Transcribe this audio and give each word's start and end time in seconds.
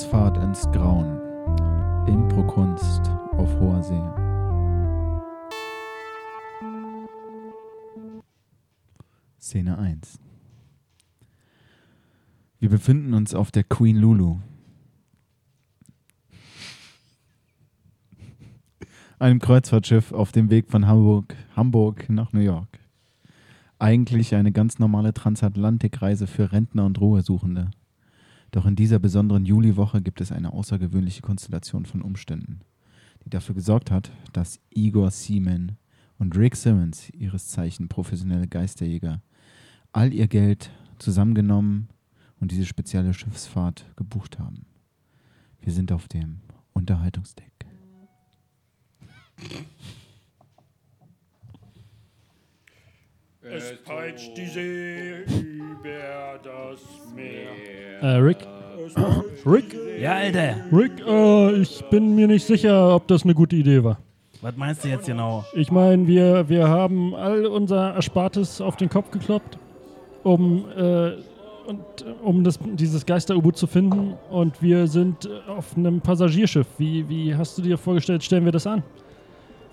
Kreuzfahrt 0.00 0.38
ins 0.38 0.62
Grauen. 0.72 1.20
Improkunst 2.06 3.02
auf 3.32 3.60
hoher 3.60 3.82
See. 3.82 4.00
Szene 9.38 9.76
1. 9.76 10.18
Wir 12.60 12.70
befinden 12.70 13.12
uns 13.12 13.34
auf 13.34 13.50
der 13.50 13.62
Queen 13.62 13.96
Lulu. 13.96 14.38
Einem 19.18 19.38
Kreuzfahrtschiff 19.38 20.12
auf 20.12 20.32
dem 20.32 20.48
Weg 20.48 20.70
von 20.70 20.86
Hamburg, 20.86 21.36
Hamburg 21.54 22.08
nach 22.08 22.32
New 22.32 22.40
York. 22.40 22.78
Eigentlich 23.78 24.34
eine 24.34 24.50
ganz 24.50 24.78
normale 24.78 25.12
Transatlantikreise 25.12 26.26
für 26.26 26.52
Rentner 26.52 26.86
und 26.86 26.98
Ruhesuchende. 26.98 27.70
Doch 28.50 28.66
in 28.66 28.76
dieser 28.76 28.98
besonderen 28.98 29.44
Juliwoche 29.44 30.02
gibt 30.02 30.20
es 30.20 30.32
eine 30.32 30.52
außergewöhnliche 30.52 31.22
Konstellation 31.22 31.86
von 31.86 32.02
Umständen, 32.02 32.60
die 33.24 33.30
dafür 33.30 33.54
gesorgt 33.54 33.90
hat, 33.90 34.10
dass 34.32 34.60
Igor 34.70 35.10
Seaman 35.10 35.76
und 36.18 36.36
Rick 36.36 36.56
Simmons, 36.56 37.10
ihres 37.10 37.48
Zeichen 37.48 37.88
professionelle 37.88 38.48
Geisterjäger, 38.48 39.22
all 39.92 40.12
ihr 40.12 40.28
Geld 40.28 40.70
zusammengenommen 40.98 41.88
und 42.40 42.50
diese 42.50 42.66
spezielle 42.66 43.14
Schiffsfahrt 43.14 43.86
gebucht 43.96 44.38
haben. 44.38 44.66
Wir 45.60 45.72
sind 45.72 45.92
auf 45.92 46.08
dem 46.08 46.40
Unterhaltungsdeck. 46.72 47.66
Es 53.52 53.74
peitscht 53.84 54.36
die 54.36 54.46
See 54.46 55.24
über 55.26 56.38
das 56.42 56.80
Meer. 57.14 58.00
Äh, 58.00 58.16
Rick? 58.18 58.38
Rick? 59.44 59.76
Ja, 60.00 60.14
Alter. 60.14 60.54
Rick, 60.72 60.92
äh, 61.06 61.60
ich 61.60 61.82
bin 61.90 62.14
mir 62.14 62.28
nicht 62.28 62.46
sicher, 62.46 62.94
ob 62.94 63.08
das 63.08 63.24
eine 63.24 63.34
gute 63.34 63.56
Idee 63.56 63.82
war. 63.82 63.98
Was 64.40 64.56
meinst 64.56 64.84
du 64.84 64.88
jetzt 64.88 65.06
genau? 65.06 65.44
Ich 65.54 65.70
meine, 65.70 66.06
wir, 66.06 66.48
wir 66.48 66.68
haben 66.68 67.14
all 67.14 67.46
unser 67.46 67.94
Erspartes 67.94 68.60
auf 68.60 68.76
den 68.76 68.88
Kopf 68.88 69.10
gekloppt, 69.10 69.58
um, 70.22 70.64
äh, 70.76 71.12
und, 71.66 72.04
um 72.22 72.44
das, 72.44 72.58
dieses 72.74 73.04
Geister-U-Boot 73.04 73.56
zu 73.56 73.66
finden. 73.66 74.14
Und 74.30 74.62
wir 74.62 74.86
sind 74.86 75.28
auf 75.48 75.76
einem 75.76 76.00
Passagierschiff. 76.00 76.66
Wie, 76.78 77.08
wie 77.08 77.34
hast 77.34 77.58
du 77.58 77.62
dir 77.62 77.76
vorgestellt, 77.76 78.22
stellen 78.22 78.44
wir 78.44 78.52
das 78.52 78.66
an? 78.66 78.82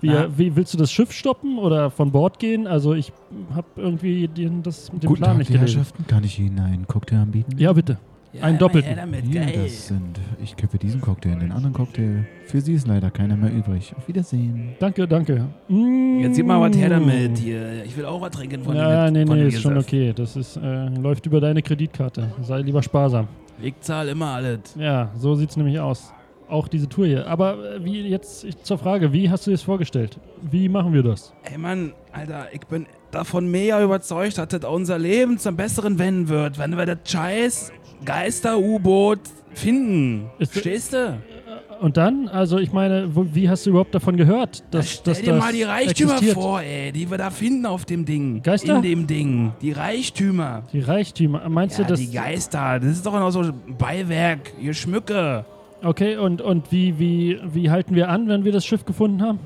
Wie, 0.00 0.10
wie 0.36 0.56
willst 0.56 0.74
du 0.74 0.78
das 0.78 0.92
Schiff 0.92 1.12
stoppen 1.12 1.58
oder 1.58 1.90
von 1.90 2.10
Bord 2.12 2.38
gehen? 2.38 2.66
Also 2.66 2.94
ich 2.94 3.12
habe 3.54 3.66
irgendwie 3.76 4.28
den, 4.28 4.62
das 4.62 4.92
mit 4.92 5.02
dem 5.02 5.08
Guten 5.08 5.20
Plan 5.22 5.30
Tag, 5.32 5.38
nicht 5.38 5.48
gelesen. 5.52 5.76
Herrschaften. 5.76 6.06
Kann 6.06 6.24
ich 6.24 6.38
Ihnen 6.38 6.58
einen 6.60 6.86
Cocktail 6.86 7.18
anbieten? 7.22 7.56
Ja, 7.58 7.72
bitte. 7.72 7.98
Ja, 8.32 8.42
Einen 8.42 8.58
doppelten. 8.58 8.94
geil. 9.32 9.52
das 9.64 9.86
sind. 9.88 10.20
Ich 10.42 10.54
kippe 10.54 10.76
diesen 10.76 11.00
Cocktail, 11.00 11.36
den 11.36 11.50
anderen 11.50 11.72
Cocktail. 11.72 12.26
Für 12.44 12.60
Sie 12.60 12.74
ist 12.74 12.86
leider 12.86 13.10
keiner 13.10 13.36
mehr 13.36 13.50
übrig. 13.50 13.94
Auf 13.96 14.06
Wiedersehen. 14.06 14.74
Danke, 14.78 15.08
danke. 15.08 15.46
Mm. 15.68 16.20
Jetzt 16.20 16.36
gib 16.36 16.46
mal 16.46 16.60
was 16.60 16.76
her 16.76 16.90
damit 16.90 17.38
hier. 17.38 17.84
Ich 17.86 17.96
will 17.96 18.04
auch 18.04 18.20
was 18.20 18.30
trinken 18.30 18.62
von 18.62 18.76
Ja, 18.76 19.06
dem 19.06 19.14
nee, 19.14 19.24
nee, 19.24 19.38
dem 19.40 19.48
ist 19.48 19.62
schon 19.62 19.78
okay. 19.78 20.12
Das 20.14 20.36
ist, 20.36 20.58
äh, 20.58 20.88
läuft 20.88 21.24
über 21.24 21.40
deine 21.40 21.62
Kreditkarte. 21.62 22.30
Sei 22.42 22.60
lieber 22.60 22.82
sparsam. 22.82 23.28
Ich 23.62 23.80
zahle 23.80 24.10
immer 24.10 24.26
alles. 24.34 24.60
Ja, 24.78 25.10
so 25.16 25.34
sieht's 25.34 25.56
nämlich 25.56 25.80
aus. 25.80 26.12
Auch 26.48 26.66
diese 26.68 26.88
Tour 26.88 27.06
hier. 27.06 27.26
Aber 27.26 27.74
äh, 27.76 27.84
wie 27.84 28.00
jetzt 28.08 28.46
zur 28.64 28.78
Frage, 28.78 29.12
wie 29.12 29.28
hast 29.30 29.46
du 29.46 29.50
dir 29.50 29.56
das 29.56 29.62
vorgestellt? 29.64 30.18
Wie 30.50 30.68
machen 30.68 30.92
wir 30.94 31.02
das? 31.02 31.32
Ey 31.42 31.58
Mann, 31.58 31.92
Alter, 32.12 32.46
ich 32.52 32.60
bin 32.66 32.86
davon 33.10 33.50
mega 33.50 33.82
überzeugt, 33.82 34.38
dass 34.38 34.48
das 34.48 34.64
unser 34.64 34.98
Leben 34.98 35.38
zum 35.38 35.56
Besseren 35.56 35.98
wenden 35.98 36.28
wird, 36.28 36.58
wenn 36.58 36.76
wir 36.76 36.86
das 36.86 36.98
scheiß 37.04 37.72
Geister-U-Boot 38.04 39.20
finden. 39.54 40.30
Ist- 40.38 40.52
Verstehst 40.52 40.92
du? 40.92 41.18
Und 41.80 41.96
dann, 41.96 42.28
also 42.28 42.58
ich 42.58 42.72
meine, 42.72 43.08
wie 43.14 43.48
hast 43.48 43.64
du 43.64 43.70
überhaupt 43.70 43.94
davon 43.94 44.16
gehört, 44.16 44.64
dass, 44.72 44.90
Stell 44.90 45.14
dass 45.14 45.22
dir 45.22 45.32
das 45.34 45.40
mal 45.44 45.52
die 45.52 45.62
Reichtümer 45.62 46.12
existiert? 46.14 46.34
vor, 46.34 46.60
ey, 46.60 46.90
die 46.90 47.08
wir 47.08 47.18
da 47.18 47.30
finden 47.30 47.66
auf 47.66 47.84
dem 47.84 48.04
Ding. 48.04 48.42
Geister? 48.42 48.76
In 48.76 48.82
dem 48.82 49.06
Ding. 49.06 49.52
Die 49.62 49.70
Reichtümer. 49.70 50.64
Die 50.72 50.80
Reichtümer. 50.80 51.48
Meinst 51.48 51.78
Ja, 51.78 51.84
du 51.84 51.90
das? 51.90 52.00
die 52.00 52.10
Geister. 52.10 52.80
Das 52.80 52.90
ist 52.90 53.06
doch 53.06 53.12
noch 53.12 53.30
so 53.30 53.44
Beiwerk, 53.78 54.52
ihr 54.60 54.74
Schmücke. 54.74 55.44
Okay, 55.82 56.16
und, 56.16 56.42
und 56.42 56.72
wie, 56.72 56.98
wie, 56.98 57.38
wie 57.52 57.70
halten 57.70 57.94
wir 57.94 58.08
an, 58.08 58.28
wenn 58.28 58.44
wir 58.44 58.52
das 58.52 58.66
Schiff 58.66 58.84
gefunden 58.84 59.22
haben? 59.22 59.38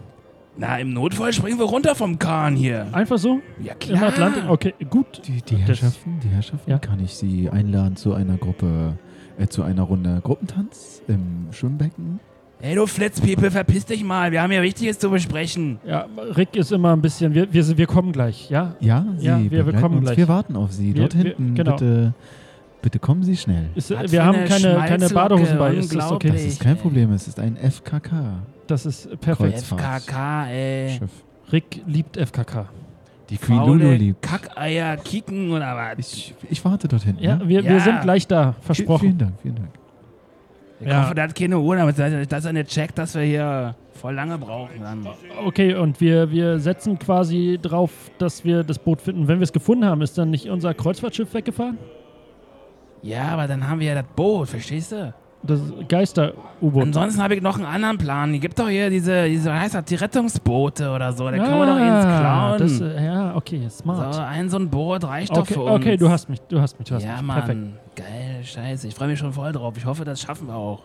Na, 0.56 0.78
im 0.78 0.93
Notfall 0.93 1.32
springen 1.32 1.59
wir 1.59 1.65
runter 1.66 1.94
vom 1.94 2.19
Kahn 2.19 2.56
hier. 2.56 2.87
Einfach 2.93 3.19
so? 3.19 3.41
Ja, 3.62 3.72
Im 3.72 3.78
klar. 3.78 4.03
Atlantik? 4.09 4.44
Okay, 4.48 4.75
gut. 4.91 5.22
Die, 5.26 5.41
die 5.42 5.56
Herrschaften, 5.56 6.21
die 6.22 6.28
Herrschaften, 6.28 6.71
Ja. 6.71 6.78
kann 6.78 7.00
ich 7.00 7.15
Sie 7.15 7.48
einladen 7.50 7.97
zu 7.97 8.12
einer 8.15 8.37
Gruppe, 8.37 8.94
äh, 9.38 9.47
zu 9.47 9.62
einer 9.62 9.82
Runde 9.82 10.21
Gruppentanz 10.22 11.03
im 11.09 11.48
Schwimmbecken? 11.53 12.21
Hey, 12.60 12.76
du 12.76 12.87
Flitzpiepe, 12.87 13.50
verpiss 13.50 13.87
dich 13.87 14.04
mal. 14.04 14.31
Wir 14.31 14.41
haben 14.42 14.50
hier 14.53 14.62
Wichtiges 14.62 14.98
zu 14.98 15.10
besprechen. 15.10 15.78
Ja, 15.87 16.06
Rick 16.37 16.54
ist 16.54 16.71
immer 16.71 16.92
ein 16.94 17.00
bisschen, 17.03 17.34
wir, 17.34 17.53
wir, 17.53 17.65
sind- 17.65 17.76
wir 17.78 17.87
kommen 17.87 18.12
gleich, 18.12 18.50
ja? 18.50 18.76
Ja, 18.78 19.04
Sie 19.16 19.26
Ja, 19.26 19.41
wir- 19.50 19.66
wir 19.66 19.72
kommen 19.81 19.97
uns. 19.97 20.04
gleich. 20.04 20.19
Wir 20.19 20.28
warten 20.28 20.54
auf 20.56 20.71
Sie. 20.72 20.94
Wir- 20.94 21.00
Dort 21.03 21.16
wir- 21.16 21.25
hinten, 21.34 21.54
genau. 21.54 21.72
bitte, 21.72 22.15
bitte 22.82 22.98
kommen 22.98 23.22
Sie 23.22 23.37
schnell. 23.37 23.70
Ist, 23.75 23.91
wir 23.91 24.25
haben 24.25 24.37
eine 24.37 24.47
keine, 24.48 24.75
keine 24.87 25.09
Badehosen 25.09 25.59
bei. 25.59 25.75
Ist 25.75 25.94
das 25.94 26.10
okay? 26.10 26.31
Das 26.31 26.43
ist 26.43 26.60
kein 26.60 26.76
Problem, 26.76 27.12
es 27.12 27.28
ist 27.28 27.38
ein 27.38 27.56
FKK. 27.56 28.43
Das 28.66 28.84
ist 28.87 29.09
perfekt. 29.20 29.53
Kreuzfahrt. 29.54 30.03
FKK, 30.03 30.47
ey. 30.50 30.91
Schiff. 30.98 31.10
Rick 31.53 31.82
liebt 31.87 32.16
FKK. 32.16 32.66
Die 33.31 33.38
Queen 33.38 33.59
Faule 33.59 33.84
Lulu 33.84 33.97
liebt. 33.97 34.22
Kackeier 34.22 34.97
kicken 34.98 35.50
oder 35.53 35.75
was? 35.76 35.98
Ich, 35.98 36.34
ich 36.50 36.65
warte 36.65 36.88
dort 36.88 37.03
hinten. 37.03 37.22
Ja, 37.22 37.37
ne? 37.37 37.48
wir, 37.48 37.65
wir 37.65 37.72
Ja. 37.72 37.81
sind 37.81 38.03
gleich 38.03 38.26
da, 38.26 38.54
versprochen. 38.60 39.00
Vielen 39.06 39.19
Dank, 39.19 39.32
vielen 39.41 39.54
Dank. 39.56 39.69
Ich 40.81 40.87
Ja. 40.88 41.04
hoffe, 41.04 41.15
der 41.15 41.25
hat 41.25 41.34
keine 41.34 41.59
Uhr, 41.59 41.76
damit 41.76 41.97
dass 42.32 42.44
er 42.44 42.53
nicht 42.53 42.69
checkt, 42.69 42.98
dass 42.98 43.15
wir 43.15 43.22
hier 43.22 43.75
voll 43.92 44.15
lange 44.15 44.37
brauchen. 44.37 44.81
Dann. 44.81 45.06
Okay, 45.47 45.75
und 45.75 46.00
wir, 46.00 46.31
wir 46.31 46.59
setzen 46.59 46.98
quasi 46.98 47.59
drauf, 47.62 47.91
dass 48.19 48.44
wir 48.44 48.65
das 48.65 48.78
Boot 48.78 49.00
finden. 49.00 49.28
Wenn 49.28 49.38
wir 49.38 49.44
es 49.44 49.53
gefunden 49.53 49.84
haben, 49.84 50.03
ist 50.03 50.19
dann 50.19 50.31
nicht 50.31 50.48
unser 50.50 50.75
Kreuzfahrtschiff 50.75 51.32
weggefahren? 51.32 51.78
Ja, 53.02 53.28
aber 53.28 53.48
dann 53.48 53.68
haben 53.68 53.80
wir 53.80 53.88
ja 53.88 53.94
das 53.94 54.04
Boot, 54.14 54.48
verstehst 54.48 54.92
du? 54.92 55.12
Das 55.44 55.60
Geister-U-Boot. 55.88 56.82
Ansonsten 56.84 57.20
habe 57.20 57.34
ich 57.34 57.42
noch 57.42 57.56
einen 57.56 57.66
anderen 57.66 57.98
Plan. 57.98 58.32
Es 58.32 58.40
gibt 58.40 58.56
doch 58.60 58.68
hier 58.68 58.90
diese, 58.90 59.28
diese 59.28 59.52
heißt 59.52 59.74
das, 59.74 59.84
die 59.86 59.96
Rettungsboote 59.96 60.88
oder 60.90 61.12
so. 61.12 61.28
Da 61.28 61.36
können 61.36 61.58
wir 61.58 61.66
doch 61.66 61.78
ins 61.78 62.20
klauen. 62.20 62.58
Das, 62.58 62.80
äh, 62.80 63.04
ja, 63.04 63.34
okay, 63.34 63.68
smart. 63.68 64.14
so, 64.14 64.20
ein 64.20 64.48
so 64.48 64.58
ein 64.58 64.68
Boot 64.70 65.02
reicht 65.02 65.32
doch 65.32 65.38
okay, 65.42 65.54
für 65.54 65.62
uns. 65.62 65.74
okay, 65.74 65.96
du 65.96 66.08
hast 66.08 66.28
mich, 66.28 66.41
du 66.42 66.60
hast 66.60 66.78
mich, 66.78 66.88
du 66.88 66.94
hast 66.94 67.02
Ja, 67.02 67.14
mich. 67.16 67.22
Mann. 67.22 67.36
Perfekt. 67.38 67.60
Geil, 67.96 68.41
scheiße. 68.44 68.86
Ich 68.86 68.94
freue 68.94 69.08
mich 69.08 69.18
schon 69.18 69.32
voll 69.32 69.50
drauf. 69.50 69.74
Ich 69.76 69.84
hoffe, 69.84 70.04
das 70.04 70.20
schaffen 70.20 70.46
wir 70.46 70.54
auch. 70.54 70.84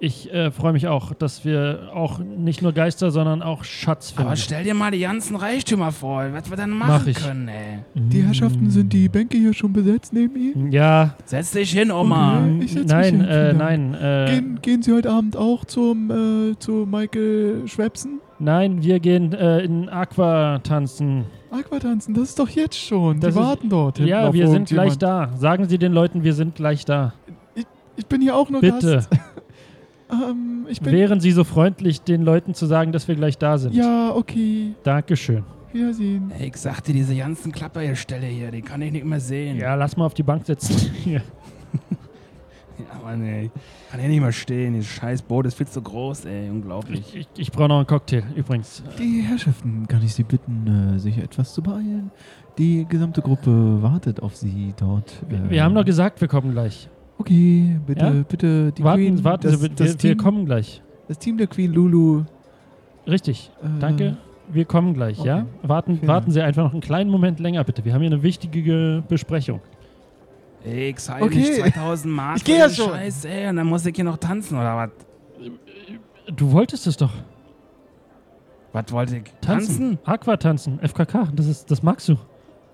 Ich 0.00 0.30
äh, 0.34 0.50
freue 0.50 0.72
mich 0.72 0.86
auch, 0.88 1.14
dass 1.14 1.44
wir 1.44 1.90
auch 1.94 2.18
nicht 2.18 2.60
nur 2.60 2.72
Geister, 2.72 3.10
sondern 3.10 3.42
auch 3.42 3.64
Schatz 3.64 4.10
finden. 4.10 4.26
Aber 4.26 4.36
stell 4.36 4.64
dir 4.64 4.74
mal 4.74 4.90
die 4.90 4.98
ganzen 5.00 5.36
Reichtümer 5.36 5.92
vor, 5.92 6.24
was 6.32 6.50
wir 6.50 6.56
dann 6.56 6.70
Mach 6.70 6.88
machen 6.88 7.08
ich. 7.08 7.16
können, 7.24 7.48
ey. 7.48 7.78
Die 7.94 8.22
Herrschaften, 8.22 8.68
sind 8.70 8.92
die 8.92 9.08
Bänke 9.08 9.38
hier 9.38 9.54
schon 9.54 9.72
besetzt 9.72 10.12
neben 10.12 10.36
Ihnen? 10.36 10.72
ja, 10.72 11.14
Setz 11.24 11.52
dich 11.52 11.70
hin, 11.72 11.90
Oma. 11.90 12.40
Okay. 12.40 12.58
Ich 12.64 12.72
setz 12.72 12.82
mich 12.82 12.92
nein, 12.92 13.20
hin, 13.20 13.24
äh, 13.24 13.52
nein, 13.54 13.94
äh, 13.94 14.26
Gehen, 14.30 14.58
gehen 14.60 14.82
Sie 14.82 14.92
heute 14.92 15.10
Abend 15.10 15.36
auch 15.36 15.64
zum, 15.64 16.10
äh, 16.10 16.58
zu 16.58 16.86
Michael 16.90 17.62
Schwepsen? 17.66 18.20
nein, 18.40 18.82
wir 18.82 19.00
gehen 19.00 19.32
äh, 19.32 19.60
in 19.60 19.88
Aqua 19.88 20.58
tanzen. 20.58 21.24
Aquatanzen, 21.50 22.12
das 22.14 22.30
ist 22.30 22.38
doch 22.40 22.48
jetzt 22.48 22.76
schon. 22.78 23.20
Das 23.20 23.32
die 23.34 23.40
ist- 23.40 23.46
warten 23.46 23.68
dort. 23.70 24.00
Ja, 24.00 24.32
wir 24.32 24.48
sind 24.48 24.68
gleich 24.68 24.98
da. 24.98 25.30
Sagen 25.38 25.66
Sie 25.68 25.78
den 25.78 25.92
Leuten, 25.92 26.24
wir 26.24 26.34
sind 26.34 26.56
gleich 26.56 26.84
da. 26.84 27.14
Ich 27.96 28.06
bin 28.06 28.20
hier 28.20 28.34
auch 28.34 28.50
nur 28.50 28.60
Bitte, 28.60 28.94
Gast. 28.96 29.10
Ähm, 30.30 30.66
ich 30.68 30.80
bin. 30.80 30.92
wären 30.92 31.20
Sie 31.20 31.30
so 31.32 31.44
freundlich, 31.44 32.02
den 32.02 32.22
Leuten 32.22 32.54
zu 32.54 32.66
sagen, 32.66 32.92
dass 32.92 33.08
wir 33.08 33.14
gleich 33.14 33.38
da 33.38 33.58
sind. 33.58 33.74
Ja, 33.74 34.14
okay. 34.14 34.74
Dankeschön. 34.82 35.44
Wiedersehen. 35.72 36.30
Ey, 36.38 36.48
ich 36.48 36.56
sagte, 36.56 36.92
diese 36.92 37.16
ganzen 37.16 37.50
Klapperstelle 37.50 38.26
hier, 38.26 38.50
die 38.52 38.62
kann 38.62 38.80
ich 38.80 38.92
nicht 38.92 39.04
mehr 39.04 39.18
sehen. 39.20 39.56
Ja, 39.58 39.74
lass 39.74 39.96
mal 39.96 40.06
auf 40.06 40.14
die 40.14 40.22
Bank 40.22 40.46
sitzen. 40.46 40.90
Ja, 42.76 42.98
Mann, 43.04 43.22
ey. 43.22 43.50
Kann 43.90 44.00
hier 44.00 44.08
nicht 44.08 44.20
mehr 44.20 44.32
stehen. 44.32 44.74
Dieses 44.74 44.90
scheiß 44.90 45.22
Boot 45.22 45.46
ist 45.46 45.54
viel 45.54 45.68
zu 45.68 45.80
groß, 45.80 46.24
ey. 46.24 46.50
Unglaublich. 46.50 47.04
Ich, 47.14 47.16
ich, 47.20 47.28
ich 47.36 47.52
brauche 47.52 47.68
noch 47.68 47.76
einen 47.76 47.86
Cocktail, 47.86 48.24
übrigens. 48.34 48.82
Die 48.98 49.20
Herrschaften, 49.22 49.86
kann 49.86 50.02
ich 50.02 50.12
Sie 50.12 50.24
bitten, 50.24 50.94
äh, 50.96 50.98
sich 50.98 51.18
etwas 51.18 51.54
zu 51.54 51.62
beeilen? 51.62 52.10
Die 52.58 52.84
gesamte 52.88 53.22
Gruppe 53.22 53.80
wartet 53.80 54.20
auf 54.20 54.34
Sie 54.36 54.74
dort. 54.76 55.12
Wir, 55.28 55.38
äh, 55.38 55.50
wir 55.50 55.62
haben 55.64 55.74
doch 55.74 55.84
gesagt, 55.84 56.20
wir 56.20 56.26
kommen 56.28 56.50
gleich. 56.50 56.88
Okay, 57.18 57.78
bitte, 57.86 58.04
Ja? 58.04 58.10
bitte. 58.28 58.72
Die 58.72 58.82
warten 58.84 59.00
Queen, 59.02 59.24
warten 59.24 59.42
das, 59.46 59.56
Sie, 59.56 59.62
wir, 59.62 59.68
das, 59.70 59.88
wir, 59.88 59.98
Team, 59.98 60.08
wir 60.10 60.16
kommen 60.16 60.46
gleich. 60.46 60.82
das 61.08 61.18
Team 61.18 61.38
der 61.38 61.46
Queen 61.46 61.72
Lulu. 61.72 62.24
Richtig, 63.06 63.50
Äh, 63.62 63.66
danke. 63.80 64.16
Wir 64.48 64.64
kommen 64.66 64.92
gleich, 64.94 65.22
ja? 65.24 65.38
okay. 65.38 65.46
Warten, 65.62 65.96
Vielen 65.96 66.08
warten. 66.08 66.30
Sie 66.30 66.42
einfach 66.42 66.64
noch 66.64 66.72
einen 66.72 66.80
kleinen 66.82 67.10
Moment 67.10 67.40
länger, 67.40 67.64
bitte. 67.64 67.84
Wir 67.84 67.94
haben 67.94 68.02
hier 68.02 68.10
eine 68.10 68.22
wichtige 68.22 69.02
Besprechung. 69.08 69.60
Ich 70.64 70.96
zahle 70.96 71.24
Okay. 71.24 71.38
nicht 71.38 71.54
2000 71.54 72.14
Mark. 72.14 72.36
Ich 72.38 72.44
geh 72.44 72.54
für 72.54 72.58
ja 72.58 72.68
schon. 72.70 72.88
Scheiß, 72.90 73.24
ey. 73.26 73.48
Und 73.48 73.56
dann 73.56 73.66
muss 73.66 73.84
ich 73.86 73.94
hier 73.94 74.04
noch 74.04 74.16
tanzen, 74.18 74.56
oder 74.58 74.76
was? 74.76 74.90
Du 76.34 76.50
wolltest 76.52 76.86
es 76.86 76.96
doch. 76.96 77.10
Was 78.72 78.90
wollte 78.90 79.18
ich? 79.18 79.24
Tanzen. 79.40 79.98
Aquatanzen, 80.04 80.78
FKK, 80.80 81.28
das, 81.34 81.46
ist, 81.46 81.70
das 81.70 81.82
magst 81.82 82.08
du. 82.08 82.16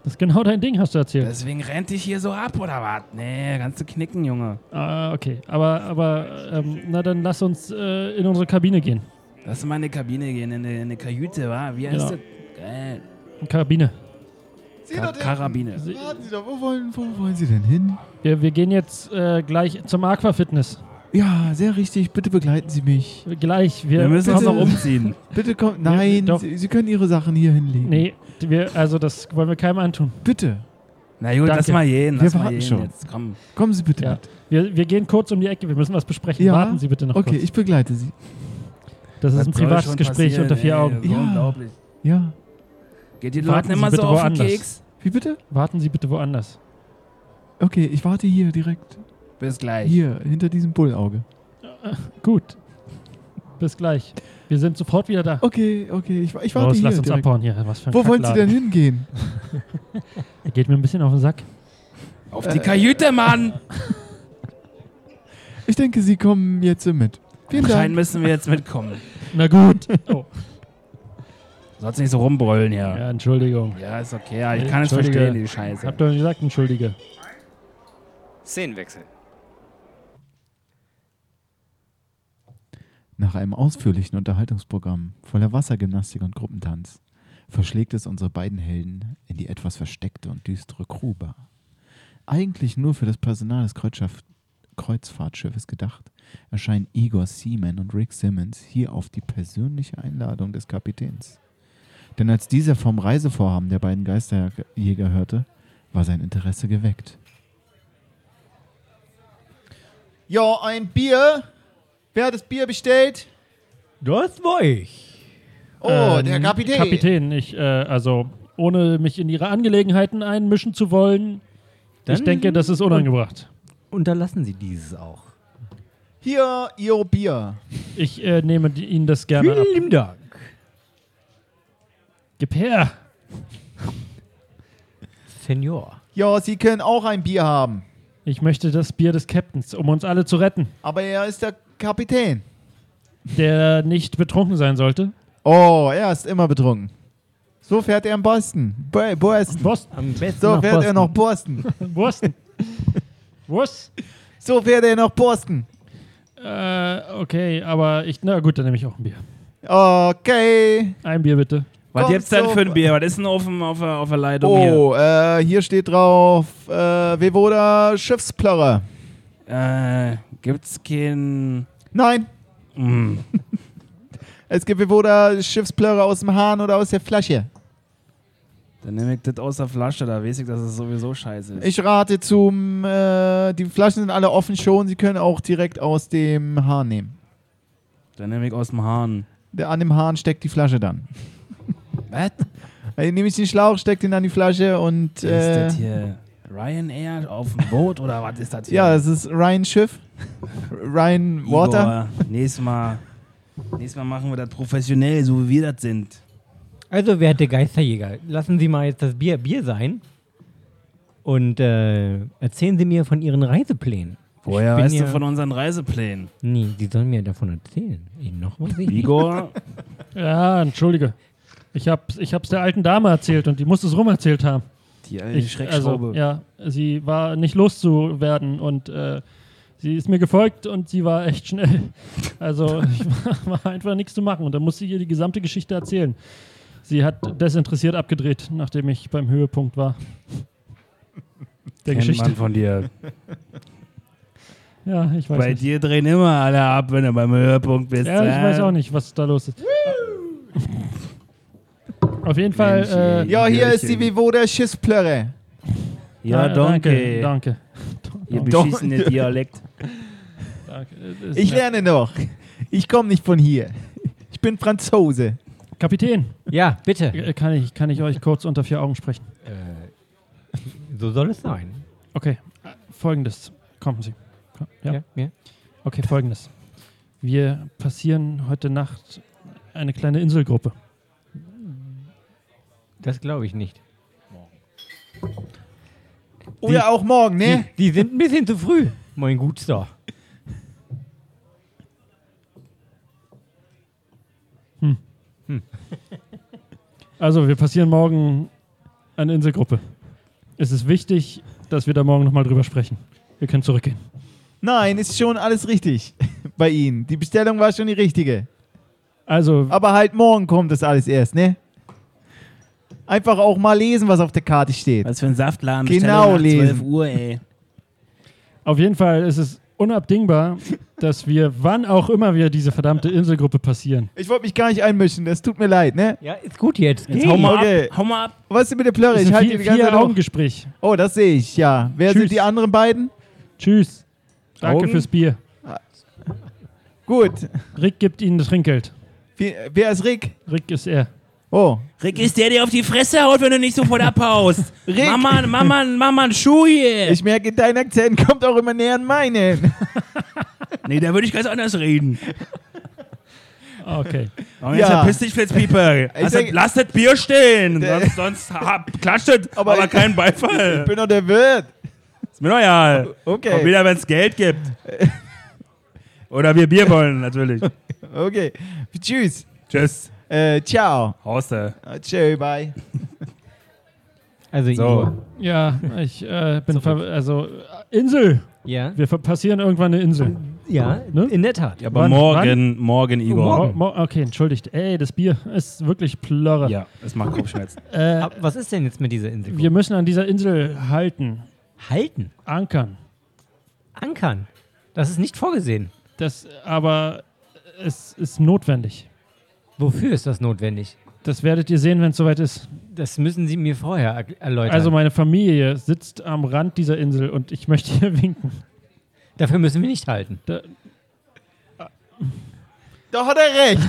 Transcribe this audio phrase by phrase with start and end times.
[0.02, 1.26] Das ist genau dein Ding, hast du erzählt.
[1.28, 3.02] Deswegen rennt dich hier so ab, oder was?
[3.12, 4.58] Nee, kannst du knicken, Junge.
[4.72, 5.40] Ah, okay.
[5.46, 9.02] Aber, aber ähm, na dann lass uns äh, in unsere Kabine gehen.
[9.44, 11.72] Lass mal in eine Kabine gehen, in eine, in eine Kajüte, wa?
[11.76, 12.16] Wie heißt Ja.
[12.16, 12.18] das?
[12.58, 13.00] Geil.
[13.48, 13.90] Kabine.
[14.84, 15.72] Sie Ka doch den- Karabine.
[15.72, 17.96] Warten Sie doch, wo wollen, wo wollen Sie denn hin?
[18.22, 20.82] Wir, wir gehen jetzt äh, gleich zum Aquafitness.
[21.12, 22.12] Ja, sehr richtig.
[22.12, 23.26] Bitte begleiten Sie mich.
[23.40, 23.88] Gleich.
[23.88, 25.14] Wir, Wir müssen uns noch umziehen.
[25.34, 25.78] Bitte kommen.
[25.82, 26.38] Nein, doch.
[26.40, 27.88] Sie, Sie können Ihre Sachen hier hinlegen.
[27.88, 30.12] Nee, wir, also das wollen wir keinem antun.
[30.22, 30.58] Bitte.
[31.18, 31.56] Na gut, Danke.
[31.56, 32.16] lass mal gehen.
[32.16, 32.82] Wir Lass mal warten gehen schon.
[32.82, 33.08] jetzt.
[33.10, 33.34] Komm.
[33.54, 34.10] Kommen Sie bitte Ja.
[34.12, 34.28] mit.
[34.48, 36.46] Wir, wir gehen kurz um die Ecke, wir müssen was besprechen.
[36.46, 36.52] Ja?
[36.54, 37.42] Warten Sie bitte noch Okay, kurz.
[37.42, 38.10] ich begleite Sie.
[39.20, 40.78] Das ist ein Was privates Gespräch passieren, unter vier ey?
[40.80, 41.10] Augen.
[41.10, 41.18] Ja.
[41.18, 41.70] Unglaublich.
[42.02, 42.32] Ja.
[43.20, 44.46] Geht die Warten Leute Sie immer bitte so auf den woanders.
[44.46, 44.82] Keks?
[45.02, 45.36] Wie bitte?
[45.50, 46.58] Warten Sie bitte woanders.
[47.60, 48.96] Okay, ich warte hier direkt.
[49.40, 49.88] Bis gleich.
[49.90, 51.22] Hier, hinter diesem Bullauge.
[52.22, 52.56] Gut.
[53.58, 54.14] Bis gleich.
[54.48, 55.38] Wir sind sofort wieder da.
[55.40, 57.26] Okay, okay, ich, ich warte Los, hier lass uns direkt.
[57.26, 57.56] abhauen hier.
[57.66, 59.06] Was für ein Wo wollen Sie denn hingehen?
[60.44, 61.42] Er geht mir ein bisschen auf den Sack.
[62.30, 63.54] Auf die Kajüte, Mann!
[65.66, 67.20] Ich denke, Sie kommen jetzt mit.
[67.48, 67.94] Vielen Anscheinend Dank.
[67.94, 68.94] müssen wir jetzt mitkommen.
[69.34, 69.86] Na gut.
[70.08, 70.24] Oh.
[71.78, 72.80] Sollst nicht so rumbrüllen hier.
[72.98, 73.76] Ja, Entschuldigung.
[73.80, 74.40] Ja, ist okay.
[74.40, 75.86] Ja, ich kann es verstehen, die Scheiße.
[75.86, 76.94] Hab doch gesagt, entschuldige.
[78.44, 79.02] Szenenwechsel.
[83.20, 87.02] Nach einem ausführlichen Unterhaltungsprogramm voller Wassergymnastik und Gruppentanz
[87.50, 91.50] verschlägt es unsere beiden Helden in die etwas versteckte und düstere Crewbar.
[92.24, 93.74] Eigentlich nur für das Personal des
[94.74, 96.10] Kreuzfahrtschiffes gedacht,
[96.50, 101.38] erscheinen Igor Seaman und Rick Simmons hier auf die persönliche Einladung des Kapitäns.
[102.18, 105.44] Denn als dieser vom Reisevorhaben der beiden Geisterjäger hörte,
[105.92, 107.18] war sein Interesse geweckt.
[110.26, 111.42] Ja, ein Bier.
[112.14, 113.26] Wer hat das Bier bestellt?
[114.00, 115.20] Das war ich.
[115.80, 116.76] Oh, Ähm, der Kapitän.
[116.76, 121.40] Kapitän, ich, äh, also ohne mich in ihre Angelegenheiten einmischen zu wollen,
[122.00, 123.48] ich Dann denke, das ist unangebracht.
[123.90, 125.22] Unterlassen Sie dieses auch.
[126.20, 127.54] Hier, Ihr Bier.
[127.96, 129.56] Ich äh, nehme die, Ihnen das gerne ab.
[129.62, 130.16] Vielen lieben Dank.
[132.38, 132.90] Gib her.
[135.46, 136.00] Senior.
[136.14, 137.82] Ja, Sie können auch ein Bier haben.
[138.24, 141.54] Ich möchte das Bier des Captains, um uns alle zu retten, Aber er ist der
[141.80, 142.42] Kapitän.
[143.24, 145.12] der nicht betrunken sein sollte.
[145.44, 146.90] Oh, er ist immer betrunken.
[147.60, 148.74] So fährt er in Boston.
[148.90, 149.62] Bo Boston.
[149.62, 149.98] Boston.
[149.98, 150.94] Am besten So fährt er Boston.
[150.94, 151.64] nach Boston.
[151.94, 152.34] Boston.
[153.46, 153.90] Was?
[154.38, 155.64] So fährt er nach Boston.
[156.42, 159.14] Äh, okay, aber ich, na gut, dann nehme ich auch ein Bier.
[159.66, 160.94] Okay.
[161.02, 161.64] Ein Bier bitte.
[161.92, 162.92] Was Kommt gibt's denn für ein Bier?
[162.92, 164.72] Was ist denn auf, dem, auf, der, auf der Leitung hier?
[164.72, 166.72] Oh, äh, hier steht drauf, äh,
[167.20, 168.82] Wevoda Schiffsplörrer.
[169.46, 171.66] Äh, gibt's kein...
[171.92, 172.26] Nein,
[172.76, 173.18] Mm.
[174.48, 177.44] es gibt Wevoda Schiffsplörrer aus dem Hahn oder aus der Flasche.
[178.82, 181.66] Dann nehme ich das aus der Flasche, da weiß ich, dass es sowieso scheiße ist.
[181.66, 186.08] Ich rate zum, äh, die Flaschen sind alle offen schon, Sie können auch direkt aus
[186.08, 187.12] dem Hahn nehmen.
[188.16, 189.26] Dann nehme ich aus dem Hahn.
[189.52, 191.02] Der, an dem Hahn steckt die Flasche dann.
[192.08, 192.30] Was?
[192.96, 196.16] Dann nehme ich den Schlauch, steckt ihn an die Flasche und, Ist äh, das hier
[196.52, 198.76] Ryanair auf dem Boot oder was ist das hier?
[198.76, 199.98] ja, es ist Ryan Schiff.
[200.82, 202.08] Ryan Water.
[202.18, 202.98] Igor, nächstes Mal,
[203.78, 206.20] nächstes Mal machen wir das professionell, so wie wir das sind.
[206.88, 210.00] Also, werte Geisterjäger, lassen Sie mal jetzt das Bier Bier sein
[211.22, 214.16] und äh, erzählen Sie mir von Ihren Reiseplänen.
[214.42, 216.28] Woher weißt ja- du von unseren Reiseplänen?
[216.42, 218.00] Nee, Sie sollen mir davon erzählen.
[218.18, 218.76] Ihnen noch was?
[218.78, 219.50] ich- Igor,
[220.14, 221.12] Ja, entschuldige.
[221.72, 224.64] Ich hab's, ich hab's der alten Dame erzählt und die muss es rumerzählt haben.
[225.10, 226.08] Die alte Ich, Schreckschraube.
[226.08, 229.20] also, ja, sie war nicht loszuwerden und äh,
[229.78, 231.82] sie ist mir gefolgt und sie war echt schnell.
[232.38, 233.04] Also ich
[233.46, 236.14] war, war einfach nichts zu machen und dann musste ich ihr die gesamte Geschichte erzählen.
[236.82, 239.94] Sie hat desinteressiert abgedreht, nachdem ich beim Höhepunkt war.
[241.86, 242.28] Der Kennt Geschichte.
[242.28, 242.90] man von dir.
[244.86, 245.62] Ja, ich weiß Bei nicht.
[245.62, 248.06] dir drehen immer alle ab, wenn du beim Höhepunkt bist.
[248.06, 249.62] Ja, ich weiß auch nicht, was da los ist.
[252.30, 253.24] Auf jeden Fall.
[253.26, 253.28] Äh.
[253.28, 254.14] Ja, hier ist die Bierchen.
[254.16, 255.26] Wevoda Schiffsplörrer.
[256.22, 257.20] Ja, äh, danke.
[257.20, 257.56] Danke.
[258.28, 259.60] Ihr beschissene Dialekt.
[260.68, 260.84] Äh,
[261.34, 262.12] Ich lerne noch.
[262.70, 263.70] Ich komme nicht von hier.
[264.30, 265.38] Ich bin Franzose.
[265.80, 267.06] Kapitän, Ja, bitte.
[267.06, 269.24] äh, kann ich, kann ich euch kurz unter vier Augen sprechen?
[269.44, 270.58] Äh,
[271.00, 271.68] so soll es sein.
[272.14, 273.50] Okay, äh, folgendes.
[273.80, 274.14] Kommen Sie.
[274.84, 274.92] Ja.
[274.92, 275.28] Ja, ja.
[275.82, 276.48] Okay, folgendes.
[277.22, 279.20] Wir passieren heute Nacht
[279.74, 280.70] eine kleine Inselgruppe.
[283.02, 283.80] Das glaube ich nicht.
[286.60, 287.66] Oder auch morgen, ne?
[287.78, 289.88] Die, die sind ein bisschen zu früh, mein Gutster.
[297.20, 298.48] Also, wir passieren morgen
[299.14, 299.78] eine Inselgruppe.
[300.56, 302.96] Es ist wichtig, dass wir da morgen nochmal drüber sprechen.
[303.38, 303.96] Wir können zurückgehen.
[304.62, 306.14] Nein, ist schon alles richtig
[306.56, 307.06] bei Ihnen.
[307.06, 308.46] Die Bestellung war schon die richtige.
[309.26, 311.56] Also, Aber halt morgen kommt das alles erst, ne?
[313.10, 315.04] Einfach auch mal lesen, was auf der Karte steht.
[315.04, 315.86] Was für ein Saftladen.
[315.86, 316.80] Genau nach 12 lesen.
[316.84, 317.40] Uhr, ey.
[318.62, 320.58] auf jeden Fall ist es unabdingbar,
[321.00, 324.10] dass wir, wann auch immer wir diese verdammte Inselgruppe passieren.
[324.14, 326.18] Ich wollte mich gar nicht einmischen, das tut mir leid, ne?
[326.20, 327.08] Ja, ist gut jetzt.
[327.08, 327.88] Jetzt hau mal Okay.
[327.90, 327.96] ab.
[327.96, 328.36] Hau mal ab.
[328.48, 329.20] Was ist denn mit der Plörre?
[329.20, 329.92] Ich halte die ganze Zeit.
[329.92, 330.68] Augengespräch.
[330.80, 331.90] Oh, das sehe ich, ja.
[331.96, 332.20] Wer Tschüss.
[332.20, 333.10] sind die anderen beiden?
[333.58, 334.04] Tschüss.
[334.60, 334.88] Danke Augen?
[334.92, 335.36] fürs Bier.
[337.06, 337.32] Gut.
[337.76, 338.92] Rick gibt Ihnen das Trinkgeld.
[339.36, 340.30] Wie, wer ist Rick?
[340.48, 341.08] Rick ist er.
[341.52, 344.72] Oh, Rick ist der, der auf die Fresse haut, wenn du nicht sofort abhaust.
[344.86, 345.16] Rick.
[345.18, 347.10] Mal, mach mal einen Schuh hier.
[347.10, 349.74] ich merke, dein Akzent kommt auch immer näher an meinen.
[350.88, 352.18] nee, da würde ich ganz anders reden.
[353.84, 354.28] Okay.
[354.60, 354.98] Und jetzt Ja.
[354.98, 356.04] verpiss dich, Flitzpieper.
[356.04, 357.82] Ich Lass, denk- das- lass das Bier stehen.
[357.82, 360.84] Sonst, sonst hab, klatscht es, Aber aber, ich- kein Ich Beifall.
[360.86, 361.64] bin doch der Wirt.
[362.30, 363.14] Ist mir egal.
[363.24, 363.54] Okay.
[363.54, 364.60] Und wieder, wenn es Geld gibt.
[366.28, 367.60] Oder wir Bier wollen, natürlich.
[368.14, 368.52] Okay.
[369.00, 369.46] Tschüss.
[369.68, 370.10] Tschüss.
[370.30, 371.14] Äh, ciao.
[371.24, 371.74] Hauste.
[371.84, 372.72] Äh, Tschö, bye.
[374.52, 374.82] Also, So.
[374.82, 375.12] Igor.
[375.38, 377.46] Ja, ich äh, bin ver also
[377.90, 378.40] Insel.
[378.64, 378.92] Ja?
[378.96, 380.36] Wir passieren irgendwann eine Insel.
[380.66, 381.24] Ja, Ne?
[381.26, 381.80] in der Tat.
[381.80, 383.68] Ja, aber Wann- morgen, morgen, Igor.
[383.68, 384.72] Mo mo okay, entschuldigt.
[384.74, 386.68] Ey, das Bier ist wirklich plörre.
[386.68, 387.80] Ja, es macht Kopfschmerzen.
[387.92, 389.56] Äh, was ist denn jetzt mit dieser Insel?
[389.56, 391.42] wir müssen an dieser Insel halten,
[391.88, 392.30] halten.
[392.44, 392.96] ankern.
[393.94, 394.46] Ankern.
[394.94, 395.90] Das ist nicht vorgesehen.
[396.16, 397.22] Das, aber
[397.84, 399.08] es ist notwendig.
[399.80, 400.96] Wofür ist das notwendig?
[401.22, 402.68] Das werdet ihr sehen, wenn es soweit ist.
[402.94, 404.74] Das müssen Sie mir vorher er- erläutern.
[404.74, 408.50] Also meine Familie sitzt am Rand dieser Insel und ich möchte hier winken.
[409.36, 410.38] Dafür müssen wir nicht halten.
[410.46, 410.60] Da,
[413.10, 413.82] Doch hat er recht.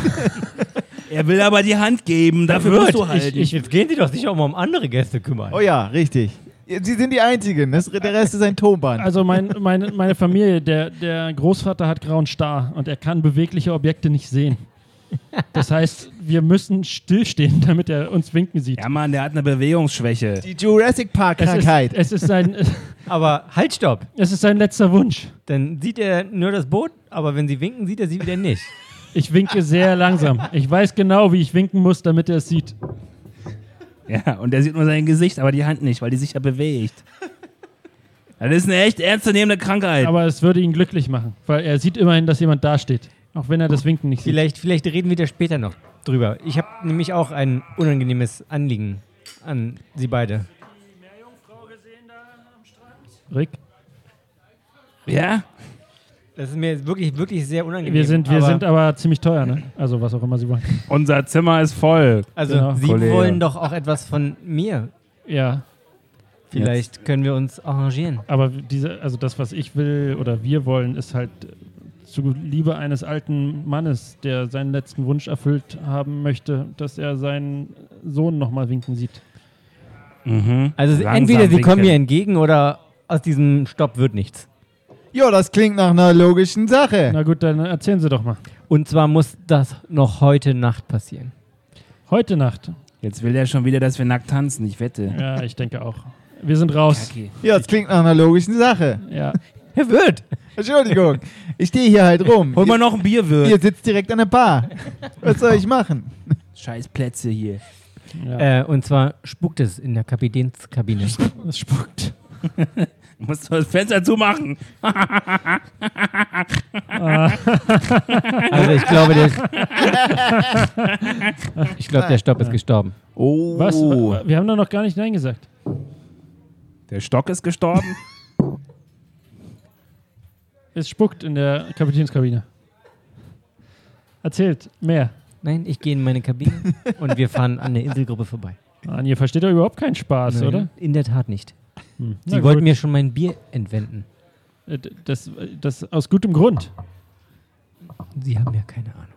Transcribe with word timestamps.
Er 1.13 1.27
will 1.27 1.41
aber 1.41 1.62
die 1.62 1.75
Hand 1.75 2.05
geben, 2.05 2.48
dafür 2.48 2.71
musst 2.79 2.93
du 2.93 3.05
halten. 3.05 3.27
Ich, 3.27 3.36
ich, 3.36 3.51
jetzt 3.51 3.69
gehen 3.69 3.89
Sie 3.89 3.98
doch 3.98 4.07
sicher 4.07 4.31
auch 4.31 4.36
mal 4.38 4.45
um 4.45 4.55
andere 4.55 4.88
Gäste 4.88 5.19
kümmern. 5.19 5.51
Oh 5.53 5.60
ja, 5.60 5.88
richtig. 5.88 6.31
Sie 6.65 6.93
sind 6.93 7.12
die 7.12 7.19
Einzigen. 7.19 7.69
Das, 7.74 7.88
der 7.91 8.13
Rest 8.13 8.33
ist 8.33 8.41
ein 8.41 8.55
Tonband. 8.55 9.01
also 9.01 9.21
mein, 9.25 9.50
meine, 9.60 9.91
meine 9.91 10.15
Familie, 10.15 10.62
der, 10.62 10.89
der 10.89 11.33
Großvater 11.33 11.86
hat 11.86 12.00
grauen 12.00 12.25
Star 12.25 12.71
und 12.77 12.88
er 12.88 12.95
kann 12.95 13.21
bewegliche 13.21 13.74
Objekte 13.74 14.10
nicht 14.10 14.29
sehen. 14.29 14.55
Das 15.53 15.72
heißt, 15.72 16.12
wir 16.22 16.41
müssen 16.41 16.84
stillstehen, 16.84 17.62
damit 17.65 17.89
er 17.89 18.12
uns 18.12 18.34
winken 18.34 18.62
sieht. 18.62 18.80
ja, 18.80 18.89
Mann, 18.89 19.12
der 19.12 19.24
hat 19.24 19.32
eine 19.32 19.44
Bewegungsschwäche. 19.44 20.41
Die 20.44 20.56
Jurassic 20.58 21.12
Park 21.13 21.41
Es 21.41 21.53
ist, 21.53 21.68
es, 21.94 22.12
ist 22.12 22.27
sein, 22.27 22.56
Aber 23.08 23.46
halt, 23.56 23.74
stopp. 23.74 24.06
es 24.18 24.32
ist 24.32 24.41
sein 24.41 24.58
letzter 24.58 24.91
Wunsch. 24.91 25.27
Dann 25.46 25.82
sieht 25.82 26.00
er 26.00 26.24
nur 26.24 26.51
das 26.51 26.65
Boot, 26.65 26.91
aber 27.10 27.36
wenn 27.36 27.48
Sie 27.48 27.60
winken, 27.60 27.88
sieht 27.88 28.00
er 28.00 28.08
Sie 28.08 28.22
wieder 28.22 28.38
nicht. 28.38 28.62
Ich 29.13 29.34
winke 29.34 29.62
sehr 29.62 29.98
langsam. 29.98 30.41
Ich 30.53 30.70
weiß 30.70 30.96
genau, 30.96 31.34
wie 31.34 31.41
ich 31.41 31.53
winken 31.53 31.82
muss, 31.82 32.01
damit 32.01 32.30
er 32.30 32.38
es 32.38 32.48
sieht. 32.48 32.74
Ja, 34.08 34.36
und 34.36 34.51
der 34.51 34.63
sieht 34.63 34.74
nur 34.74 34.86
sein 34.86 35.06
Gesicht, 35.06 35.38
aber 35.38 35.51
die 35.51 35.65
Hand 35.65 35.82
nicht, 35.82 36.01
weil 36.01 36.10
die 36.10 36.15
sich 36.15 36.32
ja 36.32 36.39
bewegt. 36.39 37.03
Das 38.39 38.56
ist 38.56 38.68
eine 38.68 38.82
echt 38.82 39.01
ernstzunehmende 39.01 39.58
Krankheit. 39.58 40.08
Aber 40.08 40.25
es 40.25 40.41
würde 40.41 40.62
ihn 40.62 40.72
glücklich 40.72 41.10
machen, 41.10 41.36
weil 41.46 41.65
er 41.65 41.77
sieht 41.77 41.98
immerhin, 41.98 42.25
dass 42.25 42.39
jemand 42.39 42.63
dasteht. 42.63 43.10
Auch 43.33 43.47
wenn 43.50 43.61
er 43.61 43.67
das 43.69 43.85
Winken 43.85 44.09
nicht 44.09 44.23
sieht. 44.23 44.33
Vielleicht, 44.33 44.57
vielleicht 44.57 44.85
reden 44.88 45.09
wir 45.09 45.15
da 45.15 45.25
später 45.25 45.57
noch 45.57 45.73
drüber. 46.03 46.38
Ich 46.45 46.57
habe 46.57 46.67
nämlich 46.83 47.13
auch 47.13 47.31
ein 47.31 47.63
unangenehmes 47.77 48.43
Anliegen 48.50 49.01
an 49.45 49.75
Sie 49.95 50.07
beide. 50.07 50.45
Rick, 53.33 53.50
ja? 55.05 55.43
Das 56.35 56.50
ist 56.50 56.55
mir 56.57 56.85
wirklich, 56.85 57.15
wirklich 57.17 57.45
sehr 57.47 57.65
unangenehm. 57.65 57.93
wir 57.93 58.05
sind, 58.05 58.29
wir 58.29 58.38
aber, 58.38 58.45
sind 58.45 58.63
aber 58.63 58.95
ziemlich 58.95 59.19
teuer, 59.19 59.45
ne? 59.45 59.63
Also 59.77 60.01
was 60.01 60.13
auch 60.13 60.23
immer 60.23 60.38
sie 60.38 60.47
wollen. 60.50 60.63
Unser 60.89 61.25
Zimmer 61.25 61.61
ist 61.61 61.73
voll. 61.73 62.23
Also, 62.35 62.53
Genau. 62.55 62.73
Sie 62.75 62.88
Kollege. 62.88 63.13
wollen 63.13 63.39
doch 63.39 63.55
auch 63.55 63.71
etwas 63.71 64.05
von 64.05 64.35
mir. 64.43 64.89
Ja, 65.27 65.61
Vielleicht 66.50 67.05
können 67.05 67.23
wir 67.23 67.33
uns 67.35 67.63
arrangieren. 67.63 68.19
aber 68.27 68.50
diese, 68.50 69.01
also 69.01 69.15
das, 69.15 69.39
was 69.39 69.53
ich 69.53 69.75
will 69.77 70.17
oder 70.19 70.43
wir 70.43 70.65
wollen, 70.65 70.95
ist 70.95 71.13
halt 71.15 71.29
zu 72.12 72.34
Liebe 72.44 72.75
eines 72.75 73.03
alten 73.03 73.68
Mannes, 73.68 74.18
der 74.24 74.48
seinen 74.48 74.72
letzten 74.72 75.06
Wunsch 75.06 75.27
erfüllt 75.27 75.77
haben 75.86 76.22
möchte, 76.22 76.68
dass 76.77 76.98
er 76.98 77.18
seinen 77.18 77.74
Sohn 78.06 78.38
nochmal 78.38 78.70
winken 78.70 78.96
sieht. 78.96 79.22
Mhm. 80.25 80.74
Also 80.77 80.94
Langsam 80.94 81.15
entweder 81.15 81.48
Sie 81.50 81.62
kommen 81.62 81.77
winken. 81.77 81.82
mir 81.82 81.94
entgegen 81.94 82.38
oder 82.38 82.80
aus 83.08 83.22
diesem 83.22 83.65
Stopp 83.65 83.98
wird 83.98 84.13
nichts. 84.13 84.48
Jo, 85.13 85.30
das 85.30 85.51
klingt 85.51 85.75
nach 85.75 85.89
einer 85.89 86.13
logischen 86.13 86.68
Sache. 86.68 87.10
Na 87.13 87.24
gut, 87.24 87.44
dann 87.44 87.60
erzählen 87.60 88.00
Sie 88.00 88.08
doch 88.08 88.24
mal. 88.24 88.38
Und 88.70 88.88
zwar 88.88 89.08
muss 89.08 89.38
das 89.48 89.75
noch 89.89 90.22
heute 90.22 90.53
Nacht 90.53 90.88
passieren. 90.88 91.34
Heute 92.10 92.38
Nacht. 92.38 92.72
Jetzt 93.01 93.24
will 93.24 93.36
er 93.36 93.46
schon 93.46 93.65
wieder, 93.65 93.80
dass 93.80 93.98
wir 93.98 94.06
nackt 94.06 94.30
tanzen, 94.30 94.65
ich 94.65 94.80
wette. 94.80 95.13
Ja, 95.20 95.41
ich 95.44 95.56
denke 95.56 95.82
auch. 95.82 95.96
Wir 96.41 96.56
sind 96.56 96.74
raus. 96.74 97.10
Kacke. 97.10 97.30
Ja, 97.44 97.58
das 97.58 97.68
klingt 97.68 97.89
nach 97.89 98.00
einer 98.00 98.15
logischen 98.15 98.58
Sache. 98.58 99.00
Ja. 99.12 99.34
Herr 99.73 99.89
Wirt! 99.89 100.23
Entschuldigung. 100.55 101.19
Ich 101.57 101.69
stehe 101.69 101.89
hier 101.89 102.03
halt 102.03 102.27
rum. 102.27 102.55
Hol 102.55 102.65
mal 102.65 102.77
noch 102.77 102.93
ein 102.93 103.01
Bier, 103.01 103.21
Ihr 103.21 103.29
Wirt. 103.29 103.61
sitzt 103.61 103.85
direkt 103.85 104.11
an 104.11 104.17
der 104.19 104.25
Bar. 104.25 104.69
Was 105.21 105.39
soll 105.39 105.53
ich 105.55 105.65
machen? 105.65 106.03
Scheiß 106.55 106.87
Plätze 106.89 107.29
hier. 107.29 107.59
ja. 108.25 108.61
Äh, 108.61 108.65
und 108.65 108.85
zwar 108.85 109.15
spuckt 109.23 109.59
es 109.59 109.79
in 109.79 109.93
der 109.93 110.03
Kapitänskabine. 110.03 111.07
Es 111.47 111.57
spuckt. 111.57 112.13
Du 112.57 112.65
musst 113.27 113.51
das 113.51 113.67
Fenster 113.67 114.03
zumachen. 114.03 114.57
Also 118.51 118.71
ich 118.71 118.85
glaube, 118.85 119.13
der, 119.13 119.27
ich 121.77 121.87
glaube, 121.87 122.07
der 122.07 122.17
Stopp 122.17 122.41
ist 122.41 122.51
gestorben. 122.51 122.93
Oh. 123.15 123.57
Was? 123.57 123.75
Wir 123.75 124.37
haben 124.37 124.47
da 124.47 124.55
noch 124.55 124.69
gar 124.69 124.83
nicht 124.83 124.97
Nein 124.97 125.13
gesagt. 125.13 125.47
Der 126.89 126.99
Stock 126.99 127.29
ist 127.29 127.43
gestorben. 127.43 127.95
Es 130.73 130.87
spuckt 130.89 131.23
in 131.23 131.35
der 131.35 131.67
Kapitänskabine. 131.75 132.43
Erzählt 134.23 134.69
mehr. 134.79 135.09
Nein, 135.41 135.65
ich 135.65 135.79
gehe 135.79 135.93
in 135.93 136.03
meine 136.03 136.21
Kabine 136.21 136.53
und 136.99 137.17
wir 137.17 137.27
fahren 137.27 137.59
an 137.59 137.73
der 137.73 137.83
Inselgruppe 137.83 138.25
vorbei. 138.25 138.55
Mann, 138.85 139.05
ihr 139.05 139.17
versteht 139.17 139.43
doch 139.43 139.49
überhaupt 139.49 139.77
keinen 139.77 139.95
Spaß, 139.95 140.35
Nein, 140.35 140.47
oder? 140.47 140.67
In 140.77 140.93
der 140.93 141.03
Tat 141.03 141.29
nicht. 141.29 141.53
Hm. 141.97 142.17
Sie 142.25 142.35
Na 142.37 142.43
wollten 142.43 142.59
gut. 142.59 142.63
mir 142.63 142.75
schon 142.75 142.91
mein 142.91 143.11
Bier 143.13 143.35
entwenden. 143.51 144.05
Äh, 144.67 144.77
Das, 145.05 145.29
das 145.59 145.91
aus 145.91 146.09
gutem 146.09 146.33
Grund. 146.33 146.71
Sie 148.19 148.37
haben 148.39 148.53
ja 148.53 148.61
keine 148.61 148.93
Ahnung. 148.93 149.07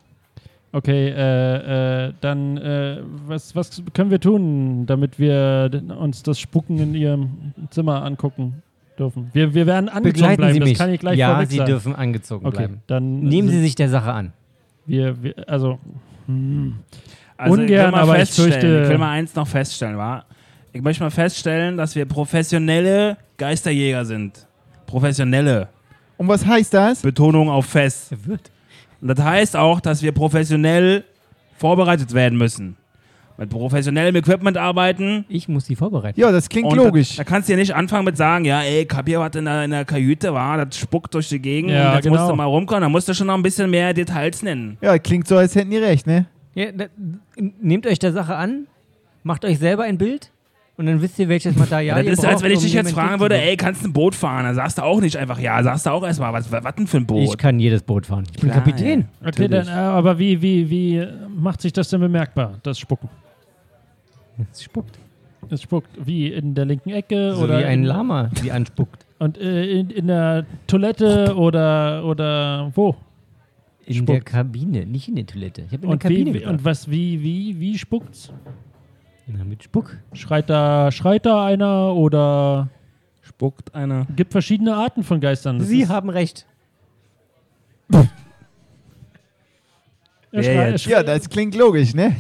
Okay, 0.72 1.08
äh, 1.08 2.08
äh, 2.08 2.14
dann 2.20 2.56
äh, 2.56 3.00
was, 3.26 3.54
was 3.54 3.82
können 3.92 4.10
wir 4.10 4.20
tun, 4.20 4.86
damit 4.86 5.18
wir 5.20 5.70
uns 5.98 6.22
das 6.24 6.40
Spucken 6.40 6.78
in 6.78 6.94
Ihrem 6.94 7.52
Zimmer 7.70 8.02
angucken 8.02 8.62
dürfen? 8.98 9.30
Wir, 9.32 9.54
wir 9.54 9.66
werden 9.66 9.88
angezogen 9.88 10.12
Begleiten 10.12 10.36
bleiben, 10.36 10.54
Sie 10.54 10.60
das 10.60 10.68
mich. 10.68 10.78
kann 10.78 10.92
ich 10.92 11.00
gleich 11.00 11.18
ja, 11.18 11.44
Sie 11.46 11.56
sagen. 11.56 11.70
dürfen 11.70 11.94
angezogen 11.94 12.46
Okay, 12.46 12.56
bleiben. 12.56 12.80
dann 12.86 13.20
Nehmen 13.20 13.48
Sie 13.48 13.60
sich 13.60 13.74
der 13.74 13.88
Sache 13.88 14.12
an. 14.12 14.32
wir, 14.86 15.22
wir 15.22 15.34
also 15.48 15.78
hm. 16.26 16.76
Also 17.36 17.54
Ungern, 17.60 17.90
ich 17.94 17.96
aber 18.00 18.12
ich 18.12 18.18
feststellen, 18.20 18.52
fürchte- 18.52 18.82
ich 18.84 18.88
will 18.90 18.98
mal 18.98 19.10
eins 19.10 19.34
noch 19.34 19.48
feststellen, 19.48 19.96
wa? 19.98 20.24
Ich 20.72 20.80
möchte 20.82 21.02
mal 21.02 21.10
feststellen, 21.10 21.76
dass 21.76 21.94
wir 21.96 22.04
professionelle 22.06 23.16
Geisterjäger 23.36 24.04
sind. 24.04 24.46
Professionelle. 24.86 25.68
Und 26.16 26.28
was 26.28 26.46
heißt 26.46 26.72
das? 26.72 27.02
Betonung 27.02 27.50
auf 27.50 27.66
fest. 27.66 28.12
Und 29.00 29.08
das 29.08 29.18
heißt 29.24 29.56
auch, 29.56 29.80
dass 29.80 30.02
wir 30.02 30.12
professionell 30.12 31.04
vorbereitet 31.58 32.14
werden 32.14 32.38
müssen. 32.38 32.76
Mit 33.36 33.50
professionellem 33.50 34.14
Equipment 34.16 34.56
arbeiten. 34.56 35.24
Ich 35.28 35.48
muss 35.48 35.64
die 35.64 35.74
vorbereiten. 35.76 36.18
Ja, 36.20 36.30
das 36.30 36.48
klingt 36.48 36.68
Und 36.70 36.76
logisch. 36.76 37.16
Da, 37.16 37.24
da 37.24 37.28
kannst 37.28 37.48
du 37.48 37.52
ja 37.54 37.58
nicht 37.58 37.74
anfangen 37.74 38.04
mit 38.04 38.16
sagen, 38.16 38.44
ja, 38.44 38.60
ey, 38.62 38.86
ich 38.88 38.96
hab 38.96 39.06
hier 39.08 39.18
was 39.20 39.34
in 39.34 39.44
der, 39.46 39.64
in 39.64 39.70
der 39.72 39.84
Kajüte, 39.84 40.32
war, 40.32 40.64
das 40.64 40.78
spuckt 40.78 41.12
durch 41.14 41.28
die 41.28 41.40
Gegend 41.40 41.72
Ja, 41.72 41.94
jetzt 41.94 42.04
genau. 42.04 42.16
musst 42.16 42.30
du 42.30 42.36
mal 42.36 42.44
rumkommen. 42.44 42.82
Da 42.82 42.88
musst 42.88 43.08
du 43.08 43.14
schon 43.14 43.26
noch 43.26 43.34
ein 43.34 43.42
bisschen 43.42 43.70
mehr 43.70 43.92
Details 43.92 44.42
nennen. 44.42 44.78
ja, 44.80 44.98
klingt 44.98 45.26
so, 45.26 45.36
als 45.36 45.54
hätten 45.54 45.70
die 45.70 45.78
recht, 45.78 46.06
ne? 46.06 46.26
Ja, 46.54 46.70
da, 46.70 46.84
nehmt 47.60 47.86
euch 47.86 47.98
der 47.98 48.12
Sache 48.12 48.36
an, 48.36 48.68
macht 49.24 49.44
euch 49.44 49.58
selber 49.58 49.82
ein 49.82 49.98
Bild 49.98 50.30
und 50.76 50.86
dann 50.86 51.02
wisst 51.02 51.18
ihr, 51.18 51.28
welches 51.28 51.56
Material 51.56 51.96
das 51.98 52.06
ihr 52.06 52.12
ist, 52.12 52.20
braucht, 52.20 52.32
als 52.34 52.42
wenn 52.44 52.50
ich 52.52 52.58
um 52.58 52.62
dich 52.64 52.72
jetzt 52.74 52.92
fragen 52.92 53.20
würde, 53.20 53.40
ey, 53.40 53.56
kannst 53.56 53.82
du 53.82 53.88
ein 53.88 53.92
Boot 53.92 54.14
fahren? 54.14 54.44
Dann 54.44 54.54
sagst 54.54 54.78
du 54.78 54.82
auch 54.82 55.00
nicht 55.00 55.16
einfach, 55.16 55.40
ja, 55.40 55.60
sagst 55.64 55.86
du 55.86 55.90
auch 55.90 56.04
erstmal, 56.04 56.32
was, 56.32 56.50
was 56.52 56.74
denn 56.76 56.86
für 56.86 56.98
ein 56.98 57.06
Boot? 57.06 57.24
Ich 57.30 57.36
kann 57.38 57.58
jedes 57.58 57.82
Boot 57.82 58.06
fahren. 58.06 58.24
Ich 58.32 58.40
bin 58.40 58.50
Klar, 58.50 58.62
Kapitän. 58.62 59.06
ja. 59.20 59.28
Okay, 59.28 59.48
dann, 59.48 59.66
äh, 59.66 59.70
aber 59.70 60.16
wie, 60.20 60.40
wie, 60.40 60.70
wie 60.70 61.04
macht 61.36 61.60
sich 61.62 61.72
das 61.72 61.88
denn 61.90 62.00
bemerkbar, 62.00 62.54
das 62.62 62.78
Spucken? 62.78 63.08
Es 64.52 64.62
spuckt. 64.62 64.98
Es 65.50 65.62
spuckt 65.62 65.90
wie 66.04 66.32
in 66.32 66.54
der 66.54 66.64
linken 66.64 66.90
Ecke 66.90 67.34
So 67.34 67.44
oder 67.44 67.58
wie 67.60 67.64
ein 67.64 67.80
in, 67.80 67.84
Lama, 67.84 68.30
die 68.42 68.50
anspuckt. 68.50 69.04
Und 69.18 69.38
äh, 69.38 69.80
in, 69.80 69.90
in 69.90 70.06
der 70.06 70.46
Toilette 70.66 71.36
oder, 71.36 72.04
oder 72.04 72.72
wo? 72.74 72.96
In 73.86 73.94
Spuckt. 73.94 74.08
der 74.08 74.20
Kabine, 74.22 74.86
nicht 74.86 75.08
in 75.08 75.16
der 75.16 75.26
Toilette. 75.26 75.62
Ich 75.62 75.72
habe 75.72 75.84
in 75.84 75.92
Und, 75.92 76.02
der 76.02 76.10
Kabine 76.10 76.34
wie, 76.34 76.46
und 76.46 76.64
was, 76.64 76.90
wie, 76.90 77.22
wie, 77.22 77.60
wie 77.60 77.78
spuckt's? 77.78 78.32
Na, 79.26 79.44
mit 79.44 79.62
Spuck. 79.62 79.98
Schreit 80.12 80.50
da, 80.50 80.90
schreit 80.90 81.26
da 81.26 81.44
einer 81.46 81.94
oder 81.94 82.68
Spuckt 83.22 83.74
einer. 83.74 84.06
gibt 84.16 84.32
verschiedene 84.32 84.74
Arten 84.74 85.02
von 85.02 85.20
Geistern? 85.20 85.58
Das 85.58 85.68
Sie 85.68 85.88
haben 85.88 86.10
recht. 86.10 86.46
er 90.32 90.44
er 90.44 90.76
Ja, 90.76 91.02
das 91.02 91.28
klingt 91.28 91.54
logisch, 91.54 91.94
ne? 91.94 92.16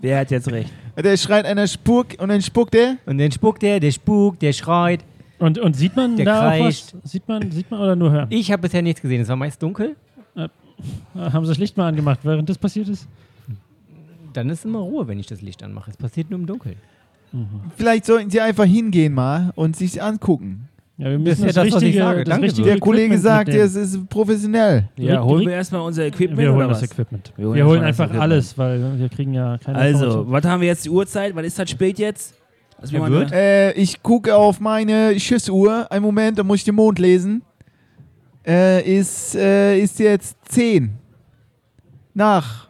Wer 0.00 0.18
hat 0.20 0.30
jetzt 0.30 0.50
recht? 0.50 0.72
Der 0.96 1.16
schreit 1.16 1.44
einer 1.46 1.66
Spuk 1.66 2.08
und 2.18 2.28
dann 2.28 2.40
spuckt 2.42 2.74
er. 2.74 2.96
Und 3.06 3.18
dann 3.18 3.32
spuckt 3.32 3.62
der, 3.62 3.80
der 3.80 3.90
spukt, 3.90 4.42
der 4.42 4.52
schreit. 4.52 5.04
Und, 5.38 5.58
und 5.58 5.74
sieht 5.76 5.94
man 5.96 6.16
Der 6.16 6.24
da 6.24 6.38
auch 6.38 6.50
kreischt. 6.50 6.94
was? 7.02 7.10
Sieht 7.12 7.28
man, 7.28 7.50
sieht 7.50 7.70
man 7.70 7.80
oder 7.80 7.94
nur 7.96 8.10
hören? 8.10 8.26
Ich 8.30 8.50
habe 8.52 8.62
bisher 8.62 8.82
nichts 8.82 9.00
gesehen. 9.00 9.20
Es 9.20 9.28
war 9.28 9.36
meist 9.36 9.62
dunkel. 9.62 9.96
Äh, 10.36 10.48
Haben 11.14 11.44
sie 11.44 11.50
das 11.50 11.58
Licht 11.58 11.76
mal 11.76 11.88
angemacht, 11.88 12.20
während 12.22 12.48
das 12.48 12.58
passiert 12.58 12.88
ist? 12.88 13.08
Dann 14.32 14.50
ist 14.50 14.64
immer 14.64 14.80
Ruhe, 14.80 15.06
wenn 15.08 15.18
ich 15.18 15.26
das 15.26 15.40
Licht 15.42 15.62
anmache. 15.62 15.90
Es 15.90 15.96
passiert 15.96 16.30
nur 16.30 16.38
im 16.38 16.46
Dunkeln. 16.46 16.76
Vielleicht 17.76 18.06
sollten 18.06 18.30
sie 18.30 18.40
einfach 18.40 18.64
hingehen 18.64 19.12
mal 19.14 19.52
und 19.54 19.76
sich 19.76 20.02
angucken. 20.02 20.68
Ja, 20.98 21.04
wir 21.04 21.12
Das 21.12 21.20
müssen 21.38 21.48
ist 21.48 21.56
ja 21.56 21.64
das, 21.64 21.72
was 21.74 21.82
ich 21.82 21.96
sage. 21.96 22.24
Danke, 22.24 22.46
richtige 22.46 22.66
Der 22.70 22.80
Kollege 22.80 23.18
sagt, 23.18 23.50
es 23.50 23.76
ist 23.76 24.08
professionell. 24.08 24.88
Ja, 24.96 25.22
holen 25.22 25.46
wir 25.46 25.52
erstmal 25.54 25.80
unser 25.82 26.04
Equipment 26.06 26.40
Wir 26.40 26.48
holen 26.48 26.56
oder 26.58 26.68
das 26.68 26.82
was? 26.82 26.90
Equipment. 26.90 27.32
Wir 27.36 27.46
holen 27.46 27.56
Wir 27.56 27.66
holen 27.66 27.80
das 27.80 27.88
einfach 27.88 28.04
Equipment. 28.06 28.22
alles, 28.22 28.58
weil 28.58 28.98
wir 28.98 29.08
kriegen 29.08 29.32
ja 29.32 29.58
keine 29.58 29.78
Also, 29.78 30.24
was 30.28 30.44
haben 30.44 30.60
wir 30.60 30.66
jetzt 30.68 30.84
die 30.84 30.90
Uhrzeit? 30.90 31.36
Was 31.36 31.46
ist 31.46 31.58
das 31.58 31.70
spät 31.70 31.98
jetzt? 32.00 32.34
Er 32.92 32.98
mal 33.00 33.10
wird? 33.10 33.30
Äh, 33.32 33.72
ich 33.72 34.02
gucke 34.02 34.34
auf 34.34 34.58
meine 34.60 35.18
Schissuhr. 35.20 35.90
Einen 35.90 36.02
Moment, 36.04 36.38
da 36.38 36.42
muss 36.42 36.58
ich 36.58 36.64
den 36.64 36.74
Mond 36.74 36.98
lesen. 36.98 37.42
Äh, 38.46 38.82
ist, 38.98 39.36
äh, 39.36 39.78
ist 39.78 39.98
jetzt 40.00 40.36
10. 40.48 40.90
Nach. 42.14 42.67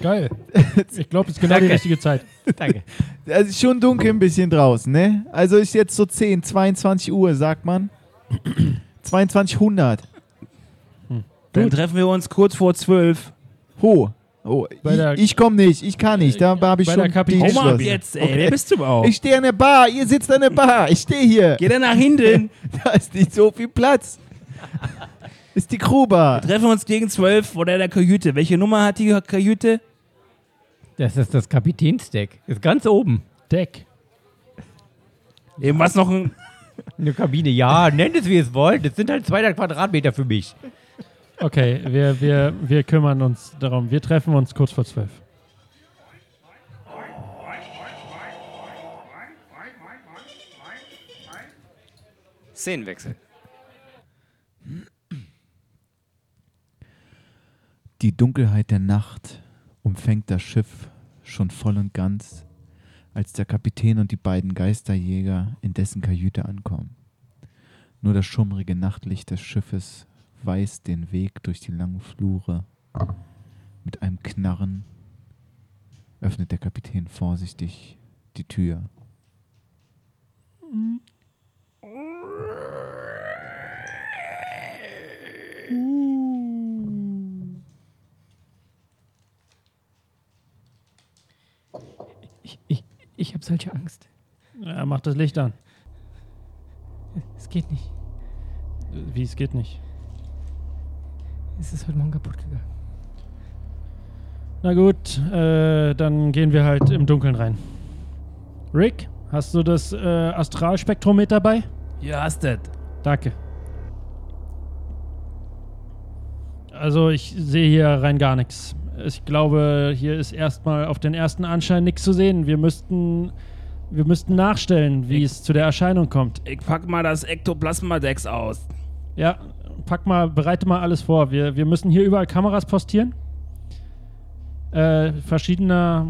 Geil. 0.00 0.28
Ich 0.96 1.08
glaube, 1.08 1.30
es 1.30 1.36
ist 1.36 1.40
genau 1.40 1.54
die 1.54 1.60
Danke. 1.60 1.74
richtige 1.74 1.98
Zeit. 1.98 2.22
Danke. 2.56 2.82
Es 3.26 3.48
ist 3.48 3.60
schon 3.60 3.80
dunkel 3.80 4.10
ein 4.10 4.18
bisschen 4.18 4.48
draußen, 4.50 4.90
ne? 4.92 5.26
Also 5.32 5.56
ist 5.56 5.74
jetzt 5.74 5.94
so 5.94 6.06
10, 6.06 6.42
22 6.42 7.12
Uhr, 7.12 7.34
sagt 7.34 7.64
man. 7.64 7.90
2200. 9.02 10.02
Dann 11.52 11.70
treffen 11.70 11.96
wir 11.96 12.06
uns 12.06 12.28
kurz 12.28 12.54
vor 12.54 12.74
zwölf. 12.74 13.32
Ho. 13.82 14.10
Oh, 14.44 14.66
ich 14.70 15.20
ich 15.20 15.36
komme 15.36 15.56
nicht, 15.56 15.82
ich 15.82 15.98
kann 15.98 16.20
nicht. 16.20 16.40
Da 16.40 16.58
habe 16.60 16.82
ich 16.82 16.88
Bei 16.88 16.94
schon 16.94 17.02
der 17.02 17.12
Kapitän- 17.12 17.48
die 17.48 17.54
Hau 17.54 17.62
mal 17.64 17.74
ab 17.74 17.80
jetzt, 17.80 18.16
ey. 18.16 18.30
Wer 18.34 18.50
bist 18.50 18.70
du 18.70 18.76
überhaupt? 18.76 19.08
Ich 19.08 19.16
stehe 19.16 19.36
an 19.36 19.42
der 19.42 19.52
Bar, 19.52 19.88
ihr 19.88 20.06
sitzt 20.06 20.30
an 20.32 20.40
der 20.40 20.50
Bar, 20.50 20.90
ich 20.90 21.00
stehe 21.00 21.26
hier. 21.26 21.56
Geh 21.58 21.68
dann 21.68 21.82
nach 21.82 21.94
hinten. 21.94 22.48
Da 22.84 22.90
ist 22.90 23.12
nicht 23.14 23.34
so 23.34 23.50
viel 23.50 23.68
Platz. 23.68 24.18
Ist 25.58 25.72
die 25.72 25.78
treffen 25.78 26.62
wir 26.62 26.70
uns 26.70 26.84
gegen 26.84 27.08
zwölf 27.08 27.48
vor 27.48 27.66
der 27.66 27.88
Kajüte. 27.88 28.36
Welche 28.36 28.56
Nummer 28.56 28.84
hat 28.84 29.00
die 29.00 29.08
Kajüte? 29.26 29.80
Das 30.98 31.16
ist 31.16 31.34
das 31.34 31.48
Kapitänsdeck. 31.48 32.40
Ist 32.46 32.62
ganz 32.62 32.86
oben. 32.86 33.22
Deck. 33.50 33.84
Eben 35.60 35.76
was 35.80 35.96
noch 35.96 36.08
ein. 36.10 36.30
Eine 36.96 37.12
Kabine. 37.12 37.48
Ja, 37.48 37.90
nennt 37.90 38.14
es 38.14 38.26
wie 38.26 38.36
ihr 38.36 38.42
es 38.42 38.54
wollt. 38.54 38.84
Das 38.84 38.94
sind 38.94 39.10
halt 39.10 39.26
200 39.26 39.56
Quadratmeter 39.56 40.12
für 40.12 40.24
mich. 40.24 40.54
Okay, 41.40 41.80
wir, 41.88 42.20
wir, 42.20 42.54
wir 42.62 42.84
kümmern 42.84 43.20
uns 43.20 43.52
darum. 43.58 43.90
Wir 43.90 44.00
treffen 44.00 44.36
uns 44.36 44.54
kurz 44.54 44.70
vor 44.70 44.84
zwölf. 44.84 45.10
Szenenwechsel. 52.54 53.16
Die 58.08 58.16
Dunkelheit 58.16 58.70
der 58.70 58.78
Nacht 58.78 59.42
umfängt 59.82 60.30
das 60.30 60.40
Schiff 60.40 60.90
schon 61.22 61.50
voll 61.50 61.76
und 61.76 61.92
ganz, 61.92 62.46
als 63.12 63.34
der 63.34 63.44
Kapitän 63.44 63.98
und 63.98 64.10
die 64.10 64.16
beiden 64.16 64.54
Geisterjäger 64.54 65.58
in 65.60 65.74
dessen 65.74 66.00
Kajüte 66.00 66.46
ankommen. 66.46 66.96
Nur 68.00 68.14
das 68.14 68.24
schummrige 68.24 68.74
Nachtlicht 68.74 69.30
des 69.30 69.42
Schiffes 69.42 70.06
weist 70.42 70.86
den 70.86 71.12
Weg 71.12 71.42
durch 71.42 71.60
die 71.60 71.70
langen 71.70 72.00
Flure. 72.00 72.64
Mit 73.84 74.00
einem 74.00 74.22
Knarren 74.22 74.84
öffnet 76.22 76.50
der 76.50 76.58
Kapitän 76.58 77.08
vorsichtig 77.08 77.98
die 78.38 78.44
Tür. 78.44 78.88
Ich, 92.42 92.58
ich, 92.66 92.84
ich 93.16 93.34
habe 93.34 93.37
solche 93.48 93.72
Angst. 93.74 94.08
Er 94.64 94.86
macht 94.86 95.06
das 95.06 95.16
Licht 95.16 95.38
an. 95.38 95.52
Es 97.36 97.48
geht 97.48 97.70
nicht. 97.70 97.90
Wie, 99.12 99.22
es 99.22 99.36
geht 99.36 99.54
nicht. 99.54 99.80
Es 101.58 101.72
ist 101.72 101.88
heute 101.88 101.98
Morgen 101.98 102.10
kaputt 102.10 102.38
gegangen. 102.38 102.64
Na 104.62 104.74
gut, 104.74 105.18
äh, 105.32 105.94
dann 105.94 106.32
gehen 106.32 106.52
wir 106.52 106.64
halt 106.64 106.90
im 106.90 107.06
Dunkeln 107.06 107.34
rein. 107.34 107.56
Rick, 108.74 109.08
hast 109.30 109.54
du 109.54 109.62
das 109.62 109.92
äh, 109.92 109.98
Astralspektrum 109.98 111.16
mit 111.16 111.30
dabei? 111.30 111.62
Ja, 112.00 112.22
hast 112.22 112.44
das. 112.44 112.58
Danke. 113.02 113.32
Also 116.72 117.10
ich 117.10 117.34
sehe 117.36 117.68
hier 117.68 117.88
rein 117.88 118.18
gar 118.18 118.36
nichts. 118.36 118.76
Ich 119.04 119.24
glaube, 119.24 119.92
hier 119.96 120.18
ist 120.18 120.32
erstmal 120.32 120.86
auf 120.86 120.98
den 120.98 121.14
ersten 121.14 121.44
Anschein 121.44 121.84
nichts 121.84 122.02
zu 122.02 122.12
sehen. 122.12 122.46
Wir 122.46 122.56
müssten, 122.56 123.32
wir 123.90 124.04
müssten 124.04 124.34
nachstellen, 124.34 125.08
wie 125.08 125.22
es 125.22 125.42
zu 125.42 125.52
der 125.52 125.64
Erscheinung 125.64 126.08
kommt. 126.08 126.42
Ich 126.44 126.58
pack 126.60 126.88
mal 126.88 127.02
das 127.02 127.24
Ektoplasma-Dex 127.24 128.26
aus. 128.26 128.66
Ja, 129.16 129.38
pack 129.86 130.06
mal, 130.06 130.28
bereite 130.28 130.66
mal 130.66 130.80
alles 130.80 131.02
vor. 131.02 131.30
Wir, 131.30 131.56
wir 131.56 131.66
müssen 131.66 131.90
hier 131.90 132.04
überall 132.04 132.26
Kameras 132.26 132.66
postieren. 132.66 133.14
Äh, 134.72 135.12
verschiedener. 135.12 136.06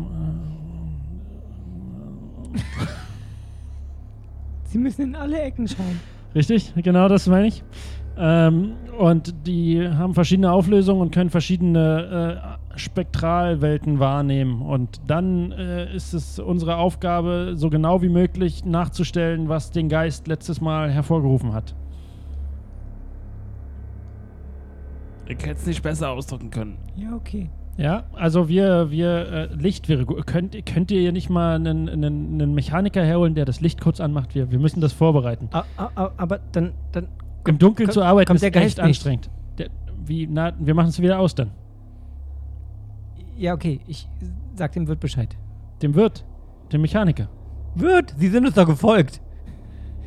Sie 4.64 4.78
müssen 4.78 5.02
in 5.02 5.16
alle 5.16 5.40
Ecken 5.40 5.68
schauen. 5.68 6.00
Richtig, 6.34 6.74
genau 6.76 7.08
das 7.08 7.26
meine 7.26 7.46
ich. 7.46 7.62
Ähm, 8.18 8.72
und 8.98 9.32
die 9.46 9.88
haben 9.88 10.12
verschiedene 10.12 10.50
Auflösungen 10.50 11.00
und 11.00 11.14
können 11.14 11.30
verschiedene 11.30 12.58
äh, 12.67 12.67
Spektralwelten 12.78 13.98
wahrnehmen. 13.98 14.62
Und 14.62 15.00
dann 15.06 15.52
äh, 15.52 15.94
ist 15.94 16.14
es 16.14 16.38
unsere 16.38 16.76
Aufgabe, 16.76 17.52
so 17.56 17.70
genau 17.70 18.02
wie 18.02 18.08
möglich 18.08 18.64
nachzustellen, 18.64 19.48
was 19.48 19.70
den 19.70 19.88
Geist 19.88 20.26
letztes 20.28 20.60
Mal 20.60 20.90
hervorgerufen 20.90 21.52
hat. 21.52 21.74
Ich 25.26 25.36
hätte 25.44 25.52
es 25.60 25.66
nicht 25.66 25.82
besser 25.82 26.10
ausdrücken 26.10 26.50
können. 26.50 26.78
Ja, 26.96 27.14
okay. 27.14 27.50
Ja, 27.76 28.04
also 28.14 28.48
wir, 28.48 28.90
wir, 28.90 29.08
äh, 29.30 29.54
Licht 29.54 29.88
wäre 29.88 30.04
gut. 30.04 30.26
Könnt, 30.26 30.56
könnt 30.66 30.90
ihr 30.90 31.00
hier 31.00 31.12
nicht 31.12 31.30
mal 31.30 31.54
einen, 31.56 31.88
einen, 31.88 32.32
einen 32.40 32.54
Mechaniker 32.54 33.04
herholen, 33.04 33.34
der 33.34 33.44
das 33.44 33.60
Licht 33.60 33.80
kurz 33.80 34.00
anmacht? 34.00 34.34
Wir, 34.34 34.50
wir 34.50 34.58
müssen 34.58 34.80
das 34.80 34.92
vorbereiten. 34.92 35.48
A, 35.52 35.62
a, 35.76 35.90
a, 35.94 36.10
aber 36.16 36.40
dann, 36.52 36.72
dann 36.92 37.06
Im 37.46 37.58
Dunkeln 37.58 37.86
kommt- 37.86 37.94
zu 37.94 38.02
arbeiten 38.02 38.26
kommt 38.26 38.36
ist 38.38 38.42
der 38.42 38.50
Geist 38.50 38.64
echt 38.64 38.78
nicht. 38.78 38.84
anstrengend. 38.84 39.30
Der, 39.58 39.68
wie, 40.04 40.26
na, 40.28 40.52
wir 40.58 40.74
machen 40.74 40.88
es 40.88 41.00
wieder 41.00 41.20
aus 41.20 41.34
dann. 41.36 41.50
Ja, 43.38 43.54
okay. 43.54 43.80
Ich 43.86 44.08
sag 44.56 44.72
dem 44.72 44.88
Wirt 44.88 44.98
Bescheid. 44.98 45.36
Dem 45.80 45.94
Wirt, 45.94 46.24
dem 46.72 46.80
Mechaniker. 46.80 47.28
Wirt, 47.76 48.12
Sie 48.18 48.28
sind 48.28 48.44
uns 48.44 48.56
doch 48.56 48.66
gefolgt. 48.66 49.20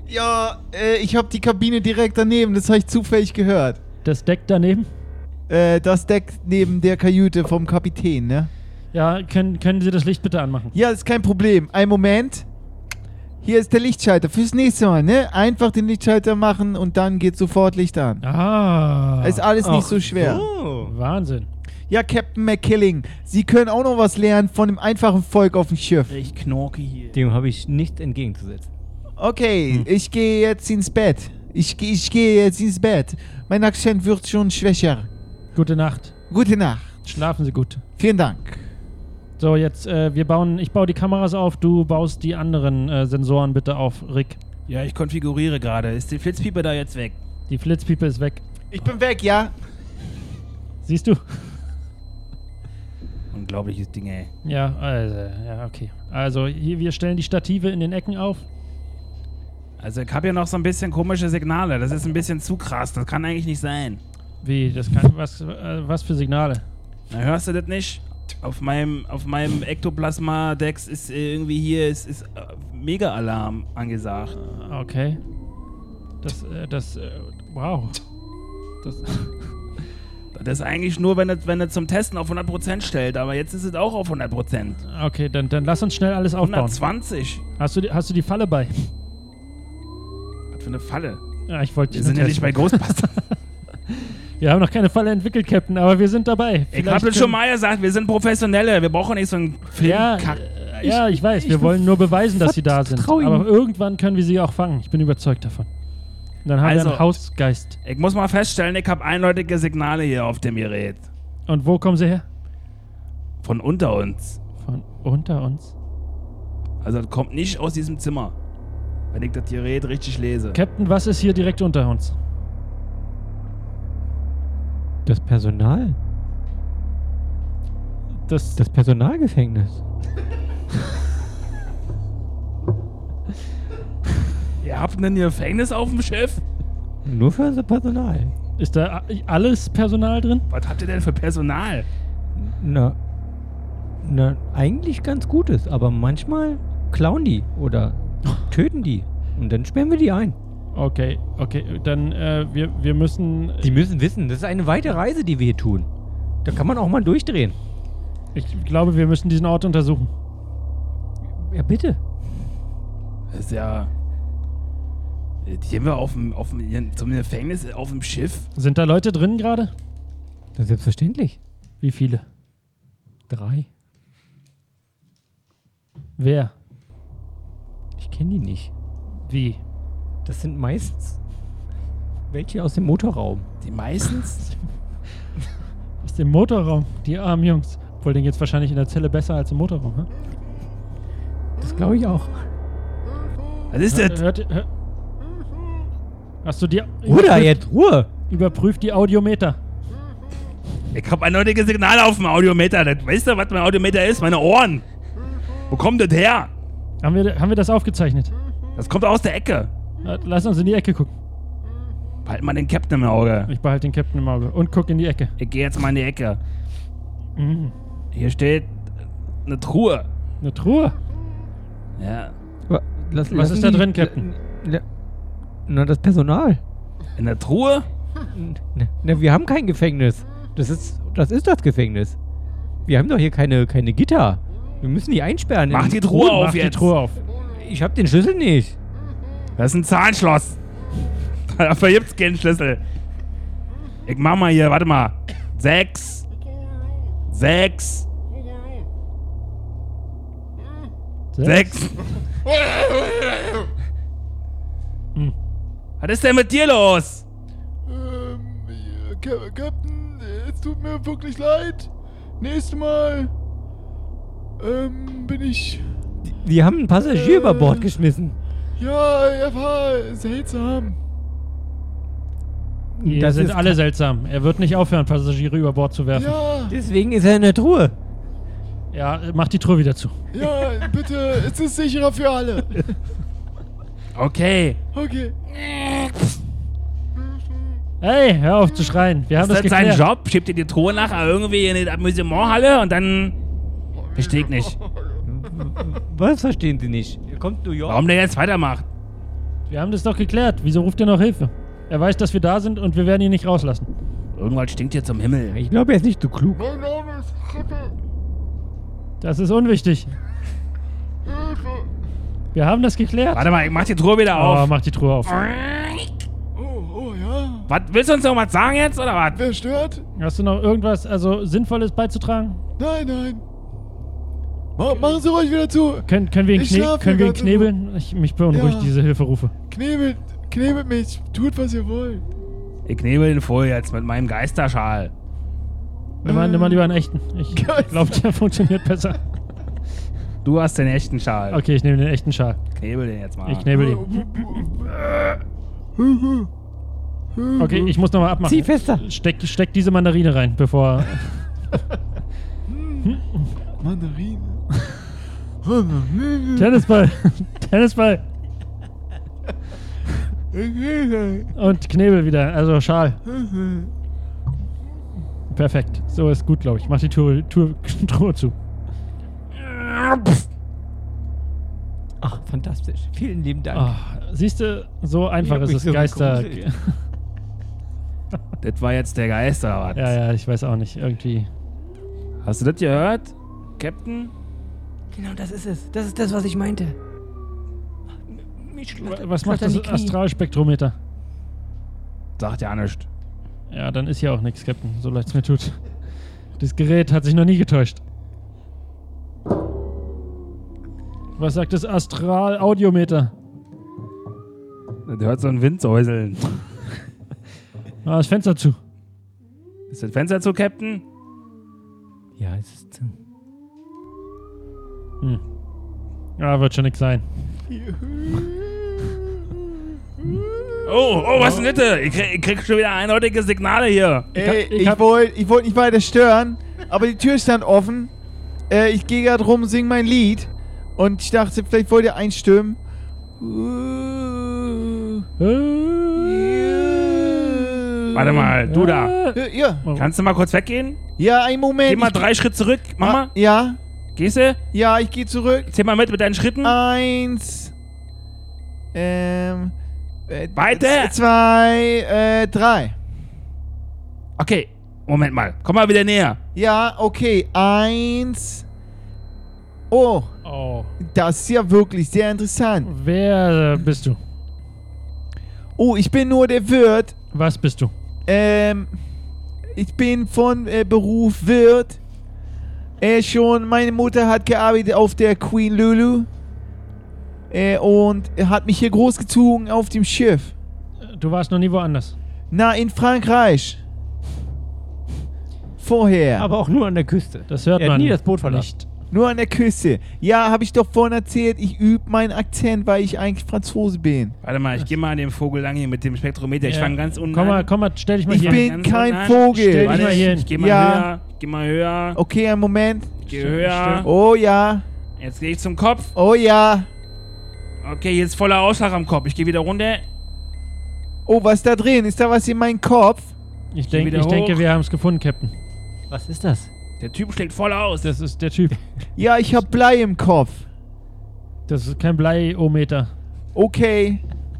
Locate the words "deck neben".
6.05-6.81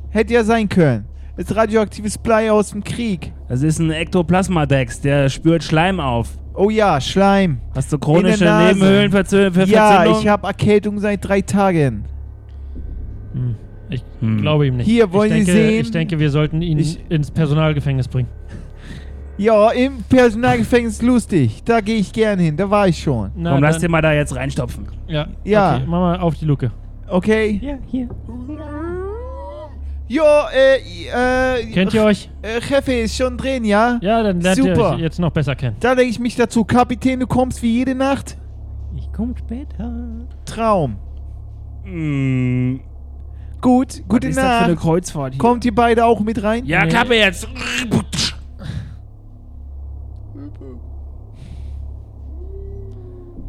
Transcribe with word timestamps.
Hätte 0.10 0.34
ja 0.34 0.44
sein 0.44 0.68
können. 0.68 1.06
Das 1.38 1.46
ist 1.50 1.56
radioaktives 1.56 2.18
Blei 2.18 2.52
aus 2.52 2.72
dem 2.72 2.84
Krieg. 2.84 3.32
Das 3.48 3.62
ist 3.64 3.80
ein 3.80 3.92
Ektoplasmadex. 3.92 5.02
Der 5.02 5.30
spürt 5.30 5.64
Schleim 5.64 6.00
auf. 6.00 6.38
Oh 6.54 6.70
ja, 6.70 7.00
Schleim. 7.00 7.60
Hast 7.76 7.94
du 7.94 7.98
chronische. 7.98 8.44
Nebenhöhlenverzögerung? 8.44 9.70
Ja, 9.70 10.06
ich 10.06 10.28
hab 10.28 10.44
Erkältung 10.44 11.00
seit 11.00 11.24
drei 11.26 11.42
Tagen. 11.42 12.04
Hm. 13.34 13.56
Ich 13.90 14.04
Hm. 14.20 14.42
glaube 14.42 14.68
ihm 14.68 14.78
nicht. 14.78 14.86
Hier, 14.86 15.12
wollen 15.14 15.32
ich 15.34 15.46
Sie 15.46 15.52
denke, 15.52 15.70
sehen? 15.70 15.82
Ich 15.82 15.92
denke, 15.92 16.20
wir 16.20 16.30
sollten 16.30 16.62
ihn 16.62 16.78
Ich- 16.80 17.00
ins 17.10 17.30
Personalgefängnis 17.32 18.08
bringen. 18.08 18.30
Ja, 19.38 19.72
im 19.72 20.04
Personalgefängnis 20.08 21.02
lustig. 21.02 21.64
Da 21.66 21.82
gehe 21.82 21.96
ich 21.98 22.14
gern 22.14 22.38
hin. 22.40 22.58
Da 22.58 22.70
war 22.70 22.88
ich 22.88 23.02
schon. 23.02 23.32
Na, 23.36 23.54
Komm, 23.54 23.64
lass 23.64 23.80
den 23.80 23.90
mal 23.92 24.02
da 24.02 24.14
jetzt 24.14 24.36
reinstopfen. 24.36 24.88
Ja. 25.08 25.28
Ja. 25.44 25.76
Okay, 25.76 25.84
mach 25.88 26.00
mal 26.00 26.20
auf 26.20 26.36
die 26.36 26.46
Luke. 26.46 26.72
Okay? 27.08 27.60
Ja, 27.64 27.78
hier. 27.88 28.10
Ja, 30.08 30.48
äh, 30.54 31.60
äh. 31.60 31.66
Kennt 31.72 31.94
ihr 31.94 32.04
euch? 32.04 32.30
Äh, 32.42 32.60
Chefe 32.62 32.94
ist 32.94 33.16
schon 33.16 33.38
drin, 33.38 33.64
ja? 33.64 33.98
Ja, 34.02 34.22
dann 34.22 34.42
lernt 34.42 34.58
ihr 34.58 34.76
Super. 34.76 34.92
euch 34.96 35.00
jetzt 35.00 35.20
noch 35.20 35.32
besser 35.32 35.56
kennen. 35.56 35.78
Da 35.80 35.94
lege 35.94 36.10
ich 36.10 36.20
mich 36.20 36.36
dazu. 36.36 36.66
Kapitän, 36.66 37.20
du 37.22 37.28
kommst 37.28 37.64
wie 37.64 37.78
jede 37.78 37.96
Nacht? 37.96 38.38
Ich 38.98 39.10
komm 39.16 39.36
später. 39.38 39.92
Traum. 40.46 40.98
Hm. 41.84 42.82
Gut, 43.62 44.04
gute 44.08 44.28
Was 44.28 44.30
ist 44.32 44.38
das 44.38 44.46
für 44.58 44.64
eine 44.66 44.74
Nacht. 44.74 44.84
Kreuzfahrt 44.84 45.34
hier? 45.34 45.40
Kommt 45.40 45.64
ihr 45.66 45.74
beide 45.74 46.06
auch 46.06 46.20
mit 46.20 46.44
rein? 46.44 46.66
Ja, 46.66 46.84
Nee. 46.84 46.90
Klappe 46.90 47.16
jetzt. 47.16 47.48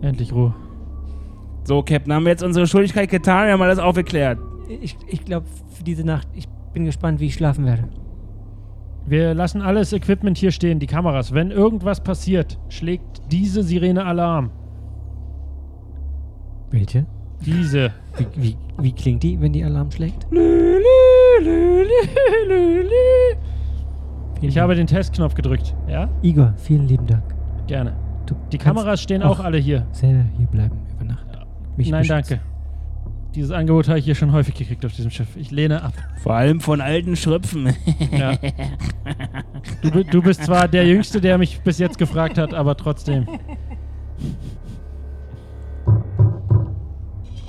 Endlich 0.02 0.32
Ruhe. 0.32 0.54
So, 1.64 1.82
Captain, 1.82 2.12
haben 2.12 2.24
wir 2.24 2.30
jetzt 2.30 2.42
unsere 2.42 2.66
Schuldigkeit 2.66 3.08
getan? 3.08 3.46
Wir 3.46 3.52
haben 3.52 3.62
alles 3.62 3.78
aufgeklärt. 3.78 4.38
Ich, 4.80 4.96
ich 5.06 5.24
glaube, 5.24 5.46
für 5.68 5.84
diese 5.84 6.04
Nacht, 6.04 6.26
ich 6.34 6.48
bin 6.72 6.84
gespannt, 6.84 7.20
wie 7.20 7.26
ich 7.26 7.34
schlafen 7.34 7.64
werde. 7.64 7.88
Wir 9.06 9.34
lassen 9.34 9.62
alles 9.62 9.92
Equipment 9.92 10.38
hier 10.38 10.50
stehen, 10.50 10.78
die 10.78 10.86
Kameras. 10.86 11.32
Wenn 11.32 11.50
irgendwas 11.50 12.02
passiert, 12.02 12.58
schlägt 12.68 13.22
diese 13.30 13.62
Sirene 13.62 14.04
Alarm. 14.04 14.50
Welche? 16.70 17.06
Diese. 17.44 17.92
Wie, 18.16 18.26
wie, 18.36 18.56
wie 18.78 18.92
klingt 18.92 19.22
die, 19.22 19.40
wenn 19.40 19.52
die 19.52 19.64
Alarm 19.64 19.90
schlägt? 19.90 20.26
Ich 24.40 24.58
habe 24.58 24.74
den 24.74 24.86
Testknopf 24.86 25.34
gedrückt. 25.34 25.74
Ja? 25.88 26.08
Igor, 26.22 26.54
vielen 26.56 26.88
lieben 26.88 27.06
Dank. 27.06 27.22
Gerne. 27.66 27.96
Du 28.26 28.34
Die 28.52 28.58
Kameras 28.58 29.02
stehen 29.02 29.22
auch 29.22 29.38
auch 29.40 29.44
alle 29.44 29.58
hier. 29.58 29.86
selber 29.92 30.24
hier 30.36 30.46
bleiben 30.46 30.76
über 31.00 31.16
mich 31.76 31.90
Nein, 31.90 32.02
beschützt. 32.02 32.30
danke. 32.30 32.42
Dieses 33.34 33.50
Angebot 33.50 33.88
habe 33.88 33.98
ich 33.98 34.04
hier 34.04 34.14
schon 34.14 34.32
häufig 34.32 34.54
gekriegt 34.54 34.84
auf 34.84 34.92
diesem 34.92 35.10
Schiff. 35.10 35.36
Ich 35.36 35.50
lehne 35.50 35.82
ab. 35.82 35.94
Vor 36.22 36.34
allem 36.34 36.60
von 36.60 36.80
alten 36.82 37.16
Schröpfen. 37.16 37.74
Ja. 38.12 38.34
Du, 39.80 40.04
du 40.04 40.22
bist 40.22 40.44
zwar 40.44 40.68
der 40.68 40.86
Jüngste, 40.86 41.20
der 41.20 41.38
mich 41.38 41.60
bis 41.62 41.78
jetzt 41.78 41.96
gefragt 41.98 42.36
hat, 42.36 42.52
aber 42.52 42.76
trotzdem. 42.76 43.26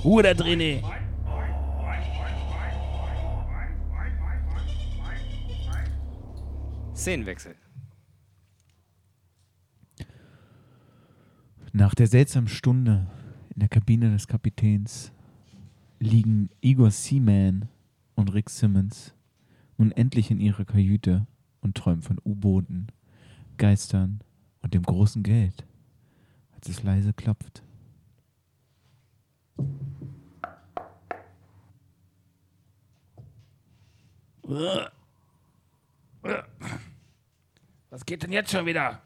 Ruhe 0.02 0.22
da 0.22 0.32
drin. 0.34 0.80
Szenenwechsel. 6.94 7.54
Nach 11.76 11.92
der 11.92 12.06
seltsamen 12.06 12.46
Stunde 12.46 13.08
in 13.52 13.58
der 13.58 13.68
Kabine 13.68 14.12
des 14.12 14.28
Kapitäns 14.28 15.10
liegen 15.98 16.48
Igor 16.60 16.92
Seaman 16.92 17.68
und 18.14 18.32
Rick 18.32 18.48
Simmons 18.48 19.12
nun 19.76 19.90
endlich 19.90 20.30
in 20.30 20.38
ihrer 20.38 20.64
Kajüte 20.64 21.26
und 21.62 21.76
träumen 21.76 22.02
von 22.02 22.20
U-Booten, 22.24 22.86
Geistern 23.58 24.20
und 24.62 24.72
dem 24.72 24.84
großen 24.84 25.24
Geld, 25.24 25.66
als 26.54 26.68
es 26.68 26.84
leise 26.84 27.12
klopft. 27.12 27.64
Was 37.90 38.06
geht 38.06 38.22
denn 38.22 38.30
jetzt 38.30 38.52
schon 38.52 38.64
wieder? 38.64 39.02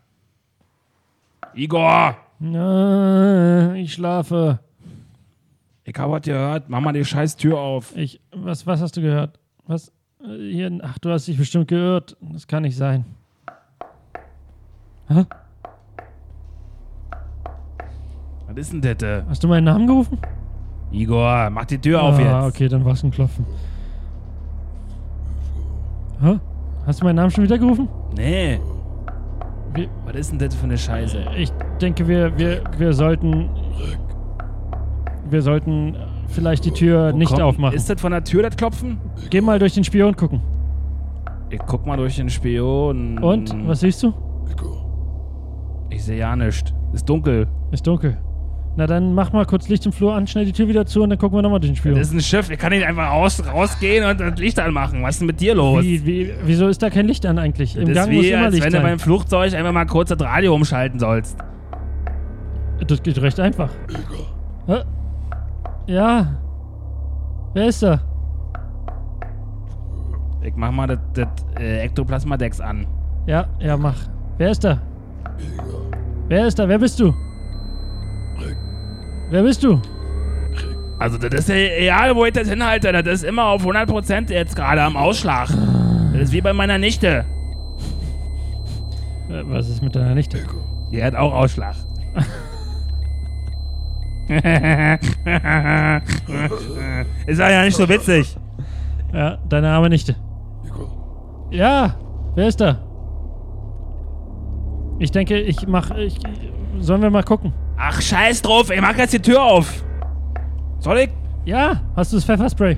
Igor! 1.54 2.27
Na, 2.40 3.74
ich 3.74 3.92
schlafe. 3.94 4.60
Ich 5.84 5.94
hab 5.98 6.10
was 6.10 6.22
gehört. 6.22 6.68
Mach 6.68 6.80
mal 6.80 6.92
die 6.92 7.04
scheiß 7.04 7.36
Tür 7.36 7.58
auf. 7.58 7.96
Ich, 7.96 8.20
was, 8.32 8.66
was 8.66 8.80
hast 8.80 8.96
du 8.96 9.00
gehört? 9.00 9.38
Was? 9.66 9.88
Äh, 10.22 10.52
Hier, 10.52 10.78
ach, 10.82 10.98
du 10.98 11.10
hast 11.10 11.26
dich 11.26 11.38
bestimmt 11.38 11.68
geirrt. 11.68 12.16
Das 12.20 12.46
kann 12.46 12.62
nicht 12.62 12.76
sein. 12.76 13.04
Hä? 15.08 15.24
Was 18.46 18.56
ist 18.56 18.72
denn 18.72 18.80
das? 18.82 19.02
äh? 19.02 19.22
Hast 19.28 19.42
du 19.42 19.48
meinen 19.48 19.64
Namen 19.64 19.86
gerufen? 19.86 20.18
Igor, 20.92 21.50
mach 21.50 21.64
die 21.64 21.78
Tür 21.78 22.02
auf 22.02 22.18
ah, 22.18 22.46
jetzt. 22.46 22.54
okay, 22.54 22.68
dann 22.68 22.84
war 22.84 22.92
es 22.92 23.02
ein 23.02 23.10
Klopfen. 23.10 23.44
Hä? 26.20 26.38
Hast 26.86 27.00
du 27.00 27.04
meinen 27.04 27.16
Namen 27.16 27.30
schon 27.30 27.44
wieder 27.44 27.58
gerufen? 27.58 27.88
Nee. 28.16 28.60
Wie- 29.74 29.88
Was 30.06 30.16
ist 30.16 30.30
denn 30.32 30.38
das 30.38 30.54
für 30.54 30.64
eine 30.64 30.78
Scheiße? 30.78 31.24
Ich 31.36 31.50
denke, 31.80 32.06
wir, 32.08 32.36
wir, 32.38 32.62
wir 32.76 32.92
sollten. 32.92 33.50
Wir 35.30 35.42
sollten 35.42 35.94
vielleicht 36.28 36.64
die 36.64 36.70
Tür 36.70 37.12
nicht 37.12 37.32
Komm, 37.34 37.42
aufmachen. 37.42 37.76
Ist 37.76 37.90
das 37.90 38.00
von 38.00 38.12
der 38.12 38.24
Tür 38.24 38.42
das 38.42 38.56
Klopfen? 38.56 38.98
Geh 39.30 39.40
mal 39.40 39.58
durch 39.58 39.74
den 39.74 39.84
Spion 39.84 40.16
gucken. 40.16 40.40
Ich 41.50 41.60
guck 41.66 41.86
mal 41.86 41.96
durch 41.96 42.16
den 42.16 42.30
Spion. 42.30 43.18
Und? 43.18 43.54
Was 43.66 43.80
siehst 43.80 44.02
du? 44.02 44.12
Ich 45.90 46.04
sehe 46.04 46.18
ja 46.18 46.34
nichts. 46.36 46.72
Ist 46.92 47.08
dunkel. 47.08 47.46
Ist 47.70 47.86
dunkel. 47.86 48.18
Na 48.78 48.86
dann 48.86 49.12
mach 49.12 49.32
mal 49.32 49.44
kurz 49.44 49.68
Licht 49.68 49.84
im 49.86 49.92
Flur 49.92 50.14
an, 50.14 50.28
schnell 50.28 50.44
die 50.44 50.52
Tür 50.52 50.68
wieder 50.68 50.86
zu 50.86 51.02
und 51.02 51.10
dann 51.10 51.18
gucken 51.18 51.36
wir 51.36 51.42
nochmal 51.42 51.58
durch 51.58 51.72
den 51.72 51.76
Spion. 51.76 51.96
Das 51.96 52.06
ist 52.06 52.14
ein 52.14 52.20
Schiff. 52.20 52.48
Ich 52.48 52.60
kann 52.60 52.70
nicht 52.70 52.86
einfach 52.86 53.10
raus, 53.10 53.42
rausgehen 53.44 54.08
und 54.08 54.20
das 54.20 54.38
Licht 54.38 54.60
anmachen. 54.60 55.02
Was 55.02 55.16
ist 55.16 55.18
denn 55.18 55.26
mit 55.26 55.40
dir 55.40 55.56
los? 55.56 55.82
Wie, 55.82 56.06
wie, 56.06 56.32
wieso 56.44 56.68
ist 56.68 56.80
da 56.80 56.88
kein 56.88 57.08
Licht 57.08 57.26
an 57.26 57.40
eigentlich? 57.40 57.74
Im 57.74 57.86
das 57.86 57.96
Gang 57.96 58.10
ist 58.10 58.14
muss 58.14 58.24
wie, 58.24 58.30
immer 58.30 58.44
als 58.44 58.54
Licht 58.54 58.64
wenn 58.64 58.70
du 58.70 58.78
sein. 58.78 58.86
beim 58.86 58.98
Flugzeug 59.00 59.52
einfach 59.52 59.72
mal 59.72 59.84
kurz 59.86 60.10
das 60.10 60.20
Radio 60.20 60.54
umschalten 60.54 61.00
sollst. 61.00 61.36
Das 62.86 63.02
geht 63.02 63.20
recht 63.20 63.40
einfach. 63.40 63.70
Hä? 64.68 64.82
Ja. 65.88 66.36
Wer 67.54 67.66
ist 67.66 67.82
da? 67.82 68.00
Ich 70.44 70.54
mach 70.54 70.70
mal 70.70 70.86
das, 70.86 70.98
das 71.14 71.26
äh, 71.58 71.80
Ektoplasma-Dex 71.80 72.60
an. 72.60 72.86
Ja, 73.26 73.48
ja, 73.58 73.76
mach. 73.76 73.96
Wer 74.36 74.52
ist 74.52 74.62
da? 74.62 74.80
Wer 76.28 76.46
ist 76.46 76.60
da? 76.60 76.68
Wer 76.68 76.78
bist 76.78 77.00
du? 77.00 77.12
Wer 79.30 79.42
bist 79.42 79.62
du? 79.62 79.80
Also 80.98 81.18
das 81.18 81.40
ist 81.40 81.48
ja 81.48 81.54
egal, 81.54 82.16
wo 82.16 82.24
ich 82.24 82.32
das 82.32 82.48
hinhalte. 82.48 82.90
Das 82.92 83.06
ist 83.06 83.24
immer 83.24 83.44
auf 83.44 83.64
100% 83.64 84.32
jetzt 84.32 84.56
gerade 84.56 84.82
am 84.82 84.96
Ausschlag. 84.96 85.48
Das 86.12 86.22
ist 86.22 86.32
wie 86.32 86.40
bei 86.40 86.52
meiner 86.52 86.78
Nichte. 86.78 87.24
Was 89.28 89.68
ist 89.68 89.82
mit 89.82 89.94
deiner 89.94 90.14
Nichte? 90.14 90.38
Die 90.90 91.04
hat 91.04 91.14
auch 91.14 91.32
Ausschlag. 91.32 91.76
ist 97.26 97.38
ja 97.38 97.64
nicht 97.64 97.76
so 97.76 97.88
witzig. 97.88 98.36
Ja, 99.12 99.38
deine 99.48 99.68
arme 99.68 99.88
Nichte. 99.88 100.16
Ja, 101.50 101.94
wer 102.34 102.48
ist 102.48 102.60
da? 102.60 102.78
Ich 104.98 105.10
denke, 105.10 105.38
ich 105.38 105.66
mach. 105.66 105.90
Ich, 105.92 106.18
sollen 106.80 107.02
wir 107.02 107.10
mal 107.10 107.22
gucken? 107.22 107.52
Ach, 107.78 108.00
scheiß 108.00 108.42
drauf. 108.42 108.70
Ich 108.70 108.80
mach 108.80 108.96
jetzt 108.96 109.12
die 109.12 109.20
Tür 109.22 109.42
auf. 109.42 109.84
Soll 110.80 110.98
ich? 110.98 111.10
Ja, 111.44 111.80
hast 111.94 112.12
du 112.12 112.16
das 112.16 112.24
Pfefferspray? 112.24 112.76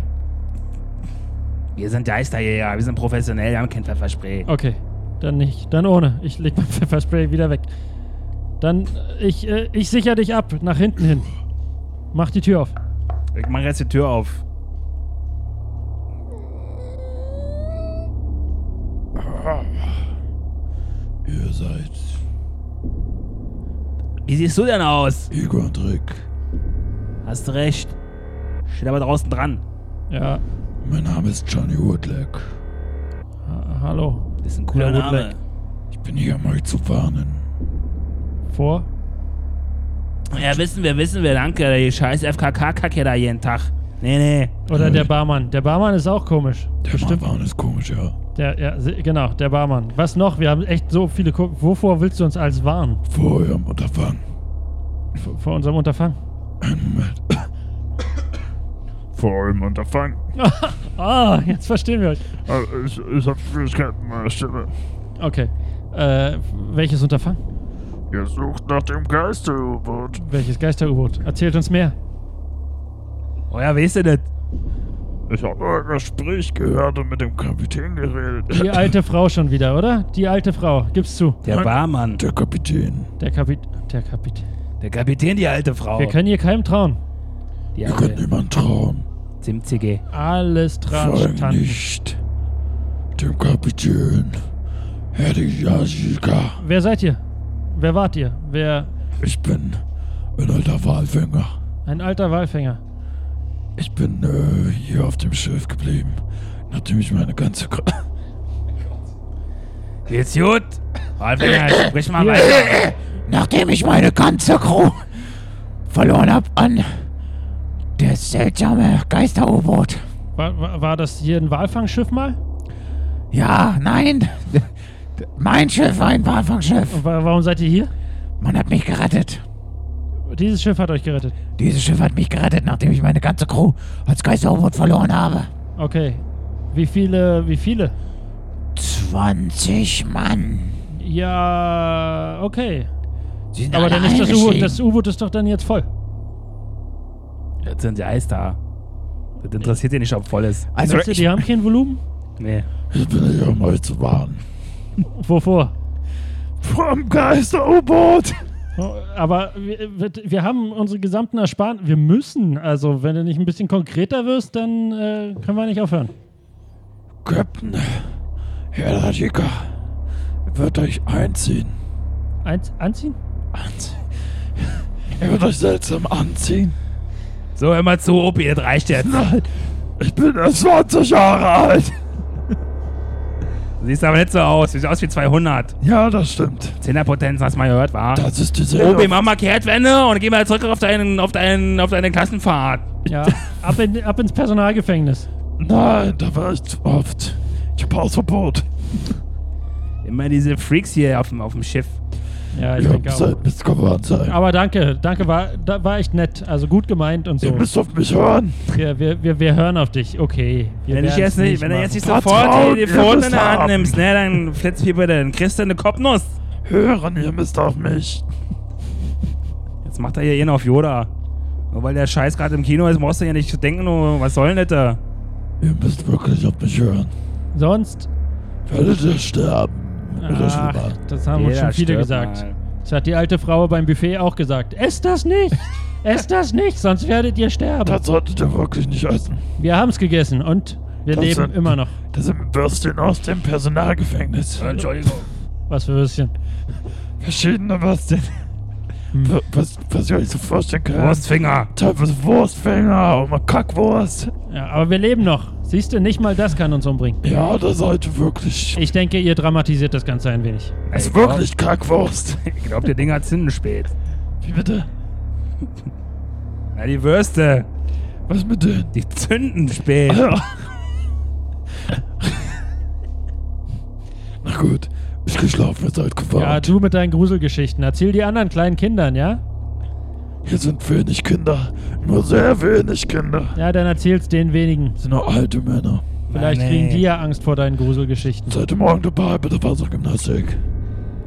Wir 1.76 1.88
sind 1.88 2.04
Geisterjäger. 2.06 2.74
Wir 2.76 2.82
sind 2.82 2.94
professionell. 2.94 3.52
Wir 3.52 3.58
haben 3.58 3.68
kein 3.70 3.82
Pfefferspray. 3.84 4.44
Okay, 4.46 4.74
dann 5.20 5.38
nicht. 5.38 5.72
Dann 5.72 5.86
ohne. 5.86 6.20
Ich 6.22 6.38
leg 6.38 6.54
mein 6.56 6.66
Pfefferspray 6.68 7.30
wieder 7.30 7.48
weg. 7.48 7.60
Dann, 8.60 8.84
äh, 9.20 9.26
ich, 9.26 9.48
äh, 9.48 9.68
ich 9.72 9.88
sicher 9.88 10.14
dich 10.14 10.34
ab, 10.34 10.54
nach 10.60 10.76
hinten 10.76 11.04
hin. 11.04 11.22
Mach 12.12 12.30
die 12.30 12.42
Tür 12.42 12.62
auf. 12.62 12.68
Ich 13.34 13.48
mach 13.48 13.60
jetzt 13.60 13.80
die 13.80 13.86
Tür 13.86 14.08
auf. 14.08 14.44
Ihr 21.26 21.52
seid 21.52 21.90
Wie 24.30 24.36
siehst 24.36 24.56
du 24.58 24.64
denn 24.64 24.80
aus? 24.80 25.28
Igor 25.32 25.64
und 25.64 25.76
Rick. 25.84 26.02
Hast 27.26 27.48
du 27.48 27.52
recht. 27.52 27.88
Steht 28.76 28.86
aber 28.86 29.00
draußen 29.00 29.28
dran. 29.28 29.58
Ja, 30.08 30.38
Mein 30.88 31.02
Name 31.02 31.30
ist 31.30 31.52
Johnny 31.52 31.76
Woodleck. 31.76 32.28
ha 33.48 33.80
hallo. 33.80 34.22
Das 34.44 34.52
ist 34.52 34.58
ein 34.60 34.66
cooler 34.66 34.92
Ja, 34.92 34.98
Name. 35.00 35.18
Woodleck. 35.18 35.36
Ich 35.90 35.98
bin 35.98 36.16
hier, 36.16 36.36
um 36.36 36.46
euch 36.52 36.62
zu 36.62 36.78
warnen. 36.88 37.26
Vor? 38.52 38.84
Ja, 40.40 40.56
wissen 40.56 40.84
wir, 40.84 40.96
wissen 40.96 41.24
wir. 41.24 41.34
Danke. 41.34 41.76
Die 41.76 41.90
scheiß 41.90 42.22
FKK-Kack 42.22 42.94
hier 42.94 43.02
da 43.02 43.14
jeden 43.14 43.40
Tag. 43.40 43.60
Nee, 44.00 44.16
nee. 44.18 44.48
Oder 44.72 44.92
der 44.92 45.02
Barmann. 45.02 45.50
Der 45.50 45.60
Barmann 45.60 45.94
ist 45.94 46.06
auch 46.06 46.24
komisch. 46.24 46.68
Der 46.86 46.92
Bestimmt. 46.92 47.20
Mann 47.22 47.40
ist 47.40 47.56
komisch, 47.56 47.90
ja. 47.90 48.12
Der, 48.36 48.58
ja, 48.58 48.76
genau, 49.02 49.28
der 49.34 49.48
Barmann. 49.50 49.92
Was 49.96 50.16
noch? 50.16 50.38
Wir 50.38 50.50
haben 50.50 50.62
echt 50.62 50.90
so 50.90 51.08
viele. 51.08 51.32
Ko 51.32 51.50
Wovor 51.60 52.00
willst 52.00 52.20
du 52.20 52.24
uns 52.24 52.36
als 52.36 52.62
warnen? 52.64 52.96
Vor 53.10 53.40
eurem 53.40 53.64
Unterfangen. 53.64 54.20
V 55.16 55.36
vor 55.36 55.54
unserem 55.56 55.76
Unterfangen? 55.76 56.14
Einen 56.60 56.94
Moment. 56.94 57.22
Vor 59.14 59.32
eurem 59.32 59.62
Unterfangen. 59.62 60.16
Ah, 60.96 61.40
jetzt 61.46 61.66
verstehen 61.66 62.02
wir 62.02 62.10
euch. 62.10 62.20
Äh, 62.46 62.84
Ich, 62.84 62.98
ich 62.98 63.26
habe 63.26 63.38
Schwierigkeiten 63.38 63.98
mit 64.02 64.10
meiner 64.10 64.28
Stimme. 64.28 64.66
Okay. 65.18 65.48
Äh, 65.96 66.36
welches 66.72 67.02
Unterfangen? 67.02 67.38
Ihr 68.12 68.26
sucht 68.26 68.68
nach 68.68 68.82
dem 68.82 69.04
Geister-U-Boot. 69.04 70.20
Welches 70.30 70.58
Geister-U-Boot? 70.58 71.20
Erzählt 71.24 71.56
uns 71.56 71.70
mehr. 71.70 71.92
Woher 73.50 73.74
weißt 73.74 73.96
du 73.96 74.02
das? 74.02 74.18
Ich 75.32 75.44
habe 75.44 75.64
euer 75.64 75.84
Gespräch 75.84 76.52
gehört 76.54 76.98
und 76.98 77.08
mit 77.08 77.20
dem 77.20 77.36
Kapitän 77.36 77.94
geredet. 77.94 78.44
Die 78.60 78.68
alte 78.82 79.00
Frau 79.00 79.28
schon 79.28 79.48
wieder, 79.48 79.78
oder? 79.78 80.04
Die 80.16 80.26
alte 80.26 80.52
Frau. 80.52 80.86
Gib's 80.92 81.16
zu. 81.16 81.34
Der 81.46 81.62
Barmann. 81.62 82.18
Der 82.18 82.32
Kapitän. 82.32 83.06
Der 83.20 83.30
Kapit... 83.30 83.60
Der 83.92 84.02
Kapit... 84.02 84.44
Der 84.82 84.90
Kapitän, 84.90 85.36
die 85.36 85.46
alte 85.46 85.72
Frau. 85.72 86.00
Wir 86.00 86.08
können 86.08 86.26
hier 86.26 86.38
keinem 86.38 86.64
trauen. 86.64 86.96
die 87.76 87.82
Ihr 87.82 87.90
könnt 87.90 88.10
alte 88.10 88.22
niemand 88.22 88.52
trauen. 88.52 89.04
Zimzige. 89.40 90.00
Alles 90.10 90.80
Vor 90.84 90.98
allem 90.98 91.36
nicht 91.50 92.18
dem 93.20 93.38
Kapitän. 93.38 94.32
Herr 95.12 95.36
Yashika. 95.36 96.54
Wer 96.66 96.82
seid 96.82 97.04
ihr? 97.04 97.16
Wer 97.78 97.94
wart 97.94 98.16
ihr? 98.16 98.32
Wer... 98.50 98.86
Ich 99.22 99.38
bin 99.38 99.76
ein 100.38 100.50
alter 100.50 100.84
Walfänger. 100.84 101.44
Ein 101.86 102.00
alter 102.00 102.30
Walfänger. 102.30 102.78
Ich 103.76 103.92
bin 103.92 104.22
äh, 104.22 104.70
hier 104.70 105.06
auf 105.06 105.16
dem 105.16 105.32
Schiff 105.32 105.68
geblieben, 105.68 106.12
nachdem 106.70 106.98
ich 107.00 107.12
meine 107.12 107.34
ganze... 107.34 107.68
Kr 107.68 107.82
Geht's 110.06 110.34
gut? 110.34 110.62
Walfinger, 111.18 111.68
sprich 111.88 112.10
mal 112.10 112.26
weiter. 112.26 112.94
nachdem 113.30 113.68
ich 113.68 113.84
meine 113.84 114.12
ganze 114.12 114.58
Crew 114.58 114.90
verloren 115.88 116.32
hab 116.32 116.44
an 116.54 116.84
das 117.98 118.30
seltsame 118.30 119.00
Geister-U-Boot. 119.08 119.98
War, 120.36 120.58
war, 120.58 120.80
war 120.80 120.96
das 120.96 121.18
hier 121.18 121.36
ein 121.36 121.50
Walfangschiff 121.50 122.10
mal? 122.10 122.34
Ja, 123.30 123.76
nein. 123.80 124.28
Mein 125.38 125.68
Schiff 125.68 125.98
war 125.98 126.08
ein 126.08 126.24
Walfangschiff. 126.24 126.94
Und 126.94 127.04
wa 127.04 127.22
warum 127.22 127.42
seid 127.42 127.60
ihr 127.60 127.68
hier? 127.68 127.88
Man 128.40 128.56
hat 128.56 128.70
mich 128.70 128.84
gerettet. 128.84 129.40
Dieses 130.40 130.62
Schiff 130.62 130.78
hat 130.78 130.90
euch 130.90 131.02
gerettet. 131.02 131.32
Dieses 131.58 131.82
Schiff 131.82 132.00
hat 132.00 132.14
mich 132.14 132.28
gerettet, 132.28 132.64
nachdem 132.64 132.90
ich 132.90 133.02
meine 133.02 133.20
ganze 133.20 133.46
Crew 133.46 133.72
als 134.06 134.22
Geister-U-Boot 134.22 134.74
verloren 134.74 135.14
habe. 135.14 135.42
Okay. 135.78 136.14
Wie 136.74 136.86
viele, 136.86 137.46
wie 137.46 137.56
viele? 137.56 137.90
20 138.76 140.06
Mann. 140.06 140.58
Ja, 140.98 142.40
okay. 142.42 142.86
Sie 143.52 143.64
sind 143.64 143.74
Aber 143.74 143.88
dann 143.88 144.04
ist 144.04 144.20
das 144.20 144.32
U-Boot, 144.32 144.62
das 144.62 144.80
U-Boot 144.80 145.06
ist 145.06 145.20
doch 145.20 145.30
dann 145.30 145.46
jetzt 145.46 145.64
voll. 145.64 145.84
Jetzt 147.64 147.82
sind 147.82 147.98
die 147.98 148.04
Eis 148.04 148.26
da. 148.26 148.56
Das 149.42 149.52
interessiert 149.52 149.92
dich 149.92 150.00
nicht, 150.00 150.14
ob 150.14 150.26
voll 150.26 150.44
ist. 150.44 150.68
Also 150.74 150.96
du, 150.98 151.10
ich, 151.10 151.18
die 151.18 151.28
haben 151.28 151.42
kein 151.42 151.62
Volumen? 151.62 151.98
Nee. 152.38 152.62
Ich 152.92 153.06
bin 153.08 153.30
hier, 153.30 153.48
um 153.48 153.60
euch 153.62 153.82
zu 153.82 154.00
warnen. 154.00 154.38
Wovor? 155.26 155.72
Vom 156.60 157.08
Geister-U-Boot! 157.08 158.34
Oh, 158.78 158.94
Aber 159.16 159.52
wir, 159.56 159.90
wir- 160.24 160.42
haben 160.42 160.72
unsere 160.72 161.00
gesamten 161.00 161.38
Ersparten. 161.38 161.86
Wir 161.86 161.96
müssen. 161.96 162.56
Also, 162.56 163.02
wenn 163.02 163.14
du 163.14 163.24
nicht 163.24 163.38
ein 163.38 163.44
bisschen 163.44 163.68
konkreter 163.68 164.24
wirst, 164.26 164.56
dann 164.56 164.92
äh, 164.92 165.34
können 165.44 165.56
wir 165.58 165.66
nicht 165.66 165.80
aufhören. 165.80 166.08
Captain, 167.24 167.74
Herr 168.70 169.02
Rajika 169.02 169.42
wird 170.54 170.78
euch 170.78 171.00
einziehen. 171.06 171.66
Eins, 172.44 172.72
anziehen? 172.78 173.14
Anziehen. 173.52 173.96
Er 175.20 175.32
wird 175.32 175.44
euch 175.44 175.58
seltsam 175.58 176.06
anziehen. 176.06 176.72
So, 177.54 177.74
hör 177.74 177.82
mal 177.82 178.00
zu, 178.00 178.14
Opi, 178.14 178.48
das 178.54 178.64
reicht 178.64 178.88
jetzt. 178.88 179.06
Nein, 179.12 179.42
ich 180.00 180.14
bin 180.14 180.34
erst 180.36 180.60
20 180.60 181.10
Jahre 181.10 181.46
alt. 181.46 181.92
Du 183.80 183.86
siehst 183.86 184.04
aber 184.04 184.18
nicht 184.18 184.30
so 184.30 184.40
aus. 184.40 184.72
Du 184.72 184.78
siehst 184.78 184.86
aus 184.86 185.00
wie 185.00 185.08
200. 185.08 185.74
Ja, 185.82 186.10
das 186.10 186.32
stimmt. 186.32 186.70
Zehnerpotenz, 186.80 187.40
hast 187.40 187.54
du 187.54 187.58
mal 187.58 187.68
gehört, 187.68 187.94
wa? 187.94 188.14
Das 188.14 188.38
ist 188.38 188.56
dieselbe. 188.58 188.94
Opi, 188.94 189.08
mach 189.08 189.22
mal 189.22 189.36
Kehrtwende 189.36 190.06
und 190.06 190.20
geh 190.20 190.28
mal 190.28 190.46
zurück 190.46 190.64
auf, 190.64 190.78
deinen, 190.78 191.18
auf, 191.18 191.32
deinen, 191.32 191.80
auf 191.80 191.90
deine 191.90 192.10
Klassenfahrt. 192.10 192.80
Ja. 193.08 193.26
ab, 193.62 193.78
in, 193.78 194.02
ab 194.04 194.20
ins 194.20 194.32
Personalgefängnis. 194.32 195.28
Nein, 195.58 196.14
da 196.18 196.34
war 196.34 196.52
ich 196.52 196.62
zu 196.62 196.76
oft. 196.84 197.34
Ich 197.76 197.82
hab 197.82 197.94
Hausverbot. 197.94 198.62
Immer 200.04 200.28
diese 200.28 200.56
Freaks 200.56 200.92
hier 200.92 201.18
auf 201.18 201.30
dem, 201.30 201.40
auf 201.40 201.52
dem 201.52 201.62
Schiff. 201.62 201.86
Ja, 202.60 202.78
ich 202.78 202.84
Ihr 202.84 202.90
denke 202.90 203.12
auch. 203.14 203.64
gewarnt 203.64 204.06
sein. 204.06 204.30
Aber 204.30 204.50
danke, 204.52 204.98
danke, 205.00 205.26
war, 205.26 205.48
da 205.64 205.82
war 205.84 205.98
echt 205.98 206.14
nett. 206.14 206.42
Also 206.48 206.66
gut 206.66 206.88
gemeint 206.88 207.28
und 207.28 207.42
Ihr 207.42 207.50
so. 207.50 207.54
müsst 207.54 207.78
auf 207.78 207.94
mich 207.94 208.14
hören. 208.14 208.52
Wir, 208.74 208.98
wir, 208.98 209.22
wir, 209.22 209.38
wir 209.38 209.54
hören 209.54 209.76
auf 209.76 209.90
dich. 209.90 210.18
Okay. 210.18 210.68
Wir 210.86 210.96
Wenn, 210.96 211.04
ich 211.04 211.16
jetzt 211.16 211.38
nicht, 211.38 211.60
wenn 211.60 211.70
du 211.70 211.80
jetzt 211.80 211.94
nicht 211.94 212.06
sofort 212.06 212.74
die, 212.74 212.80
ihr 212.80 212.88
Pfoten 212.88 213.22
in 213.24 213.30
der 213.30 213.52
Hand 213.52 213.66
nimmst, 213.68 213.96
ne, 213.96 214.14
dann 214.14 214.54
flitzt 214.54 214.84
wie 214.84 214.92
bitte, 214.92 215.18
dann 215.18 215.32
kriegst 215.32 215.58
du 215.58 215.62
eine 215.62 215.74
Kopfnuss. 215.74 216.24
Hören, 216.64 217.16
ihr 217.16 217.32
müsst 217.32 217.58
auf 217.58 217.76
mich. 217.76 218.22
Jetzt 219.84 220.00
macht 220.00 220.16
er 220.16 220.22
hier 220.22 220.40
einen 220.40 220.50
auf 220.50 220.64
Yoda. 220.64 221.06
Nur 221.72 221.82
weil 221.82 221.94
der 221.94 222.06
Scheiß 222.06 222.36
gerade 222.36 222.54
im 222.54 222.62
Kino 222.62 222.86
ist, 222.88 222.98
brauchst 222.98 223.20
du 223.20 223.26
ja 223.26 223.32
nicht 223.32 223.62
denken, 223.62 223.86
oh, 223.86 224.18
was 224.20 224.34
soll 224.34 224.48
denn 224.48 224.56
das 224.56 224.66
da? 224.68 224.98
Ihr 225.62 225.74
müsst 225.80 226.06
wirklich 226.06 226.44
auf 226.46 226.54
mich 226.60 226.80
hören. 226.80 227.06
Sonst. 227.56 228.08
Werdet 228.72 229.02
ihr 229.02 229.18
sterben. 229.18 229.72
Ach, 230.22 230.74
das 231.08 231.26
haben 231.26 231.44
uns 231.46 231.58
schon 231.58 231.72
viele 231.72 231.96
gesagt. 231.96 232.42
mal. 232.42 232.54
Das 232.82 232.92
hat 232.92 233.06
die 233.06 233.14
alte 233.14 233.38
Frau 233.38 233.68
beim 233.68 233.86
Buffet 233.86 234.18
auch 234.18 234.34
gesagt. 234.36 234.74
Esst 234.74 235.04
das 235.04 235.24
nicht! 235.24 235.54
Esst 236.02 236.30
das 236.30 236.54
nicht, 236.54 236.78
sonst 236.78 237.06
werdet 237.08 237.36
ihr 237.36 237.50
sterben. 237.50 237.84
Das 237.84 238.06
solltet 238.06 238.40
ihr 238.40 238.50
wirklich 238.54 238.88
nicht 238.88 239.04
essen. 239.04 239.36
Wir 239.58 239.76
haben 239.76 239.90
es 239.90 239.98
gegessen 239.98 240.40
und 240.40 240.78
wir 241.04 241.14
Das 241.16 241.24
leben 241.24 241.42
sind- 241.42 241.54
immer 241.54 241.76
noch. 241.76 241.88
Das 242.12 242.24
sind 242.26 242.54
Würstchen 242.54 242.98
aus 242.98 243.20
dem 243.20 243.40
Personalgefängnis. 243.42 244.60
Entschuldigung. 244.62 245.12
Was 245.68 245.84
für 245.84 245.92
Würstchen. 245.92 246.30
Verschiedene 247.18 247.80
Würstchen. 247.82 248.22
Hm. 249.12 249.40
Was, 249.52 249.76
was 249.90 250.08
ihr 250.10 250.16
euch 250.18 250.28
so 250.28 250.38
vorstellen 250.38 250.84
könnt. 250.84 251.02
Wurstfinger. 251.02 251.68
Teilweise 251.74 252.14
Wurstfinger 252.22 253.22
und 253.22 253.30
mal 253.30 253.40
Kackwurst. 253.40 254.30
Ja, 254.52 254.66
aber 254.68 254.90
wir 254.90 254.98
leben 254.98 255.24
noch. 255.24 255.52
Siehst 255.62 255.92
du, 255.92 256.00
nicht 256.00 256.20
mal 256.20 256.34
das 256.34 256.56
kann 256.56 256.72
uns 256.72 256.86
umbringen. 256.86 257.20
Ja, 257.24 257.56
da 257.58 257.72
seid 257.72 258.06
ihr 258.06 258.16
wirklich. 258.18 258.76
Ich 258.78 258.92
denke, 258.92 259.18
ihr 259.18 259.34
dramatisiert 259.34 259.94
das 259.94 260.04
Ganze 260.04 260.30
ein 260.30 260.44
wenig. 260.44 260.72
Es 260.92 261.06
ist 261.06 261.14
wirklich 261.14 261.56
Kackwurst. 261.56 262.38
Ich 262.56 262.64
glaube, 262.64 262.86
die 262.86 262.94
Dinger 262.94 263.20
zünden 263.22 263.50
spät. 263.50 263.86
Wie 264.42 264.52
bitte? 264.52 264.84
Na, 266.76 266.86
die 266.86 267.02
Würste. 267.02 267.64
Was 268.28 268.44
mit 268.44 268.62
denen? 268.62 268.84
Die 268.94 269.08
zünden 269.08 269.68
spät. 269.68 270.16
Ja. 270.16 270.30
Na 274.44 274.56
gut, 274.56 274.88
ich 275.30 275.40
geh 275.40 275.48
schlafen, 275.48 275.84
ihr 275.84 275.90
seid 275.90 276.12
Ja, 276.16 276.22
gewarnt. 276.22 276.68
du 276.68 276.80
mit 276.80 276.94
deinen 276.94 277.10
Gruselgeschichten. 277.10 277.82
Erzähl 277.82 278.12
die 278.12 278.22
anderen 278.24 278.48
kleinen 278.48 278.76
Kindern, 278.76 279.14
ja? 279.14 279.40
Hier 280.44 280.58
sind 280.58 280.88
wenig 280.90 281.22
Kinder. 281.22 281.72
Nur 282.06 282.22
sehr 282.22 282.60
wenig 282.62 283.06
Kinder. 283.08 283.42
Ja, 283.56 283.72
dann 283.72 283.86
erzähl's 283.86 284.28
den 284.28 284.52
wenigen. 284.52 284.92
Das 284.94 285.02
sind 285.02 285.10
nur 285.10 285.28
alte 285.28 285.60
Männer. 285.60 286.02
Vielleicht 286.32 286.60
kriegen 286.62 286.90
die 286.90 287.00
ja 287.00 287.18
Angst 287.18 287.42
vor 287.42 287.56
deinen 287.56 287.76
Gruselgeschichten. 287.76 288.50
Seid 288.50 288.70
ihr 288.70 288.76
morgen 288.76 289.02
dabei 289.02 289.36
bei 289.36 289.48
der 289.48 289.62
Wassergymnastik? 289.62 290.56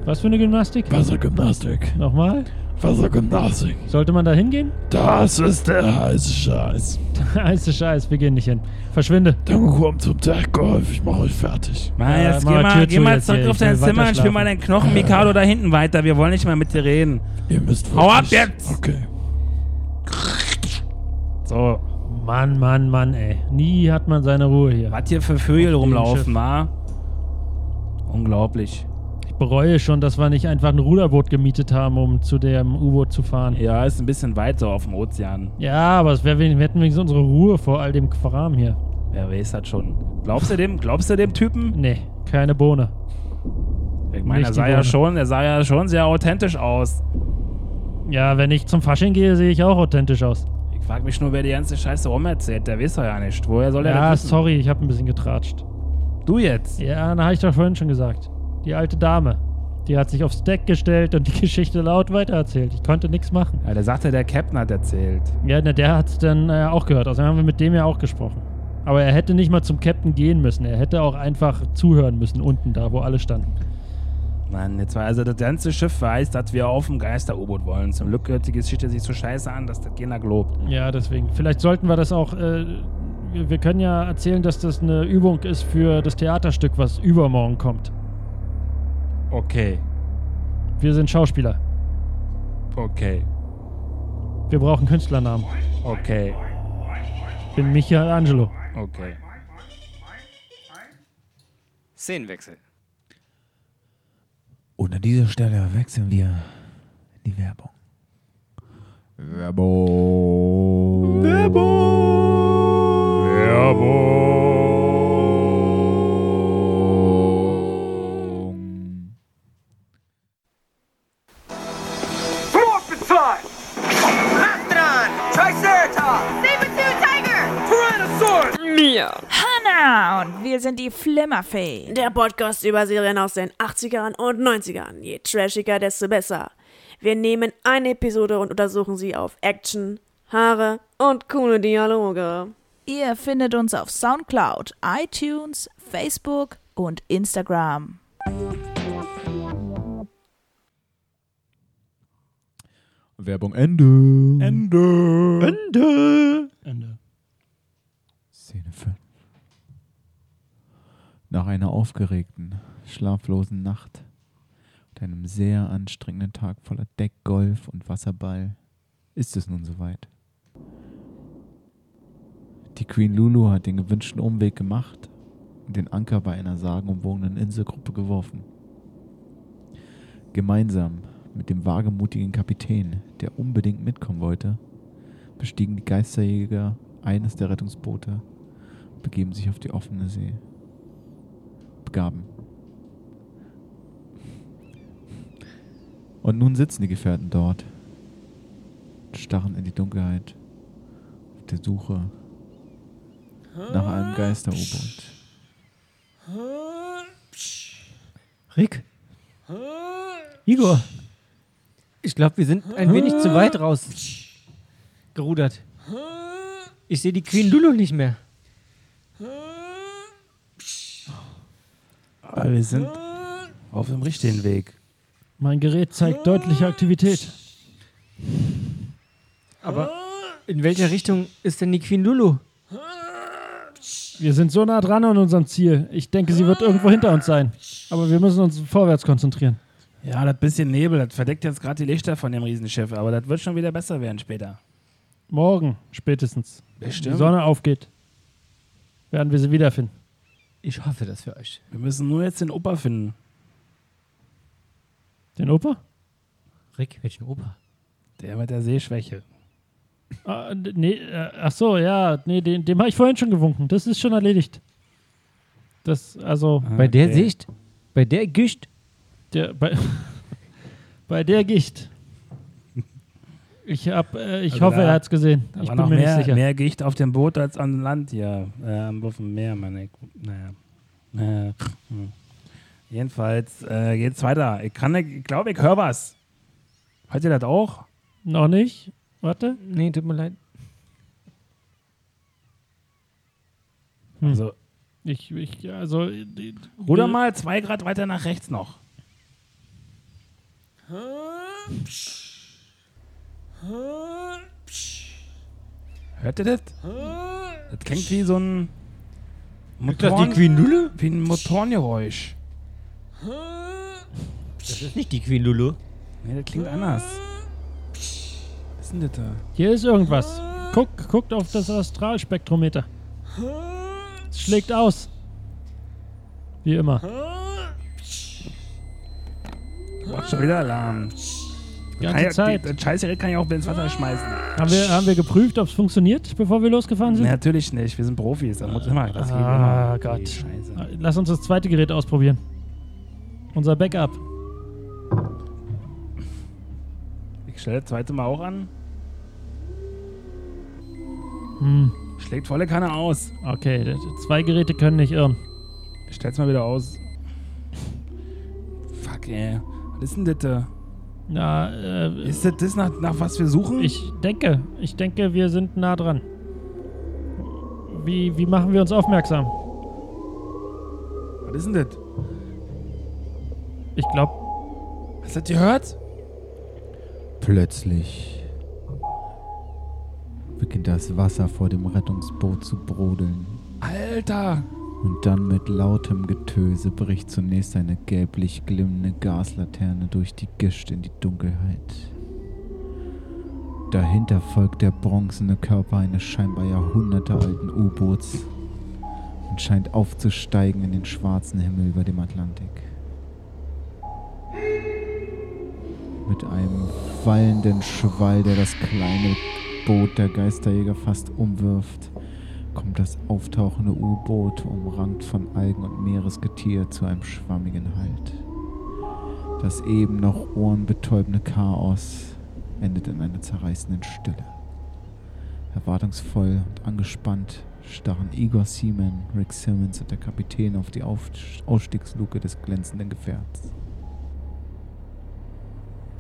Was 0.06 0.20
für 0.22 0.28
eine 0.28 0.38
Gymnastik? 0.38 0.92
Wassergymnastik. 0.92 1.96
Nochmal? 1.98 2.44
Wassergymnastik. 2.84 3.76
Sollte 3.88 4.12
man 4.12 4.26
da 4.26 4.34
hingehen? 4.34 4.72
Das 4.90 5.40
ist 5.40 5.68
der 5.68 6.00
heiße 6.00 6.34
Scheiß. 6.34 7.00
Heiße 7.36 7.72
Scheiß, 7.74 8.10
wir 8.12 8.18
gehen 8.18 8.34
nicht 8.34 8.46
hin. 8.46 8.60
Verschwinde. 8.92 9.36
Dann 9.46 9.68
komm 9.68 9.98
zum 10.00 10.20
Tech-Golf, 10.20 10.92
ich 10.92 11.04
mach 11.04 11.20
euch 11.20 11.32
fertig. 11.34 11.92
Mann, 11.98 12.10
Ja, 12.12 12.32
jetzt 12.34 12.46
geh 12.46 12.52
mal 12.54 12.64
mal, 12.64 12.88
geh 12.88 13.00
mal 13.00 13.14
jetzt 13.16 13.26
zurück 13.28 13.42
hier. 13.42 13.50
auf 13.52 13.58
dein 13.58 13.76
Zimmer 13.78 14.08
und 14.08 14.18
spiel 14.18 14.32
mal 14.32 14.46
deinen 14.46 14.60
Knochen 14.60 14.94
Mikado 14.96 15.32
da 15.34 15.42
hinten 15.42 15.72
weiter. 15.72 16.04
Wir 16.04 16.18
wollen 16.18 16.32
nicht 16.32 16.46
mehr 16.46 16.56
mit 16.56 16.74
dir 16.74 16.84
reden. 16.84 17.22
Ihr 17.50 17.62
müsst 17.62 17.88
Hau 17.96 18.10
ab 18.10 18.26
jetzt! 18.30 18.78
Okay. 18.78 18.96
So, 21.46 21.80
Mann, 22.26 22.58
Mann, 22.60 22.90
Mann, 22.90 23.14
ey. 23.14 23.38
Nie 23.52 23.92
hat 23.92 24.08
man 24.08 24.24
seine 24.24 24.46
Ruhe 24.46 24.72
hier. 24.74 24.92
was 24.92 25.08
hier 25.10 25.22
für 25.22 25.38
Vögel 25.38 25.74
rumlaufen, 25.74 26.34
wa? 26.34 26.68
Unglaublich. 28.12 28.86
Bereue 29.44 29.78
schon, 29.80 30.00
dass 30.00 30.18
wir 30.18 30.30
nicht 30.30 30.48
einfach 30.48 30.70
ein 30.70 30.80
Ruderboot 30.80 31.30
gemietet 31.30 31.74
haben, 31.74 31.98
um 31.98 32.22
zu 32.22 32.38
dem 32.40 32.76
U-Boot 32.76 33.12
zu 33.12 33.24
fahren. 33.24 33.56
Ja, 33.60 33.84
ist 33.84 34.00
ein 34.00 34.06
bisschen 34.06 34.38
weit 34.38 34.60
so 34.60 34.70
auf 34.70 34.86
dem 34.86 34.94
Ozean. 34.94 35.52
Ja, 35.58 36.00
aber 36.00 36.12
es 36.14 36.24
wär, 36.24 36.40
wir 36.40 36.48
hätten 36.58 36.80
wenigstens 36.80 37.02
unsere 37.02 37.20
Ruhe 37.20 37.58
vor 37.58 37.82
all 37.82 37.92
dem 37.92 38.10
Kram 38.10 38.54
hier. 38.54 38.78
Wer 39.12 39.30
weiß 39.30 39.52
das 39.52 39.68
schon. 39.68 39.96
Glaubst 40.24 40.50
du 40.50 40.56
dem, 40.56 40.80
glaubst 40.80 41.10
du 41.10 41.18
dem 41.18 41.34
Typen? 41.34 41.74
Nee, 41.76 41.98
keine 42.32 42.56
Bohne. 42.56 42.90
Ich 44.14 44.24
meine, 44.24 44.46
er 44.46 44.54
sah 44.54 44.68
ja 44.68 44.82
schon, 44.84 45.18
er 45.18 45.26
sah 45.26 45.44
ja 45.44 45.64
schon 45.64 45.88
sehr 45.90 46.06
authentisch 46.06 46.56
aus. 46.56 47.04
Ja, 48.10 48.38
wenn 48.38 48.52
ich 48.52 48.66
zum 48.66 48.82
Fasching 48.82 49.12
gehe, 49.14 49.36
sehe 49.36 49.50
ich 49.50 49.62
auch 49.64 49.78
authentisch 49.78 50.24
aus. 50.24 50.46
Ich 50.80 50.86
frag 50.86 51.04
mich 51.04 51.20
nur, 51.20 51.32
wer 51.34 51.44
die 51.44 51.50
ganze 51.50 51.76
Scheiße 51.76 52.08
rumerzählt. 52.08 52.66
Der 52.68 52.80
weiß 52.80 52.96
doch 52.96 53.04
ja 53.04 53.20
nicht. 53.20 53.48
Woher 53.48 53.72
soll 53.72 53.86
er 53.86 53.96
Ja, 53.96 54.02
das 54.12 54.20
wissen? 54.24 54.30
sorry, 54.30 54.56
ich 54.56 54.70
habe 54.70 54.82
ein 54.84 54.88
bisschen 54.88 55.06
getratscht. 55.06 55.66
Du 56.26 56.38
jetzt? 56.38 56.80
Ja, 56.80 57.14
na, 57.16 57.24
habe 57.26 57.34
ich 57.34 57.40
doch 57.40 57.54
vorhin 57.54 57.76
schon 57.76 57.90
gesagt. 57.90 58.30
Die 58.66 58.76
alte 58.76 58.98
Dame. 58.98 59.38
Die 59.88 59.98
hat 59.98 60.10
sich 60.10 60.24
aufs 60.24 60.44
Deck 60.44 60.66
gestellt 60.66 61.14
und 61.14 61.28
die 61.28 61.42
Geschichte 61.42 61.82
laut 61.82 62.12
weitererzählt. 62.12 62.74
Ich 62.74 62.84
konnte 62.84 63.10
nichts 63.10 63.32
machen. 63.32 63.60
Ja, 63.68 63.74
der 63.74 63.84
sagte, 63.84 64.12
der 64.12 64.24
Captain 64.24 64.58
hat 64.58 64.72
erzählt. 64.72 65.22
Ja, 65.46 65.62
na, 65.62 65.74
der 65.74 65.98
hat 65.98 66.08
es 66.08 66.18
dann 66.18 66.50
äh, 66.50 66.66
auch 66.70 66.86
gehört. 66.86 67.08
Außerdem 67.08 67.30
haben 67.30 67.38
wir 67.38 67.44
mit 67.44 67.60
dem 67.60 67.74
ja 67.74 67.84
auch 67.84 68.00
gesprochen. 68.00 68.42
Aber 68.86 69.02
er 69.04 69.14
hätte 69.14 69.34
nicht 69.34 69.52
mal 69.52 69.62
zum 69.62 69.80
Captain 69.80 70.14
gehen 70.14 70.42
müssen. 70.42 70.66
Er 70.66 70.78
hätte 70.78 71.02
auch 71.02 71.16
einfach 71.16 71.62
zuhören 71.74 72.18
müssen, 72.18 72.42
unten 72.42 72.74
da, 72.74 72.92
wo 72.92 73.00
alle 73.00 73.20
standen. 73.20 73.54
Mann, 74.52 74.78
jetzt 74.78 74.96
war 74.96 75.06
also 75.06 75.24
das 75.24 75.38
ganze 75.38 75.72
Schiff 75.72 76.02
weiß, 76.02 76.30
dass 76.30 76.54
wir 76.54 76.68
auf 76.68 76.86
dem 76.86 77.00
Geister-U-Boot 77.00 77.66
wollen. 77.66 77.92
Zum 77.92 78.10
Glück 78.10 78.30
hört 78.30 78.46
die 78.46 78.52
Geschichte 78.52 78.88
sich 78.88 79.02
so 79.02 79.12
scheiße 79.12 79.52
an, 79.52 79.68
dass 79.68 79.82
das 79.82 79.96
keiner 79.96 80.20
glaubt. 80.20 80.58
Ja, 80.70 80.92
deswegen. 80.92 81.28
Vielleicht 81.34 81.60
sollten 81.60 81.88
wir 81.88 81.96
das 81.96 82.12
auch. 82.12 82.34
Äh, 82.34 82.66
wir, 83.32 83.50
wir 83.50 83.58
können 83.58 83.80
ja 83.80 84.04
erzählen, 84.04 84.44
dass 84.44 84.60
das 84.60 84.82
eine 84.82 85.04
Übung 85.04 85.40
ist 85.40 85.64
für 85.64 86.02
das 86.02 86.16
Theaterstück, 86.16 86.74
was 86.76 87.00
übermorgen 87.00 87.58
kommt. 87.58 87.92
Okay, 89.34 89.80
Wir 90.80 90.94
sind 90.94 91.10
Schauspieler. 91.10 91.60
okay, 92.76 93.26
Wir 94.50 94.60
brauchen 94.60 94.86
Künstlernamen. 94.88 95.44
okay, 95.84 96.36
Ich 97.50 97.56
bin 97.56 97.72
Michelangelo. 97.74 98.52
okay. 98.76 99.16
Szenenwechsel. 101.98 102.58
Und 104.76 104.94
an 104.94 105.02
dieser 105.02 105.26
Stelle 105.28 105.68
wechseln 105.74 106.12
wir 106.12 106.26
in 107.16 107.24
die 107.32 107.38
Werbung. 107.38 107.70
Werbung. 109.18 111.24
Werbung. 113.38 114.33
Sind 130.64 130.80
die 130.80 130.90
Flimmerfee. 130.90 131.94
Der 131.94 132.10
Podcast 132.10 132.64
über 132.64 132.88
Serien 132.88 133.18
aus 133.18 133.34
den 133.34 133.52
80ern 133.52 134.16
und 134.16 134.40
90ern. 134.40 135.00
Je 135.00 135.20
trashiger, 135.20 135.78
desto 135.78 136.08
besser. 136.08 136.52
Wir 137.00 137.16
nehmen 137.16 137.52
eine 137.64 137.92
Episode 137.92 138.40
und 138.40 138.50
untersuchen 138.50 138.96
sie 138.98 139.14
auf 139.16 139.38
Action, 139.42 140.00
Haare 140.30 140.80
und 140.98 141.28
coole 141.28 141.60
Dialoge. 141.60 142.48
Ihr 142.86 143.16
findet 143.16 143.54
uns 143.54 143.74
auf 143.74 143.92
Soundcloud, 143.92 144.72
iTunes, 144.82 145.70
Facebook 145.78 146.58
und 146.76 147.04
Instagram. 147.10 148.00
Werbung 153.18 153.54
Ende. 153.54 153.84
Ende. 154.44 155.40
Ende. 155.46 156.50
Ende. 156.64 156.98
Szene 158.32 158.72
5. 158.72 159.03
Nach 161.34 161.48
einer 161.48 161.72
aufgeregten, 161.72 162.54
schlaflosen 162.86 163.64
Nacht 163.64 164.06
und 164.90 165.02
einem 165.02 165.26
sehr 165.26 165.68
anstrengenden 165.68 166.32
Tag 166.32 166.58
voller 166.62 166.86
Deckgolf 167.00 167.68
und 167.70 167.90
Wasserball 167.90 168.56
ist 169.16 169.36
es 169.36 169.50
nun 169.50 169.66
soweit. 169.66 170.08
Die 172.78 172.86
Queen 172.86 173.16
Lulu 173.16 173.50
hat 173.50 173.66
den 173.66 173.78
gewünschten 173.78 174.22
Umweg 174.22 174.56
gemacht 174.56 175.10
und 175.66 175.76
den 175.76 175.92
Anker 175.92 176.22
bei 176.22 176.34
einer 176.34 176.56
sagenumwogenen 176.56 177.38
Inselgruppe 177.38 177.94
geworfen. 177.94 178.44
Gemeinsam 180.34 181.00
mit 181.34 181.50
dem 181.50 181.66
wagemutigen 181.66 182.32
Kapitän, 182.32 183.02
der 183.22 183.40
unbedingt 183.40 183.84
mitkommen 183.84 184.20
wollte, 184.20 184.60
bestiegen 185.40 185.78
die 185.78 185.86
Geisterjäger 185.86 186.78
eines 187.02 187.36
der 187.36 187.50
Rettungsboote 187.50 188.22
und 188.94 189.02
begeben 189.02 189.34
sich 189.34 189.50
auf 189.50 189.58
die 189.58 189.72
offene 189.72 190.08
See. 190.08 190.34
Begaben. 191.94 192.24
Und 196.24 196.40
nun 196.40 196.56
sitzen 196.56 196.82
die 196.82 196.88
Gefährten 196.88 197.30
dort 197.30 197.64
starren 199.14 199.56
in 199.56 199.64
die 199.64 199.72
Dunkelheit 199.72 200.34
auf 201.38 201.46
der 201.46 201.60
Suche 201.64 202.02
nach 203.56 203.86
einem 203.86 204.16
Geister-U-Boot. 204.16 205.04
Rick? 208.58 208.84
Igor? 210.46 210.82
Ich 212.02 212.16
glaube, 212.16 212.38
wir 212.38 212.46
sind 212.48 212.74
ein 212.74 212.92
wenig 212.92 213.14
zu 213.20 213.36
weit 213.36 213.60
raus 213.60 213.88
gerudert. 215.14 215.62
Ich 216.88 217.04
sehe 217.04 217.14
die 217.14 217.22
Queen 217.22 217.52
Lulu 217.52 217.72
nicht 217.72 217.94
mehr. 217.94 218.18
Aber 222.36 222.52
wir 222.52 222.64
sind 222.64 222.88
auf 223.72 223.88
dem 223.88 224.02
richtigen 224.02 224.44
Weg. 224.44 224.74
Mein 225.38 225.60
Gerät 225.60 225.94
zeigt 225.94 226.26
deutliche 226.26 226.66
Aktivität. 226.66 227.32
Aber 229.62 229.92
in 230.48 230.64
welcher 230.64 230.90
Richtung 230.90 231.28
ist 231.44 231.62
denn 231.62 231.72
die 231.72 231.80
Queen 231.80 232.04
Lulu? 232.04 232.38
Wir 234.18 234.34
sind 234.34 234.52
so 234.52 234.66
nah 234.66 234.82
dran 234.82 235.04
an 235.06 235.18
unserem 235.18 235.46
Ziel. 235.46 235.88
Ich 235.92 236.10
denke, 236.10 236.34
sie 236.34 236.46
wird 236.46 236.62
irgendwo 236.62 236.90
hinter 236.90 237.12
uns 237.12 237.26
sein. 237.26 237.52
Aber 237.92 238.10
wir 238.10 238.20
müssen 238.20 238.42
uns 238.42 238.60
vorwärts 238.60 239.04
konzentrieren. 239.04 239.60
Ja, 240.04 240.26
das 240.26 240.38
bisschen 240.40 240.72
Nebel, 240.72 241.00
das 241.06 241.16
verdeckt 241.16 241.44
jetzt 241.44 241.62
gerade 241.62 241.86
die 241.86 241.92
Lichter 241.92 242.16
von 242.16 242.32
dem 242.32 242.44
Riesenschiff, 242.44 242.92
aber 242.94 243.12
das 243.12 243.28
wird 243.28 243.40
schon 243.42 243.56
wieder 243.56 243.72
besser 243.72 244.02
werden 244.02 244.20
später. 244.20 244.60
Morgen 245.30 245.78
spätestens, 245.92 246.64
wenn 246.80 246.90
die 246.90 246.94
Bestimmt. 246.94 247.18
Sonne 247.18 247.44
aufgeht, 247.44 247.88
werden 249.12 249.32
wir 249.32 249.40
sie 249.40 249.52
wiederfinden. 249.52 250.03
Ich 250.66 250.84
hoffe 250.86 251.06
das 251.06 251.22
für 251.24 251.36
euch. 251.36 251.62
Wir 251.72 251.80
müssen 251.80 252.08
nur 252.08 252.24
jetzt 252.24 252.40
den 252.40 252.50
Opa 252.50 252.76
finden. 252.78 253.14
Den 255.38 255.50
Opa? 255.50 255.78
Rick, 256.80 257.00
welchen 257.02 257.26
Opa? 257.26 257.56
Der 258.22 258.38
mit 258.38 258.50
der 258.50 258.62
Sehschwäche. 258.62 259.24
Ah, 260.24 260.54
nee, 260.56 260.94
äh, 260.94 261.32
ach 261.38 261.52
so, 261.52 261.78
ja, 261.78 262.22
nee, 262.26 262.40
den, 262.40 262.64
dem 262.64 262.80
habe 262.80 262.88
ich 262.88 262.96
vorhin 262.96 263.18
schon 263.18 263.30
gewunken. 263.30 263.68
Das 263.68 263.88
ist 263.88 264.00
schon 264.00 264.14
erledigt. 264.14 264.62
Das, 265.84 266.18
also, 266.18 266.64
Bei 266.78 266.88
der 266.88 267.08
Okay. 267.08 267.14
Sicht? 267.14 267.48
Bei 267.94 268.06
der 268.06 268.26
Gischt? 268.28 268.70
der, 269.34 269.54
bei, 269.54 269.76
bei 271.10 271.24
der 271.26 271.44
Gicht. 271.44 271.90
Ich 273.66 273.88
hab, 273.90 274.14
äh, 274.16 274.42
ich 274.42 274.54
Also 274.54 274.66
hoffe, 274.66 274.82
er 274.82 274.92
hat's 274.94 275.10
gesehen. 275.10 275.48
Da 275.54 275.62
Ich 275.62 275.70
war 275.70 275.76
bin 275.76 275.84
noch 275.86 275.90
mir 275.90 275.96
mehr, 275.98 276.18
nicht 276.18 276.26
sicher. 276.26 276.36
mehr 276.36 276.54
Gicht 276.54 276.84
auf 276.84 276.96
dem 276.96 277.12
Boot 277.14 277.38
als 277.38 277.58
an 277.58 277.82
Land 277.82 278.12
hier. 278.12 278.50
Äh, 278.66 278.78
am 278.80 279.04
auf 279.04 279.18
dem 279.18 279.34
Meer, 279.34 279.56
meine 279.56 279.86
ich. 279.86 279.90
Naja. 280.22 280.54
Hm. 281.90 282.12
Jedenfalls 282.90 283.64
äh, 283.64 283.98
geht's 283.98 284.22
weiter. 284.24 284.64
Ich 284.64 284.74
kann, 284.74 284.94
ich 284.96 285.24
glaube, 285.24 285.52
ich 285.52 285.58
höre 285.58 285.78
was. 285.78 286.16
Hört 287.10 287.24
ihr 287.24 287.30
das 287.30 287.44
auch? 287.44 287.86
Noch 288.24 288.48
nicht? 288.48 288.92
Warte. 289.22 289.56
Nee, 289.66 289.92
tut 289.92 290.04
mir 290.06 290.14
leid. 290.16 290.34
Hm. 294.20 294.30
Also, 294.30 294.54
Ich, 295.06 295.32
ich, 295.32 295.72
also, 295.72 296.10
die- 296.10 296.56
ruder 296.88 297.08
mal 297.08 297.34
zwei 297.36 297.62
Grad 297.62 297.86
weiter 297.86 298.06
nach 298.06 298.26
rechts 298.26 298.50
noch. 298.50 298.80
Hört 306.22 306.40
ihr 306.40 306.46
das? 306.46 306.62
Das 307.72 307.80
klingt 307.80 308.10
wie 308.12 308.24
so 308.24 308.38
ein 308.38 308.70
Motoren, 309.80 310.32
Queen 310.32 310.58
Lulu? 310.58 310.90
wie 310.98 311.08
ein 311.08 311.22
Motorengeräusch. 311.22 312.36
Das 314.60 314.82
ist 314.82 314.96
nicht 314.96 315.12
die 315.12 315.20
Queen 315.20 315.44
Lulu. 315.44 315.74
Nee, 316.24 316.36
das 316.36 316.46
klingt 316.46 316.68
anders. 316.68 317.04
Was 317.92 318.86
ist 318.86 318.94
denn 318.94 319.02
das 319.02 319.12
da? 319.12 319.32
Hier 319.54 319.72
ist 319.72 319.84
irgendwas. 319.84 320.42
Guck, 320.74 320.90
guckt 321.10 321.34
auf 321.34 321.52
das 321.52 321.70
Astralspektrometer. 321.70 322.86
Es 324.30 324.42
schlägt 324.42 324.72
aus. 324.72 325.10
Wie 326.64 326.76
immer. 326.76 327.00
Boah, 330.08 330.24
schon 330.28 330.42
wieder 330.42 330.60
Alarm. 330.60 331.10
Die 332.04 332.08
ganze 332.08 332.24
ja, 332.26 332.30
Zeit. 332.32 332.66
Die, 332.66 332.74
das 332.74 332.82
Scheißgerät 332.82 333.18
kann 333.18 333.30
ich 333.30 333.38
auch 333.38 333.50
ins 333.50 333.66
Wasser 333.66 333.88
schmeißen. 333.88 334.28
Haben 334.58 334.72
wir, 334.72 334.90
haben 334.90 335.06
wir 335.08 335.16
geprüft, 335.16 335.58
ob 335.58 335.68
es 335.68 335.74
funktioniert, 335.74 336.36
bevor 336.36 336.62
wir 336.62 336.70
losgefahren 336.70 337.16
sind? 337.16 337.24
Nee, 337.24 337.32
natürlich 337.32 337.72
nicht. 337.72 337.98
Wir 337.98 338.04
sind 338.04 338.18
Profis. 338.18 338.58
Das 338.58 338.70
muss 338.70 338.86
immer. 338.88 339.10
Das 339.10 339.28
geht 339.30 339.38
Ah, 339.38 339.96
immer. 339.96 340.00
Gott. 340.00 340.20
Die 340.20 340.26
Scheiße. 340.26 340.74
Lass 341.00 341.16
uns 341.16 341.30
das 341.30 341.42
zweite 341.42 341.70
Gerät 341.70 341.94
ausprobieren. 341.94 342.38
Unser 343.56 343.78
Backup. 343.78 344.12
Ich 347.48 347.62
stelle 347.62 347.80
das 347.80 347.86
zweite 347.90 348.12
Mal 348.12 348.26
auch 348.26 348.42
an. 348.42 348.68
Hm. 351.60 351.92
Schlägt 352.18 352.48
volle 352.48 352.68
Kanne 352.68 352.92
aus. 352.92 353.32
Okay, 353.46 353.96
zwei 354.28 354.42
Geräte 354.42 354.74
können 354.74 354.98
nicht 354.98 355.14
irren. 355.14 355.38
Ich 356.10 356.16
stell's 356.16 356.38
mal 356.38 356.50
wieder 356.50 356.66
aus. 356.66 356.98
Fuck, 359.04 359.30
ey. 359.30 359.62
Was 359.94 360.04
ist 360.04 360.18
denn 360.18 360.26
das 360.26 360.38
da? 360.40 360.68
Na, 361.30 361.70
äh, 361.74 362.28
Ist 362.30 362.44
das 362.46 362.54
das, 362.58 362.76
nach, 362.76 362.92
nach 363.00 363.20
was 363.20 363.40
wir 363.40 363.48
suchen? 363.48 363.82
ich 363.82 364.12
denke, 364.24 364.60
ich 364.80 364.96
denke, 364.96 365.34
wir 365.34 365.50
sind 365.50 365.78
nah 365.78 365.96
dran. 365.96 366.22
Wie, 368.06 368.38
wie 368.38 368.46
machen 368.46 368.74
wir 368.74 368.82
uns 368.82 368.92
aufmerksam? 368.92 369.46
Was 371.46 371.56
ist 371.58 371.66
denn 371.68 371.74
das? 371.74 371.98
Ich 373.96 374.06
glaube, 374.10 374.34
Hast 375.24 375.36
du 375.36 375.40
das 375.40 375.50
gehört? 375.50 375.98
Plötzlich 377.40 378.44
beginnt 380.60 380.88
das 380.88 381.16
Wasser 381.16 381.48
vor 381.48 381.70
dem 381.70 381.86
Rettungsboot 381.86 382.64
zu 382.66 382.76
brodeln. 382.76 383.46
Alter! 383.80 384.64
Und 385.04 385.26
dann 385.26 385.50
mit 385.50 385.68
lautem 385.68 386.28
Getöse 386.28 386.90
bricht 386.90 387.30
zunächst 387.30 387.76
eine 387.76 387.98
gelblich 388.06 388.66
glimmende 388.66 389.12
Gaslaterne 389.12 390.08
durch 390.08 390.34
die 390.34 390.48
Gischt 390.58 390.92
in 390.92 391.02
die 391.02 391.12
Dunkelheit. 391.20 392.10
Dahinter 393.92 394.40
folgt 394.40 394.82
der 394.82 394.92
bronzene 394.92 395.58
Körper 395.58 395.98
eines 395.98 396.24
scheinbar 396.24 396.64
jahrhundertealten 396.64 397.70
U-Boots 397.70 398.46
und 399.50 399.62
scheint 399.62 399.94
aufzusteigen 399.94 400.86
in 400.86 400.94
den 400.94 401.06
schwarzen 401.06 401.60
Himmel 401.60 401.90
über 401.90 402.06
dem 402.06 402.20
Atlantik. 402.20 402.72
Mit 406.30 406.46
einem 406.46 406.88
wallenden 407.26 407.82
Schwall, 407.82 408.42
der 408.42 408.56
das 408.56 408.74
kleine 408.78 409.36
Boot 409.86 410.18
der 410.18 410.30
Geisterjäger 410.30 410.96
fast 410.96 411.30
umwirft, 411.38 412.10
kommt 412.74 413.00
das 413.00 413.18
auftauchende 413.28 413.92
U-Boot, 413.92 414.66
umrankt 414.66 415.24
von 415.24 415.48
Algen 415.56 415.84
und 415.84 416.04
Meeresgetier, 416.04 416.90
zu 416.90 417.06
einem 417.06 417.24
schwammigen 417.24 417.96
Halt. 417.96 418.34
Das 419.62 419.82
eben 419.82 420.18
noch 420.18 420.56
ohrenbetäubende 420.56 421.40
Chaos 421.40 422.36
endet 422.82 423.08
in 423.08 423.22
einer 423.22 423.42
zerreißenden 423.42 424.04
Stille. 424.04 424.46
Erwartungsvoll 425.76 426.62
und 426.68 426.86
angespannt 426.86 427.64
starren 427.82 428.30
Igor 428.32 428.66
Seaman, 428.66 429.24
Rick 429.36 429.52
Simmons 429.54 430.00
und 430.02 430.12
der 430.12 430.18
Kapitän 430.18 430.76
auf 430.76 430.92
die 430.92 431.04
Ausstiegsluke 431.04 432.40
des 432.40 432.62
glänzenden 432.62 433.10
Gefährts. 433.10 433.74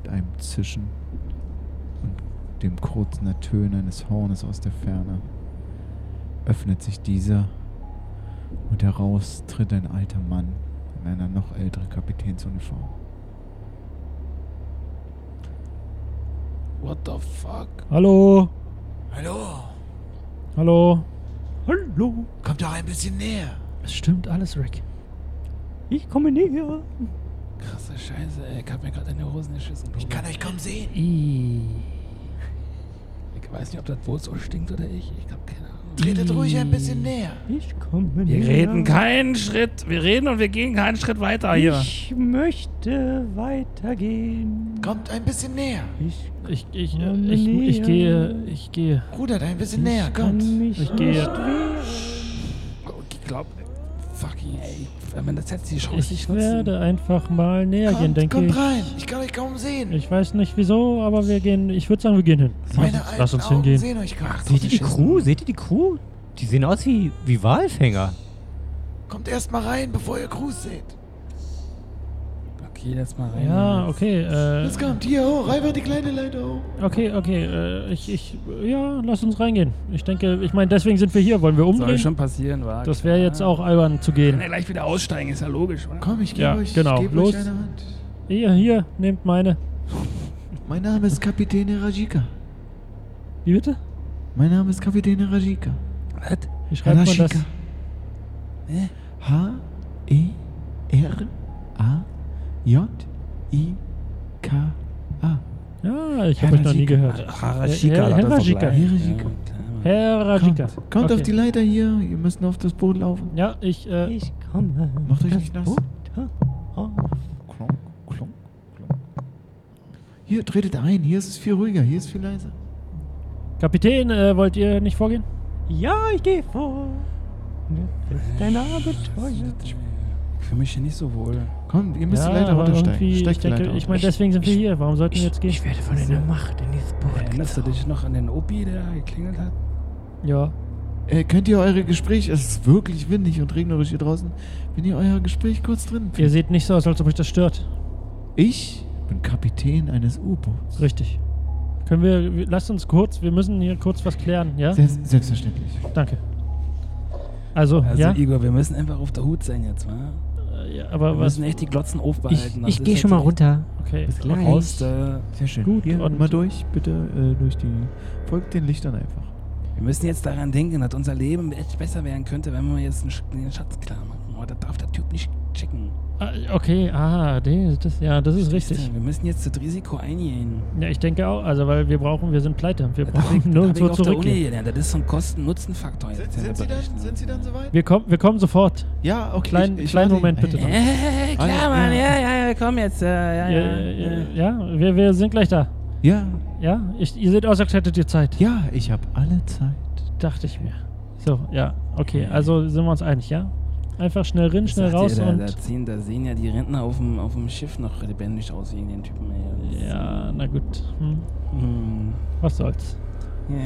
folgt 0.04 0.10
einem 0.10 0.28
Zischen 0.38 0.84
und 2.04 2.62
dem 2.64 2.76
kurzen 2.80 3.28
Ertönen 3.28 3.76
eines 3.76 4.10
Hornes 4.10 4.44
aus 4.44 4.60
der 4.60 4.72
Ferne. 4.72 5.22
Öffnet 6.46 6.82
sich 6.84 7.00
dieser 7.00 7.46
und 8.70 8.84
heraus 8.84 9.44
tritt 9.48 9.72
ein 9.74 9.90
alter 9.90 10.20
Mann 10.20 10.50
in 11.02 11.12
einer 11.12 11.28
noch 11.28 11.56
älteren 11.58 11.90
Kapitänsuniform. 11.90 12.84
What 16.82 16.98
the 17.06 17.14
fuck? 17.20 17.70
Hallo? 17.90 18.50
Hallo? 19.16 19.64
Hallo? 20.58 21.04
Hallo. 21.66 22.26
Kommt 22.44 22.62
doch 22.62 22.74
ein 22.74 22.86
bisschen 22.86 23.18
näher. 23.18 23.52
Es 23.84 23.94
stimmt 23.94 24.28
alles, 24.28 24.58
Rick. 24.58 24.84
Ich 25.90 26.10
komme 26.10 26.30
näher. 26.32 26.82
Krasse 27.58 27.98
Scheiße, 27.98 28.46
ey. 28.48 28.64
Ich 28.66 28.72
hab 28.72 28.84
mir 28.84 28.92
gerade 28.92 29.12
in 29.12 29.18
die 29.18 29.24
Hosen 29.24 29.54
geschissen. 29.54 29.90
Ich 29.98 30.10
kann 30.10 30.26
euch 30.26 30.40
kaum 30.40 30.60
sehen. 30.60 30.90
Ich 33.42 33.52
weiß 33.52 33.72
nicht, 33.72 33.80
ob 33.80 33.86
das 33.86 33.98
Boot 34.00 34.22
so 34.22 34.36
stinkt 34.36 34.72
oder 34.72 34.86
ich. 34.86 35.12
Ich 35.26 35.32
hab 35.32 35.46
keine 35.48 35.60
Ahnung. 35.60 35.63
Tretet 35.96 36.32
ruhig 36.34 36.58
ein 36.58 36.70
bisschen 36.72 37.02
näher. 37.02 37.32
Ich 37.48 37.68
komme 37.80 38.10
Wir 38.16 38.26
näher. 38.40 38.48
reden 38.48 38.84
keinen 38.84 39.36
Schritt. 39.36 39.88
Wir 39.88 40.02
reden 40.04 40.28
und 40.28 40.40
wir 40.40 40.50
gehen 40.50 40.74
keinen 40.76 40.98
Schritt 40.98 41.20
weiter 41.20 41.54
hier. 41.54 41.80
Ich 41.82 42.14
möchte 42.18 43.26
weitergehen. 43.36 44.80
Kommt 44.84 45.10
ein 45.12 45.24
bisschen 45.24 45.56
näher. 45.56 45.84
Ich, 46.00 46.32
Ich, 46.50 46.66
ich, 46.74 47.00
äh, 47.00 47.14
ich, 47.34 47.48
ich 47.48 47.80
näher. 47.82 47.86
gehe, 47.86 48.44
ich 48.48 48.72
gehe. 48.72 49.04
Rudert 49.18 49.44
ein 49.44 49.58
bisschen 49.58 49.84
näher. 49.84 50.10
kann 50.12 50.40
Kommt. 50.40 50.44
Ich 50.78 50.96
gehe. 50.96 51.30
Ich 53.12 53.28
glaub, 53.28 53.46
fucking, 54.14 54.58
ey. 54.62 54.88
Wenn 55.16 55.36
das 55.36 55.50
jetzt 55.50 55.70
die 55.72 55.78
Chance 55.78 55.98
Ich 56.00 56.12
nicht 56.12 56.30
nutzen. 56.30 56.42
werde 56.42 56.80
einfach 56.80 57.30
mal 57.30 57.66
näher 57.66 57.92
gehen, 57.94 58.00
Kommt, 58.14 58.18
denke 58.18 58.36
kommt 58.38 58.50
ich. 58.50 58.58
rein. 58.58 58.84
Ich 58.98 59.06
kann 59.08 59.22
euch 59.22 59.32
kaum 59.32 59.58
sehen. 59.58 59.92
Ich 59.94 60.10
weiß 60.10 60.34
nicht 60.34 60.54
wieso, 60.58 61.02
aber 61.04 61.28
wir 61.28 61.40
gehen. 61.40 61.70
Ich 61.70 61.90
würde 61.90 62.02
sagen, 62.02 62.16
wir 62.16 62.24
gehen 62.24 62.40
hin. 62.40 62.52
Meine 62.76 62.94
Lass, 62.94 63.06
alten 63.08 63.18
lass 63.20 63.34
uns 63.34 63.46
Augen 63.46 63.56
hingehen. 63.56 63.78
sehen 63.78 63.98
euch 64.00 64.18
kaum. 64.18 64.28
Seht 64.44 64.64
ihr 64.64 64.70
die 64.70 64.80
Crew? 64.80 65.20
Seht 65.20 65.42
ihr 65.42 65.46
die 65.48 65.54
Crew? 65.54 65.98
Die 66.40 66.46
sehen 66.46 66.64
aus 66.66 66.86
wie, 66.86 67.12
wie 67.26 67.42
Walfänger. 67.44 68.14
Kommt 69.08 69.28
erst 69.28 69.52
mal 69.52 69.62
rein, 69.62 69.92
bevor 69.92 70.18
ihr 70.18 70.28
Gruß 70.28 70.64
seht. 70.64 70.84
Okay, 72.86 72.96
jetzt 72.98 73.18
mal 73.18 73.30
rein. 73.30 73.48
Ja, 73.48 73.88
okay. 73.88 74.22
Äh, 74.24 74.64
Jetzt 74.66 74.78
kommt 74.78 75.04
hier 75.06 75.24
hoch. 75.26 75.48
Einfach 75.48 75.72
die 75.72 75.80
kleine 75.82 76.12
Leiter 76.12 76.40
hoch. 76.44 76.62
okay, 76.82 77.14
okay. 77.14 77.46
Äh, 77.46 77.94
ich, 77.94 78.14
ich, 78.14 78.38
ja, 78.66 79.00
lass 79.06 79.24
uns 79.24 79.40
reingehen. 79.40 79.72
Ich 79.94 80.04
denke, 80.04 80.40
ich 80.42 80.52
meine, 80.54 80.68
deswegen 80.68 80.98
sind 80.98 81.14
wir 81.16 81.22
hier. 81.22 81.42
Wollen 81.42 81.56
wir 81.56 81.64
Soll 81.64 81.74
umdrehen? 81.74 81.98
schon 81.98 82.16
passieren, 82.16 82.66
war. 82.66 82.84
Das 82.84 83.06
wäre 83.06 83.20
jetzt 83.20 83.42
auch 83.42 83.62
albern 83.62 84.02
zu 84.02 84.12
Kann 84.12 84.16
gehen. 84.22 84.42
er 84.42 84.48
gleich 84.50 84.68
wieder 84.68 84.84
aussteigen, 84.84 85.30
ist 85.32 85.42
ja 85.42 85.48
logisch, 85.48 85.88
oder? 85.88 86.00
Komm, 86.02 86.20
ich 86.22 86.32
gebe 86.34 86.44
Ja, 86.44 86.56
euch, 86.56 86.74
genau. 86.74 87.00
gebe 87.00 87.16
Los. 87.16 87.30
euch 87.30 87.36
eine 87.40 87.50
Hand. 87.52 87.84
Hier, 88.28 88.52
hier, 88.52 88.86
nehmt 88.98 89.24
meine. 89.26 89.56
Mein 90.68 90.82
Name 90.82 91.08
ist 91.08 91.22
Kapitän 91.22 91.70
Rajika. 91.82 92.24
Wie 93.46 93.54
bitte? 93.54 93.78
Mein 94.36 94.50
Name 94.52 94.70
ist 94.70 94.82
Kapitän 94.82 95.22
Rajika. 95.22 95.70
Was? 96.20 96.38
Wie 96.70 96.76
schreibt 96.76 96.98
man 96.98 97.06
das? 97.06 97.20
Rajika. 97.20 97.40
H-E-R-A-J-I-K-A. 102.64 105.40
Ja, 105.84 106.26
ich 106.28 106.42
habe 106.42 106.54
euch 106.56 106.64
noch 106.64 106.74
nie 106.74 106.86
gehört. 106.86 107.42
Harashika. 107.42 107.96
Herr- 107.96 108.06
hat 108.06 108.12
Herr 108.14 108.22
das 108.22 108.30
doch 108.30 108.38
Rajika. 108.38 108.60
gleich. 108.60 108.80
Herr 108.80 108.92
Rajika. 108.92 109.24
Ja, 109.24 109.30
klar, 109.46 109.60
Mann. 109.60 109.84
Herr 109.84 110.26
Rajika. 110.28 110.66
Kommt, 110.68 110.92
kommt 110.92 111.06
Okay. 111.06 111.14
auf 111.16 111.22
die 111.24 111.32
Leiter 111.32 111.60
hier. 111.62 112.00
Ihr 112.00 112.18
müsst 112.18 112.44
auf 112.44 112.58
das 112.58 112.74
Boot 112.74 112.98
laufen. 112.98 113.30
Ja, 113.36 113.56
ich, 113.60 113.90
äh, 113.90 114.08
Ich 114.14 114.32
komme. 114.52 114.90
Macht 115.10 115.26
euch 115.26 115.36
nicht 115.36 115.54
nass. 115.54 115.68
auf. 115.68 115.76
Klonk, 116.14 116.30
klonk, 117.58 117.72
klonk. 118.08 118.30
Hier, 120.26 120.46
tretet 120.46 120.76
ein. 120.78 121.04
Hier 121.04 121.18
ist 121.20 121.28
es 121.28 121.38
viel 121.38 121.54
ruhiger. 121.54 121.82
Hier 121.82 121.98
ist 121.98 122.10
viel 122.10 122.22
leiser. 122.22 122.50
Kapitän, 123.60 124.10
äh, 124.10 124.36
wollt 124.38 124.56
ihr 124.56 124.80
nicht 124.82 124.96
vorgehen? 124.96 125.24
Ja, 125.68 125.96
ich 126.16 126.24
gehe 126.24 126.44
vor. 126.44 126.88
Das 128.10 128.22
ist 128.22 128.42
ein 128.42 128.56
Abenteuer. 128.58 129.54
Ich 129.64 129.76
fühle 130.40 130.60
mich 130.60 130.72
hier 130.72 130.82
nicht 130.84 130.96
so 130.96 131.14
wohl. 131.14 131.38
Komm, 131.74 131.96
ihr 132.00 132.06
müsst 132.06 132.22
ja, 132.24 132.30
die 132.30 132.36
Leiter 132.36 132.52
aber 132.52 132.66
runtersteigen. 132.66 133.08
ich 133.08 133.24
denke, 133.24 133.50
Leiter 133.64 133.74
ich 133.74 133.88
meine, 133.88 134.00
deswegen 134.00 134.32
sind 134.32 134.46
wir 134.46 134.54
hier. 134.54 134.78
Warum 134.78 134.96
sollten 134.96 135.16
wir 135.16 135.24
jetzt 135.24 135.42
gehen? 135.42 135.50
Ich 135.50 135.66
werde 135.66 135.80
von 135.82 135.98
einer 135.98 136.20
Macht 136.28 136.62
in 136.62 136.72
dieses 136.72 136.94
Boot 136.94 137.20
Erinnerst 137.26 137.58
du 137.58 137.62
dich 137.64 137.88
noch 137.88 138.04
an 138.04 138.14
den 138.14 138.30
Opi, 138.30 138.64
der 138.64 138.84
geklingelt 138.94 139.40
hat? 139.40 139.52
Ja. 140.24 140.54
Äh, 141.08 141.24
könnt 141.24 141.48
ihr 141.48 141.58
eure 141.58 141.84
Gespräche, 141.84 142.32
es 142.32 142.42
ist 142.48 142.68
wirklich 142.68 143.10
windig 143.10 143.42
und 143.42 143.56
regnerisch 143.56 143.90
hier 143.90 143.98
draußen, 143.98 144.32
wenn 144.76 144.86
ihr 144.86 144.96
euer 144.96 145.20
Gespräch 145.20 145.64
kurz 145.64 145.88
drin 145.88 146.12
Ihr 146.16 146.30
seht 146.30 146.52
nicht 146.52 146.68
so 146.68 146.76
aus, 146.76 146.86
als 146.86 147.02
ob 147.02 147.08
euch 147.08 147.16
das 147.16 147.28
stört. 147.28 147.68
Ich 148.36 148.86
bin 149.10 149.24
Kapitän 149.24 149.90
eines 149.90 150.20
U-Boots. 150.20 150.80
Richtig. 150.80 151.20
Können 151.88 152.04
wir, 152.04 152.36
wir- 152.36 152.46
lasst 152.46 152.70
uns 152.70 152.88
kurz, 152.88 153.20
wir 153.24 153.32
müssen 153.32 153.60
hier 153.62 153.78
kurz 153.78 154.06
was 154.06 154.16
klären, 154.16 154.54
ja? 154.58 154.74
Selbst, 154.74 155.06
selbstverständlich. 155.08 155.72
Danke. 155.96 156.18
Also, 157.56 157.82
Also, 157.82 158.00
ja? 158.00 158.16
Igor, 158.16 158.44
wir 158.44 158.52
müssen 158.52 158.76
einfach 158.76 159.00
auf 159.00 159.12
der 159.12 159.26
Hut 159.26 159.44
sein 159.44 159.64
jetzt, 159.64 159.88
wa? 159.88 160.14
Ja? 160.68 160.90
Aber 160.92 161.14
Wir 161.14 161.20
was? 161.20 161.38
müssen 161.38 161.44
echt 161.44 161.62
die 161.62 161.66
Glotzen 161.66 162.00
Ich, 162.00 162.06
aufbehalten. 162.06 162.64
Ich 162.68 162.80
ist 162.80 162.84
gehe 162.86 162.94
jetzt 162.94 163.02
schon 163.02 163.10
mal 163.12 163.18
runter. 163.18 163.64
Okay. 163.86 164.06
Bis 164.06 164.20
gleich. 164.20 164.46
Raus, 164.48 164.78
da. 164.80 165.20
Sehr 165.34 165.48
schön. 165.48 165.64
Gut, 165.66 165.84
Hier, 165.84 166.02
und- 166.02 166.18
mal 166.20 166.30
durch, 166.30 166.66
bitte, 166.74 166.92
äh, 166.92 167.36
durch 167.42 167.58
die. 167.58 167.68
Folgt 168.28 168.54
den 168.54 168.66
Lichtern 168.66 168.96
einfach. 168.96 169.24
Wir 169.76 169.84
müssen 169.84 170.06
jetzt 170.06 170.26
daran 170.26 170.52
denken, 170.52 170.80
dass 170.82 170.94
unser 170.94 171.16
Leben 171.16 171.52
echt 171.52 171.78
besser 171.80 172.04
werden 172.04 172.24
könnte, 172.26 172.54
wenn 172.54 172.76
wir 172.76 172.82
jetzt 172.82 173.04
den 173.04 173.52
Schatz 173.52 173.80
klar 173.80 174.00
machen. 174.08 174.36
Aber 174.36 174.46
das 174.46 174.60
darf 174.60 174.78
der 174.78 174.92
Typ 174.92 175.12
nicht 175.12 175.30
checken. 175.54 175.90
Ah, 176.20 176.30
Okay, 176.54 176.90
ah, 176.92 177.40
das, 177.42 177.80
das, 177.80 178.00
ja, 178.00 178.22
das 178.22 178.36
ist 178.36 178.52
richtig. 178.54 178.94
Wir 178.94 179.02
müssen 179.02 179.26
jetzt 179.26 179.46
das 179.46 179.62
Risiko 179.62 179.98
eingehen. 179.98 180.62
Ja, 180.80 180.88
ich 180.88 181.00
denke 181.00 181.28
auch, 181.28 181.44
also 181.44 181.68
weil 181.68 181.90
wir 181.90 181.98
brauchen, 181.98 182.32
wir 182.32 182.40
sind 182.40 182.56
pleite. 182.56 182.90
Wir 182.96 183.06
Das 183.06 183.14
brauchen 183.14 183.38
ich, 183.38 183.46
nirgendwo 183.46 183.88
ich 183.88 183.92
zurückgehen. 183.94 184.46
gelernt. 184.46 184.68
Das 184.68 184.78
ist 184.78 184.92
so 184.92 184.98
ein 185.00 185.08
Kosten-Nutzen-Faktor. 185.08 186.12
jetzt 186.12 186.38
in 186.38 186.44
der 186.44 186.54
Berechnung. 186.54 187.00
Sie 187.16 187.26
dann 187.26 187.44
soweit? 187.44 187.74
Wir 187.74 187.84
kommen, 187.84 188.06
wir 188.08 188.18
kommen 188.18 188.40
sofort. 188.40 188.86
Ja, 189.02 189.34
okay. 189.34 189.50
Kleinen, 189.50 189.78
kleinen 189.78 190.12
warte. 190.12 190.14
Moment 190.14 190.42
bitte 190.42 190.58
noch. 190.58 190.68
Äh, 190.70 191.36
klar, 191.36 191.70
Mann, 191.70 191.92
ja. 191.92 192.20
ja, 192.20 192.38
ja, 192.42 192.48
wir 192.48 192.56
kommen 192.56 192.78
jetzt. 192.78 193.02
Äh, 193.02 193.08
ja, 193.08 193.50
Ja, 193.50 193.80
ja, 193.80 194.12
ja, 194.36 194.60
ja 194.70 194.80
wir, 194.80 194.96
wir 194.96 195.14
sind 195.14 195.32
gleich 195.32 195.50
da. 195.50 195.68
Ja, 196.04 196.24
Ja, 196.62 196.82
ich, 197.00 197.16
ihr 197.18 197.32
seht 197.32 197.46
aus, 197.46 197.60
als 197.60 197.74
hättet 197.74 197.98
ihr 197.98 198.08
Zeit. 198.08 198.36
ja, 198.40 198.64
ich 198.72 198.92
habe 198.92 199.02
alle 199.14 199.44
Zeit. 199.46 199.74
Dachte 200.20 200.46
ich 200.46 200.62
mir. 200.62 200.74
So, 201.26 201.40
ja, 201.52 201.74
okay, 201.98 202.28
also 202.32 202.68
sind 202.70 202.84
wir 202.86 202.92
uns 202.92 203.02
einig, 203.02 203.30
ja? 203.30 203.50
Einfach 203.98 204.26
schnell 204.26 204.48
rein, 204.48 204.68
schnell 204.68 204.90
Sagt 204.90 204.94
ihr, 204.94 205.00
raus 205.00 205.16
da, 205.16 205.30
und. 205.30 205.38
da, 205.40 205.48
ziehen, 205.48 205.86
da 205.86 205.98
sehen 206.00 206.26
ja 206.26 206.34
die 206.34 206.50
Rentner 206.50 206.84
auf 206.84 206.98
dem, 206.98 207.20
auf 207.20 207.34
dem 207.34 207.48
Schiff 207.50 207.78
noch 207.80 208.02
lebendig 208.02 208.52
aus 208.52 208.76
wegen 208.76 208.88
den 208.90 209.04
Typen. 209.04 209.32
Ey. 209.32 209.88
Ja, 209.88 210.32
na 210.32 210.48
gut. 210.48 210.84
Hm, 211.00 211.20
Hm. 211.60 212.14
was 212.42 212.58
soll's. 212.58 212.98
Ja, 213.50 213.56
ja, 213.58 213.62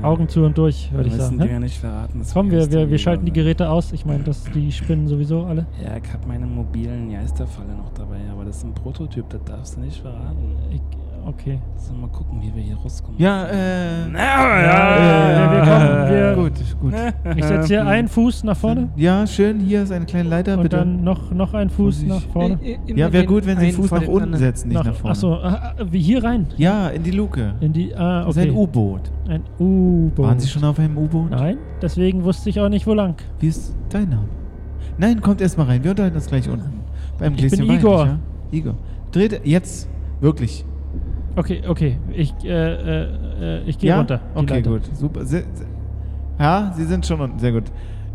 ja. 0.00 0.02
Augen 0.04 0.28
zu 0.28 0.44
und 0.44 0.56
durch, 0.56 0.90
würde 0.92 1.08
ich 1.08 1.14
sagen. 1.16 1.38
die 1.38 1.48
hä? 1.48 1.52
ja 1.52 1.58
nicht 1.58 1.78
verraten. 1.78 2.22
Komm, 2.32 2.50
wir, 2.50 2.70
wir, 2.70 2.88
wir 2.88 2.98
schalten 2.98 3.26
die 3.26 3.32
Geräte 3.32 3.68
aus. 3.68 3.92
Ich 3.92 4.06
meine, 4.06 4.22
die 4.54 4.70
spinnen 4.70 5.08
sowieso 5.08 5.42
alle. 5.44 5.66
Ja, 5.82 5.96
ich 5.96 6.12
habe 6.12 6.26
meine 6.28 6.46
mobilen 6.46 7.10
Geisterfalle 7.10 7.74
noch 7.74 7.92
dabei, 7.92 8.20
aber 8.30 8.44
das 8.44 8.58
ist 8.58 8.64
ein 8.64 8.72
Prototyp, 8.74 9.28
das 9.28 9.42
darfst 9.44 9.76
du 9.76 9.80
nicht 9.80 10.00
verraten. 10.00 10.54
Ich, 10.70 10.80
okay. 11.26 11.58
So, 11.76 11.92
mal 11.94 12.08
gucken, 12.08 12.40
wie 12.42 12.54
wir 12.54 12.62
hier 12.62 12.76
rauskommen. 12.76 13.20
Ja, 13.20 13.44
äh. 13.46 14.06
Na, 14.10 14.18
Ja, 14.20 15.52
wir 15.52 15.60
kommen, 15.60 16.10
wir- 16.10 16.26
Gut, 16.36 16.52
gut. 16.80 16.94
Ich 17.36 17.44
setze 17.44 17.68
hier 17.68 17.86
einen 17.86 18.08
Fuß 18.08 18.44
nach 18.44 18.56
vorne 18.56 18.88
Ja, 18.96 19.26
schön. 19.26 19.60
Hier 19.60 19.82
ist 19.82 19.92
eine 19.92 20.04
kleine 20.06 20.28
Leiter, 20.28 20.54
und 20.56 20.62
bitte. 20.64 20.76
dann 20.78 21.02
noch, 21.04 21.30
noch 21.32 21.54
einen 21.54 21.70
Fuß 21.70 22.02
nach 22.04 22.20
vorne. 22.32 22.58
ja, 22.86 23.12
wäre 23.12 23.24
gut, 23.26 23.46
wenn 23.46 23.58
Sie 23.58 23.66
den 23.66 23.74
Fuß 23.74 23.90
nach 23.90 24.06
unten 24.06 24.36
setzen, 24.36 24.68
nicht 24.68 24.76
nach, 24.78 24.84
Nach, 24.86 24.94
vorne. 24.94 25.12
achso, 25.12 25.34
ah, 25.34 25.74
wie 25.90 26.00
hier 26.00 26.22
rein? 26.24 26.46
Ja, 26.56 26.88
in 26.88 27.02
die 27.02 27.10
Luke. 27.12 27.54
In 27.60 27.72
die, 27.72 27.94
ah, 27.94 28.24
Das 28.24 28.36
ist 28.36 28.42
ein 28.42 28.50
okay. 28.50 28.58
U-Boot. 28.58 29.00
Ein 29.28 29.42
U-Boot. 29.58 30.26
Waren 30.26 30.38
Sie 30.40 30.48
schon 30.48 30.64
auf 30.64 30.78
einem 30.78 30.96
U-Boot? 30.98 31.30
Nein, 31.30 31.58
deswegen 31.82 32.24
wusste 32.24 32.50
ich 32.50 32.60
auch 32.60 32.68
nicht, 32.68 32.86
wo 32.86 32.94
lang. 32.94 33.14
Wie 33.40 33.48
ist 33.48 33.74
dein 33.90 34.08
Name? 34.08 34.28
Nein, 34.98 35.20
kommt 35.20 35.40
erst 35.40 35.58
mal 35.58 35.64
rein. 35.64 35.82
Wir 35.84 35.90
unterhalten 35.90 36.16
uns 36.16 36.26
gleich 36.26 36.48
unten. 36.48 36.80
Beim 37.18 37.32
Ich 37.34 37.38
Gläschen 37.40 37.58
bin 37.58 37.68
Wein, 37.68 37.78
Igor. 37.78 38.04
nicht 38.04 38.12
wahr? 38.12 38.18
Igor. 38.52 38.74
Dreht 39.12 39.40
jetzt. 39.44 39.88
Wirklich. 40.20 40.64
Okay, 41.36 41.62
okay. 41.68 41.98
Ich, 42.12 42.32
äh, 42.44 42.48
äh, 42.48 43.02
äh, 43.40 43.62
ich 43.66 43.78
gehe 43.78 43.90
ja? 43.90 43.98
runter. 43.98 44.20
Okay, 44.34 44.54
Leiter. 44.54 44.70
gut. 44.70 44.96
Super. 44.96 45.24
Se, 45.26 45.44
se, 45.52 45.66
ja, 46.38 46.72
Sie 46.74 46.84
sind 46.84 47.06
schon 47.06 47.20
unten. 47.20 47.38
Sehr 47.38 47.52
gut. 47.52 47.64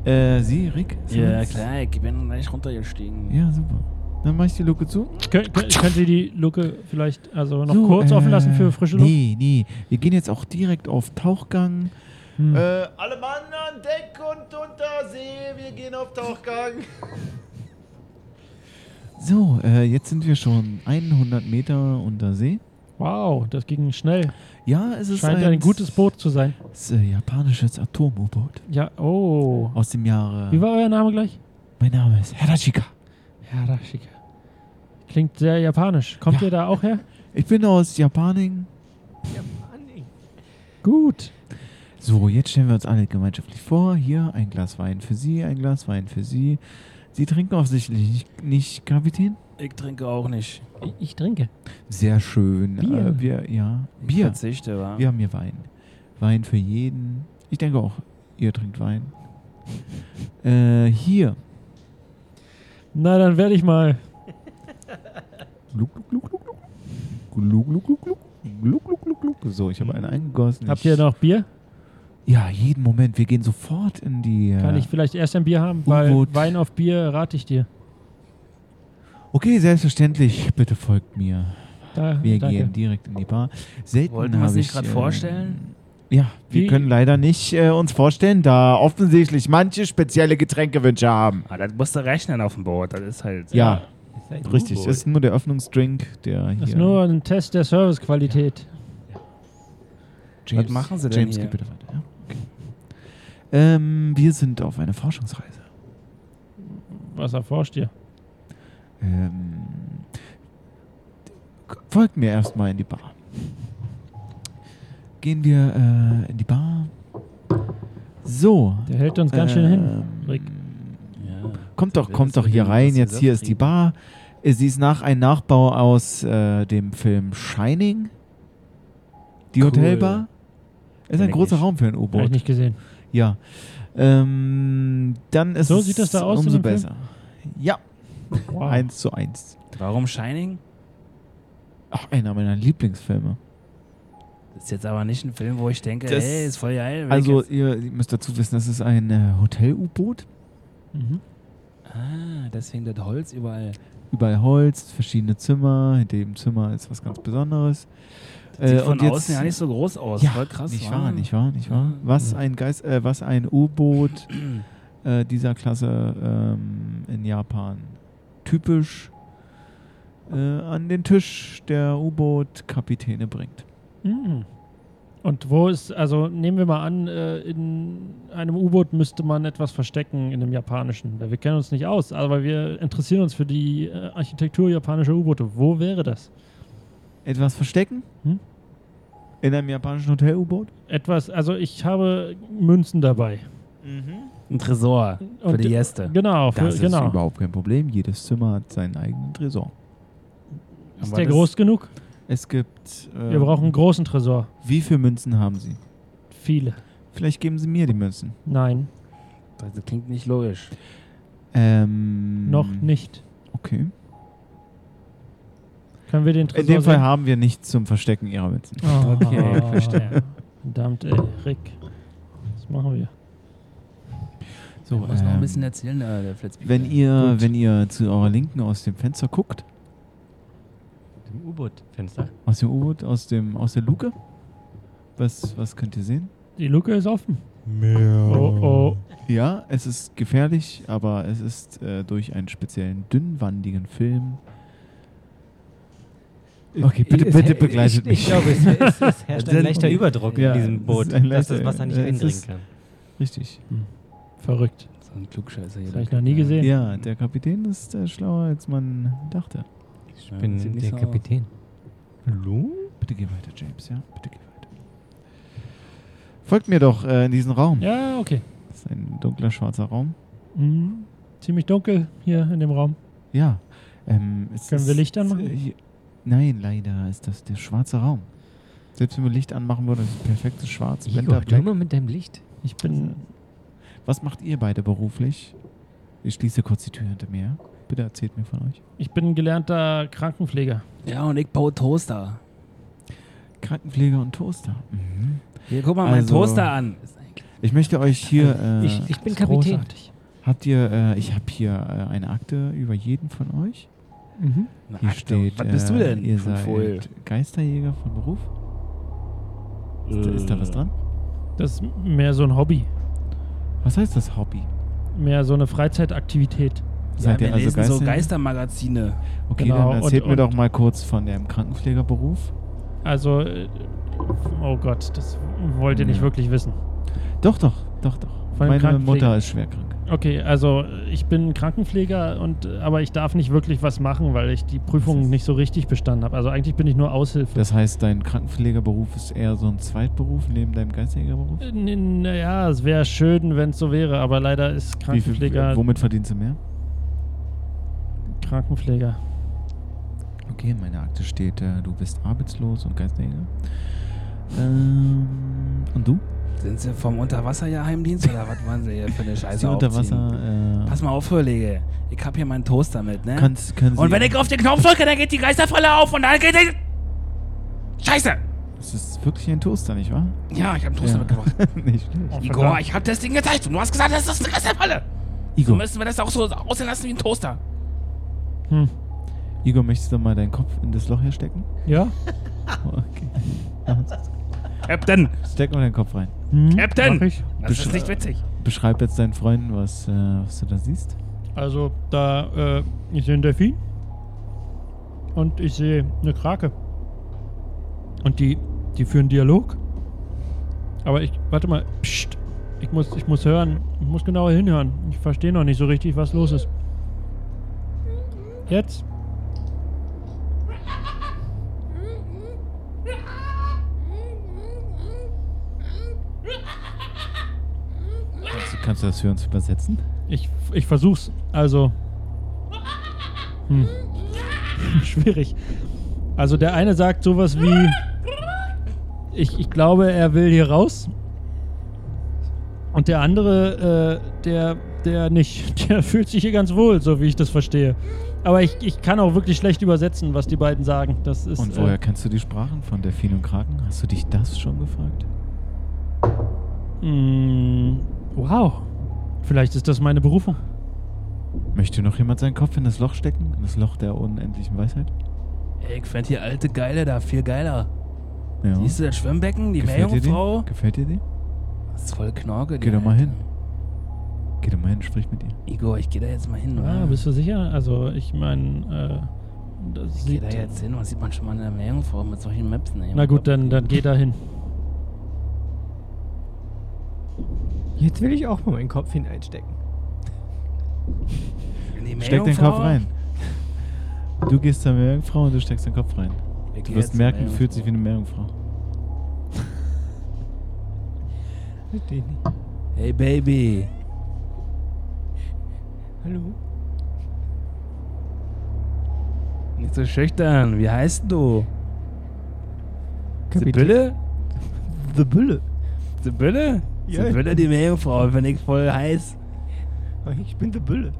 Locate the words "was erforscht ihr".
107.15-107.89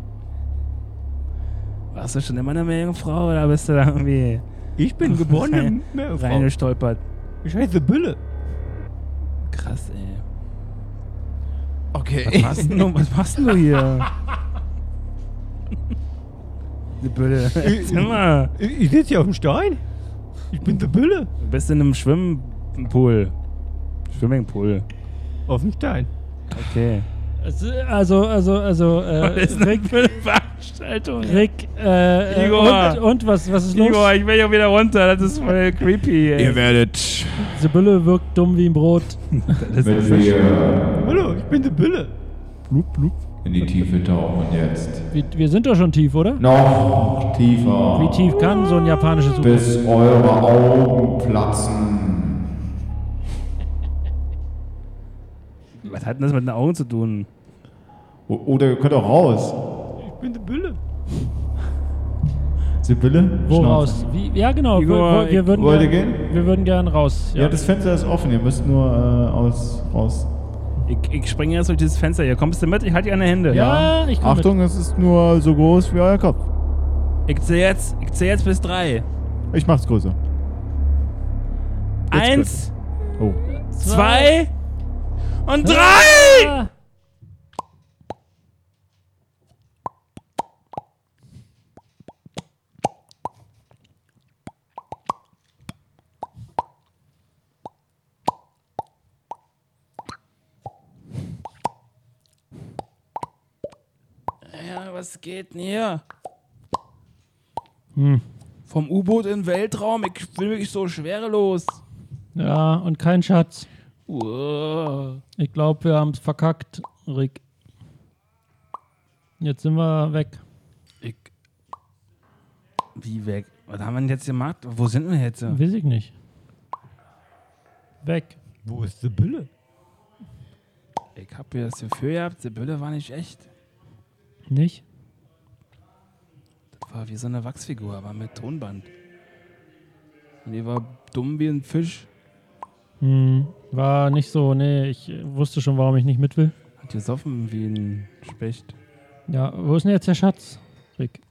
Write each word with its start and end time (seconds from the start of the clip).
Warst 1.93 2.15
du 2.15 2.21
schon 2.21 2.37
immer 2.37 2.51
eine 2.51 2.63
Meerjungfrau 2.63 3.29
oder 3.29 3.47
bist 3.47 3.67
du 3.67 3.73
da 3.73 3.87
irgendwie 3.87 4.39
Ich 4.77 4.95
bin 4.95 5.17
geborene 5.17 5.81
Meerjungfrau. 5.93 6.27
reingestolpert? 6.27 6.97
Ich 7.43 7.55
heiße 7.55 7.81
Bülle. 7.81 8.15
Krass, 9.51 9.89
ey. 9.93 9.97
Okay. 11.93 12.25
Was 12.25 12.41
machst 12.41 12.71
du, 12.71 12.93
was 12.93 13.17
machst 13.17 13.37
du 13.39 13.55
hier? 13.55 13.99
Sibylle, 17.01 17.43
erzähl 17.55 18.01
mal. 18.03 18.49
Ich, 18.59 18.81
ich 18.81 18.91
sitze 18.91 19.09
hier 19.09 19.19
auf 19.19 19.25
dem 19.25 19.33
Stein. 19.33 19.77
Ich 20.51 20.61
bin 20.61 20.79
The 20.79 20.87
Bülle. 20.87 21.27
Du 21.39 21.47
bist 21.49 21.69
in 21.71 21.81
einem 21.81 21.93
Schwimmpool. 21.93 23.31
Swimmingpool. 24.19 24.81
Auf 25.51 25.61
dem 25.61 25.71
Stein. 25.73 26.05
Okay. 26.71 27.01
Es- 27.45 27.65
Also, 27.89 28.25
also, 28.25 28.57
also, 28.59 29.01
äh, 29.01 29.43
ist 29.43 29.59
Rick, 29.65 29.81
für 29.85 29.97
eine 29.99 30.09
Veranstaltung? 30.23 31.23
Rick, 31.23 31.67
äh, 31.77 32.43
äh, 32.43 32.47
Igor. 32.47 32.61
und, 32.91 32.99
und 32.99 33.27
was, 33.27 33.51
was 33.51 33.65
ist 33.65 33.77
los? 33.77 33.87
Igor, 33.89 34.13
ich 34.13 34.25
will 34.25 34.37
ja 34.37 34.49
wieder 34.49 34.67
runter. 34.67 35.13
Das 35.15 35.21
ist 35.21 35.39
voll 35.39 35.71
creepy, 35.73 36.31
ey. 36.33 36.43
Ihr 36.43 36.55
werdet, 36.55 36.97
Sibylle 37.59 38.05
wirkt 38.05 38.37
dumm 38.37 38.55
wie 38.55 38.67
ein 38.67 38.73
Brot. 38.73 39.03
Das 39.75 39.85
wenn 39.85 39.97
ist 39.97 40.09
wir 40.09 40.35
Hallo, 41.07 41.33
ich 41.35 41.43
bin 41.43 41.63
The 41.63 41.69
Bülle. 41.69 42.07
in 43.43 43.53
die 43.53 43.65
Tiefe 43.65 44.01
tauchen 44.03 44.45
jetzt. 44.53 45.01
Wir, 45.11 45.23
wir 45.35 45.49
sind 45.49 45.65
doch 45.65 45.75
schon 45.75 45.91
tief, 45.91 46.13
oder? 46.15 46.33
Noch 46.35 47.33
tiefer. 47.35 47.99
Wie 48.01 48.15
tief 48.15 48.37
kann 48.37 48.65
so 48.67 48.77
ein 48.77 48.85
japanisches? 48.85 49.39
Bis 49.41 49.79
eure 49.87 50.41
Augen 50.43 51.17
platzen. 51.27 51.90
Was 55.91 56.05
hat 56.05 56.15
denn 56.17 56.23
das 56.23 56.33
mit 56.33 56.43
den 56.43 56.49
Augen 56.49 56.75
zu 56.75 56.83
tun? 56.85 57.25
O- 58.27 58.39
Oder 58.45 58.67
ihr 58.67 58.75
könnt 58.77 58.93
auch 58.93 59.07
raus. 59.07 59.53
Ich 60.05 60.11
bin 60.21 60.33
The 60.33 60.39
Bülle. 60.39 60.73
Sibylle? 62.81 63.39
Woraus? 63.47 64.05
Wie, 64.11 64.31
ja, 64.33 64.51
genau. 64.51 64.81
Igor, 64.81 65.25
wir, 65.25 65.31
wir, 65.31 65.47
würden 65.47 65.61
wollt 65.63 65.81
ihr 65.81 65.87
gehen? 65.87 66.13
Wir 66.33 66.45
würden 66.45 66.65
gern 66.65 66.87
raus. 66.87 67.31
Ja, 67.35 67.47
das 67.47 67.63
Fenster 67.63 67.93
ist 67.93 68.05
offen. 68.05 68.31
Ihr 68.31 68.39
müsst 68.39 68.65
nur 68.67 68.85
äh, 68.85 69.31
aus, 69.37 69.83
raus. 69.93 70.27
Ich, 70.87 70.97
ich 71.13 71.29
springe 71.29 71.53
jetzt 71.55 71.67
durch 71.67 71.77
dieses 71.77 71.97
Fenster 71.97 72.23
hier. 72.23 72.35
Kommst 72.35 72.61
du 72.61 72.67
mit? 72.67 72.81
Ich 72.83 72.91
halte 72.91 73.05
dich 73.05 73.13
an 73.13 73.19
der 73.19 73.29
Hände. 73.29 73.53
ja, 73.53 74.07
ich 74.07 74.19
komme. 74.19 74.31
Achtung, 74.31 74.59
es 74.61 74.75
ist 74.75 74.97
nur 74.97 75.39
so 75.41 75.53
groß 75.53 75.93
wie 75.93 75.99
euer 75.99 76.17
Kopf. 76.17 76.37
Ich 77.27 77.39
zähle 77.41 77.59
jetzt, 77.59 77.95
ich 78.01 78.11
zähl 78.13 78.29
jetzt 78.29 78.45
bis 78.45 78.59
drei. 78.59 79.03
Ich 79.53 79.67
mach's 79.67 79.85
größer. 79.87 80.13
Jetzt 82.13 82.29
Eins, 82.29 82.73
Oh. 83.21 83.31
zwei 83.69 84.47
und 85.47 85.67
drei! 85.67 86.47
Ah, 86.47 86.69
Ja, 104.67 104.93
was 104.93 105.19
geht 105.21 105.53
denn 105.53 105.61
hier? 105.61 106.01
Hm. 107.95 108.21
Vom 108.65 108.89
U-Boot 108.89 109.25
in 109.25 109.41
den 109.41 109.45
Weltraum, 109.45 110.03
ich 110.05 110.25
fühle 110.25 110.57
mich 110.57 110.69
so 110.69 110.87
schwerelos. 110.87 111.65
Ja, 112.35 112.75
und 112.75 112.97
kein 112.99 113.21
Schatz. 113.21 113.67
Uah. 114.11 115.21
Ich 115.37 115.53
glaube, 115.53 115.85
wir 115.85 115.95
haben 115.95 116.09
es 116.09 116.19
verkackt 116.19 116.81
Rick. 117.07 117.39
Jetzt 119.39 119.61
sind 119.61 119.75
wir 119.75 120.11
weg. 120.11 120.37
Ich. 120.99 121.15
Wie 122.95 123.25
weg? 123.25 123.45
Was 123.67 123.79
haben 123.79 123.93
wir 123.93 124.01
denn 124.01 124.09
jetzt 124.09 124.25
gemacht? 124.25 124.57
Wo 124.67 124.87
sind 124.87 125.09
wir 125.09 125.17
jetzt? 125.17 125.41
Weiß 125.41 125.71
ich 125.71 125.85
nicht. 125.85 126.11
Weg. 128.03 128.35
Wo 128.65 128.83
ist 128.83 129.01
die 129.01 129.07
Bülle? 129.07 129.47
Ich 131.15 131.29
hab 131.37 131.53
mir 131.53 131.69
das 131.69 131.79
Gefühl 131.79 132.11
gehabt, 132.11 132.43
die 132.43 132.49
Bülle 132.49 132.81
war 132.81 132.91
nicht 132.91 133.11
echt. 133.11 133.39
Nicht? 134.49 134.83
Das 136.81 136.93
war 136.93 137.07
wie 137.07 137.15
so 137.15 137.27
eine 137.27 137.45
Wachsfigur, 137.45 137.95
aber 137.95 138.11
mit 138.11 138.35
Tonband. 138.35 138.83
Und 140.45 140.51
die 140.51 140.65
war 140.65 140.85
dumm 141.13 141.39
wie 141.39 141.47
ein 141.47 141.63
Fisch. 141.63 142.07
Hm, 143.01 143.47
war 143.71 144.11
nicht 144.11 144.29
so, 144.29 144.53
nee, 144.53 144.89
ich 144.89 145.11
wusste 145.23 145.59
schon, 145.59 145.77
warum 145.77 145.97
ich 145.97 146.05
nicht 146.05 146.19
mit 146.19 146.37
will. 146.37 146.51
Hat 146.81 146.91
gesoffen 146.91 147.51
wie 147.51 147.65
ein 147.65 148.07
Specht. 148.21 148.75
Ja, 149.27 149.53
wo 149.55 149.75
ist 149.75 149.83
denn 149.83 149.91
jetzt 149.91 150.07
der 150.07 150.13
Schatz, 150.13 150.59
Rick? 150.99 151.21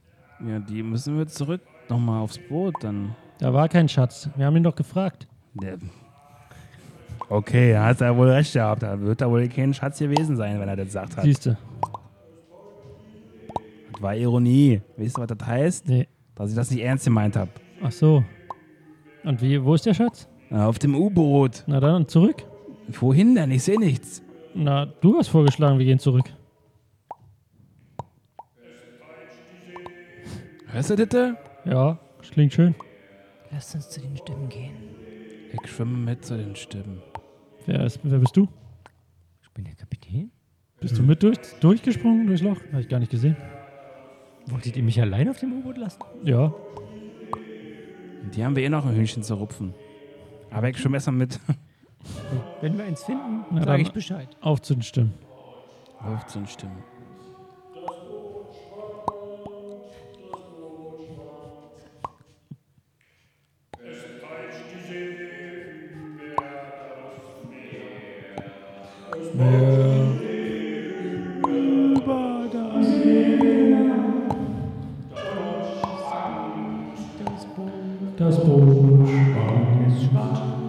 Ja, 0.46 0.58
die 0.58 0.82
müssen 0.82 1.16
wir 1.16 1.26
zurück 1.26 1.60
nochmal 1.88 2.22
aufs 2.22 2.38
Boot 2.38 2.74
dann. 2.80 3.14
Da 3.38 3.54
war 3.54 3.68
kein 3.68 3.88
Schatz. 3.88 4.28
Wir 4.36 4.46
haben 4.46 4.56
ihn 4.56 4.62
doch 4.62 4.74
gefragt. 4.74 5.28
Der 5.54 5.78
okay, 7.28 7.72
da 7.72 7.86
hat 7.86 8.00
er 8.00 8.16
wohl 8.16 8.30
recht 8.30 8.52
gehabt. 8.52 8.82
Da 8.82 9.00
wird 9.00 9.20
da 9.20 9.30
wohl 9.30 9.48
kein 9.48 9.72
Schatz 9.72 9.98
gewesen 9.98 10.36
sein, 10.36 10.58
wenn 10.60 10.68
er 10.68 10.76
das 10.76 10.86
gesagt 10.86 11.16
hat. 11.16 11.24
Siehst 11.24 11.46
du? 11.46 11.56
Das 13.92 14.02
war 14.02 14.16
Ironie. 14.16 14.80
Weißt 14.96 15.16
du, 15.16 15.22
was 15.22 15.28
das 15.28 15.46
heißt? 15.46 15.88
Nee. 15.88 16.08
Dass 16.34 16.50
ich 16.50 16.56
das 16.56 16.70
nicht 16.70 16.82
ernst 16.82 17.04
gemeint 17.04 17.36
habe. 17.36 17.50
Ach 17.82 17.92
so. 17.92 18.24
Und 19.24 19.40
wie, 19.42 19.62
wo 19.62 19.74
ist 19.74 19.86
der 19.86 19.94
Schatz? 19.94 20.28
Auf 20.50 20.78
dem 20.78 20.94
U-Boot. 20.94 21.64
Na 21.66 21.80
dann 21.80 22.08
zurück. 22.08 22.44
Wohin 22.88 23.34
denn? 23.34 23.50
Ich 23.52 23.62
sehe 23.62 23.78
nichts. 23.78 24.22
Na, 24.54 24.86
du 24.86 25.16
hast 25.16 25.28
vorgeschlagen, 25.28 25.78
wir 25.78 25.86
gehen 25.86 26.00
zurück. 26.00 26.26
Hörst 30.66 30.90
du 30.90 31.06
das? 31.06 31.34
Ja, 31.64 31.98
das 32.18 32.30
klingt 32.30 32.52
schön. 32.52 32.74
Lass 33.52 33.74
uns 33.74 33.90
zu 33.90 34.00
den 34.00 34.16
Stimmen 34.16 34.48
gehen. 34.48 34.74
Ich 35.52 35.70
schwimme 35.70 35.96
mit 35.96 36.24
zu 36.24 36.36
den 36.36 36.54
Stimmen. 36.56 37.02
Wer, 37.66 37.84
ist, 37.84 38.00
wer 38.02 38.18
bist 38.18 38.36
du? 38.36 38.48
Ich 39.42 39.50
bin 39.50 39.64
der 39.64 39.74
Kapitän. 39.74 40.30
Bist 40.80 40.96
du 40.96 41.02
mit 41.02 41.22
durch, 41.22 41.38
durchgesprungen 41.60 42.26
durchs 42.26 42.42
Loch? 42.42 42.56
Habe 42.72 42.80
ich 42.80 42.88
gar 42.88 42.98
nicht 42.98 43.10
gesehen. 43.10 43.36
Wolltet 44.46 44.76
ihr 44.76 44.82
mich 44.82 45.00
allein 45.00 45.28
auf 45.28 45.38
dem 45.38 45.52
U-Boot 45.52 45.76
lassen? 45.76 46.00
Ja. 46.24 46.52
Die 48.34 48.44
haben 48.44 48.56
wir 48.56 48.62
eh 48.62 48.68
noch 48.68 48.86
ein 48.86 48.94
Hühnchen 48.94 49.22
zu 49.22 49.34
rupfen. 49.34 49.74
Aber 50.50 50.68
ich 50.68 50.78
schwimme 50.78 50.96
erstmal 50.96 51.16
mit. 51.16 51.38
Wenn 52.60 52.76
wir 52.76 52.84
eins 52.84 53.04
finden, 53.04 53.44
Na 53.50 53.62
sage 53.62 53.82
ich 53.82 53.92
Bescheid. 53.92 54.28
Auf 54.40 54.62
zu 54.62 54.74
den 54.74 54.82
Stimmen. 54.82 55.14
Auf 56.00 56.26
zu 56.26 56.38
den 56.38 56.48
Stimmen. 56.48 56.82
Das 77.22 77.46
Boot 77.46 77.70
Das 78.18 78.44
Boot 78.44 79.29
Spott. 80.00 80.59